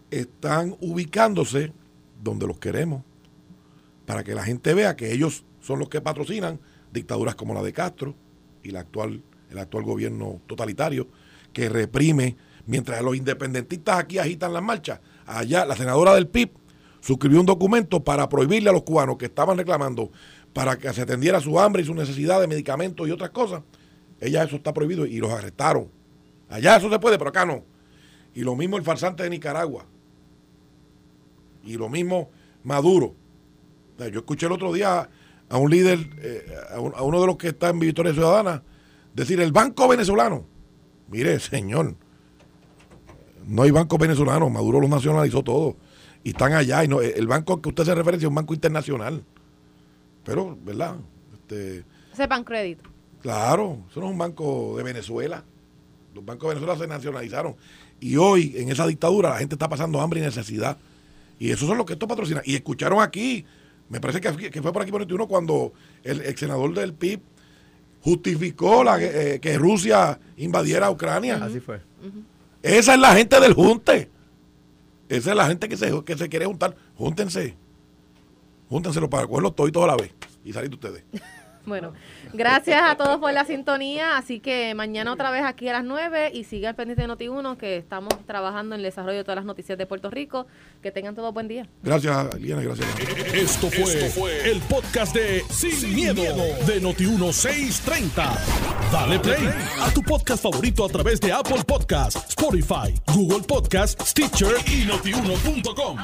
están 0.09 0.75
ubicándose 0.81 1.71
donde 2.21 2.47
los 2.47 2.57
queremos. 2.57 3.03
Para 4.07 4.23
que 4.23 4.33
la 4.33 4.43
gente 4.43 4.73
vea 4.73 4.95
que 4.95 5.13
ellos 5.13 5.45
son 5.61 5.79
los 5.79 5.87
que 5.87 6.01
patrocinan 6.01 6.59
dictaduras 6.91 7.35
como 7.35 7.53
la 7.53 7.61
de 7.61 7.73
Castro 7.73 8.15
y 8.63 8.71
la 8.71 8.79
actual, 8.79 9.21
el 9.51 9.59
actual 9.59 9.83
gobierno 9.83 10.41
totalitario 10.47 11.07
que 11.53 11.69
reprime 11.69 12.37
mientras 12.65 13.01
los 13.03 13.15
independentistas 13.15 13.99
aquí 13.99 14.17
agitan 14.17 14.51
las 14.51 14.63
marchas. 14.63 14.99
Allá 15.27 15.63
la 15.65 15.75
senadora 15.75 16.15
del 16.15 16.27
PIB 16.27 16.51
suscribió 17.01 17.39
un 17.39 17.45
documento 17.45 18.03
para 18.03 18.27
prohibirle 18.27 18.69
a 18.69 18.73
los 18.73 18.83
cubanos 18.83 19.17
que 19.17 19.25
estaban 19.25 19.57
reclamando 19.57 20.11
para 20.53 20.77
que 20.77 20.91
se 20.93 21.01
atendiera 21.01 21.39
su 21.39 21.59
hambre 21.59 21.81
y 21.83 21.85
su 21.85 21.93
necesidad 21.93 22.41
de 22.41 22.47
medicamentos 22.47 23.07
y 23.07 23.11
otras 23.11 23.29
cosas. 23.31 23.61
Ella 24.19 24.43
eso 24.43 24.55
está 24.55 24.73
prohibido 24.73 25.05
y 25.05 25.17
los 25.17 25.31
arrestaron. 25.31 25.89
Allá 26.49 26.77
eso 26.77 26.89
se 26.89 26.99
puede, 26.99 27.17
pero 27.17 27.29
acá 27.29 27.45
no. 27.45 27.63
Y 28.33 28.41
lo 28.41 28.55
mismo 28.55 28.77
el 28.77 28.83
farsante 28.83 29.23
de 29.23 29.29
Nicaragua. 29.29 29.85
Y 31.63 31.77
lo 31.77 31.89
mismo 31.89 32.29
Maduro. 32.63 33.15
Yo 33.97 34.19
escuché 34.19 34.45
el 34.45 34.51
otro 34.51 34.73
día 34.73 35.09
a 35.49 35.57
un 35.57 35.71
líder, 35.71 35.99
eh, 36.19 36.45
a, 36.71 37.01
uno 37.01 37.21
de 37.21 37.27
los 37.27 37.37
que 37.37 37.47
está 37.49 37.69
en 37.69 37.79
Victoria 37.79 38.13
Ciudadana, 38.13 38.63
decir 39.13 39.39
el 39.41 39.51
banco 39.51 39.87
venezolano. 39.87 40.45
Mire, 41.09 41.39
señor, 41.39 41.95
no 43.47 43.63
hay 43.63 43.71
banco 43.71 43.97
venezolano, 43.97 44.49
Maduro 44.49 44.81
los 44.81 44.89
nacionalizó 44.89 45.43
todo. 45.43 45.77
Y 46.23 46.29
están 46.29 46.53
allá. 46.53 46.83
Y 46.83 46.87
no, 46.87 47.01
el 47.01 47.27
banco 47.27 47.61
que 47.61 47.69
usted 47.69 47.85
se 47.85 47.95
refiere 47.95 48.17
es 48.17 48.23
un 48.25 48.35
banco 48.35 48.53
internacional. 48.53 49.23
Pero, 50.27 50.57
¿verdad? 50.61 50.97
Este, 51.33 51.85
Ese 52.13 52.27
crédito. 52.43 52.89
Claro, 53.21 53.79
eso 53.89 54.01
no 54.01 54.07
es 54.07 54.11
un 54.11 54.17
banco 54.17 54.75
de 54.75 54.83
Venezuela. 54.83 55.43
Los 56.13 56.25
bancos 56.25 56.49
de 56.49 56.55
Venezuela 56.55 56.77
se 56.77 56.87
nacionalizaron. 56.87 57.55
Y 58.01 58.17
hoy, 58.17 58.53
en 58.57 58.69
esa 58.69 58.85
dictadura, 58.85 59.29
la 59.29 59.37
gente 59.37 59.55
está 59.55 59.69
pasando 59.69 60.01
hambre 60.01 60.19
y 60.19 60.23
necesidad. 60.23 60.77
Y 61.39 61.51
esos 61.51 61.65
son 61.65 61.77
los 61.77 61.85
que 61.85 61.93
esto 61.93 62.09
patrocina. 62.09 62.41
Y 62.43 62.55
escucharon 62.55 63.01
aquí, 63.01 63.45
me 63.87 64.01
parece 64.01 64.19
que, 64.19 64.61
fue 64.61 64.73
por 64.73 64.81
aquí 64.81 64.91
por 64.91 64.99
21 64.99 65.27
cuando 65.29 65.71
el 66.03 66.19
ex 66.19 66.41
senador 66.41 66.73
del 66.73 66.93
PIB 66.93 67.21
justificó 68.01 68.83
la, 68.83 69.01
eh, 69.01 69.39
que 69.39 69.57
Rusia 69.57 70.19
invadiera 70.35 70.91
Ucrania. 70.91 71.39
Así 71.41 71.61
fue. 71.61 71.79
Esa 72.61 72.95
es 72.95 72.99
la 72.99 73.15
gente 73.15 73.39
del 73.39 73.53
junte. 73.53 74.09
Esa 75.07 75.29
es 75.29 75.37
la 75.37 75.47
gente 75.47 75.69
que 75.69 75.77
se, 75.77 76.03
que 76.03 76.17
se 76.17 76.27
quiere 76.27 76.45
juntar. 76.45 76.75
Júntense. 76.97 77.55
Júntenselo 78.69 79.09
para 79.09 79.27
cogerlos 79.27 79.55
todos 79.55 79.69
y 79.69 79.71
todos 79.71 79.85
a 79.85 79.95
la 79.95 79.97
vez 79.97 80.13
y 80.43 80.53
salir 80.53 80.73
ustedes. 80.73 81.03
Bueno, 81.67 81.91
gracias 82.31 82.81
a 82.81 82.95
todos 82.95 83.19
por 83.19 83.33
la 83.33 83.43
sintonía. 83.43 84.17
Así 84.17 84.39
que 84.39 84.73
mañana 84.73 85.11
otra 85.11 85.31
vez 85.31 85.43
aquí 85.43 85.67
a 85.67 85.73
las 85.73 85.83
9 85.83 86.31
y 86.33 86.45
siga 86.45 86.69
al 86.69 86.75
pendiente 86.75 87.01
de 87.01 87.09
Noti1 87.09 87.57
que 87.57 87.75
estamos 87.75 88.13
trabajando 88.25 88.73
en 88.73 88.79
el 88.79 88.83
desarrollo 88.83 89.17
de 89.17 89.23
todas 89.25 89.35
las 89.35 89.43
noticias 89.45 89.77
de 89.77 89.85
Puerto 89.85 90.09
Rico. 90.09 90.47
Que 90.81 90.91
tengan 90.91 91.13
todo 91.13 91.33
buen 91.33 91.49
día. 91.49 91.67
Gracias, 91.83 92.35
Eliana, 92.35 92.61
gracias. 92.63 92.87
Esto 93.33 93.69
fue, 93.69 94.49
el 94.49 94.61
podcast 94.61 95.13
de 95.13 95.43
Sin, 95.49 95.93
miedo, 95.93 96.23
de 96.65 96.81
Noti1630. 96.81 98.39
Dale 98.89 99.19
play 99.19 99.49
a 99.81 99.91
tu 99.93 100.01
podcast 100.03 100.41
favorito 100.41 100.85
a 100.85 100.87
través 100.87 101.19
de 101.19 101.33
Apple 101.33 101.63
Podcasts, 101.67 102.29
Spotify, 102.29 102.93
Google 103.13 103.45
Podcasts, 103.45 104.09
Stitcher 104.09 104.55
y 104.67 104.85
notiuno.com. 104.85 105.97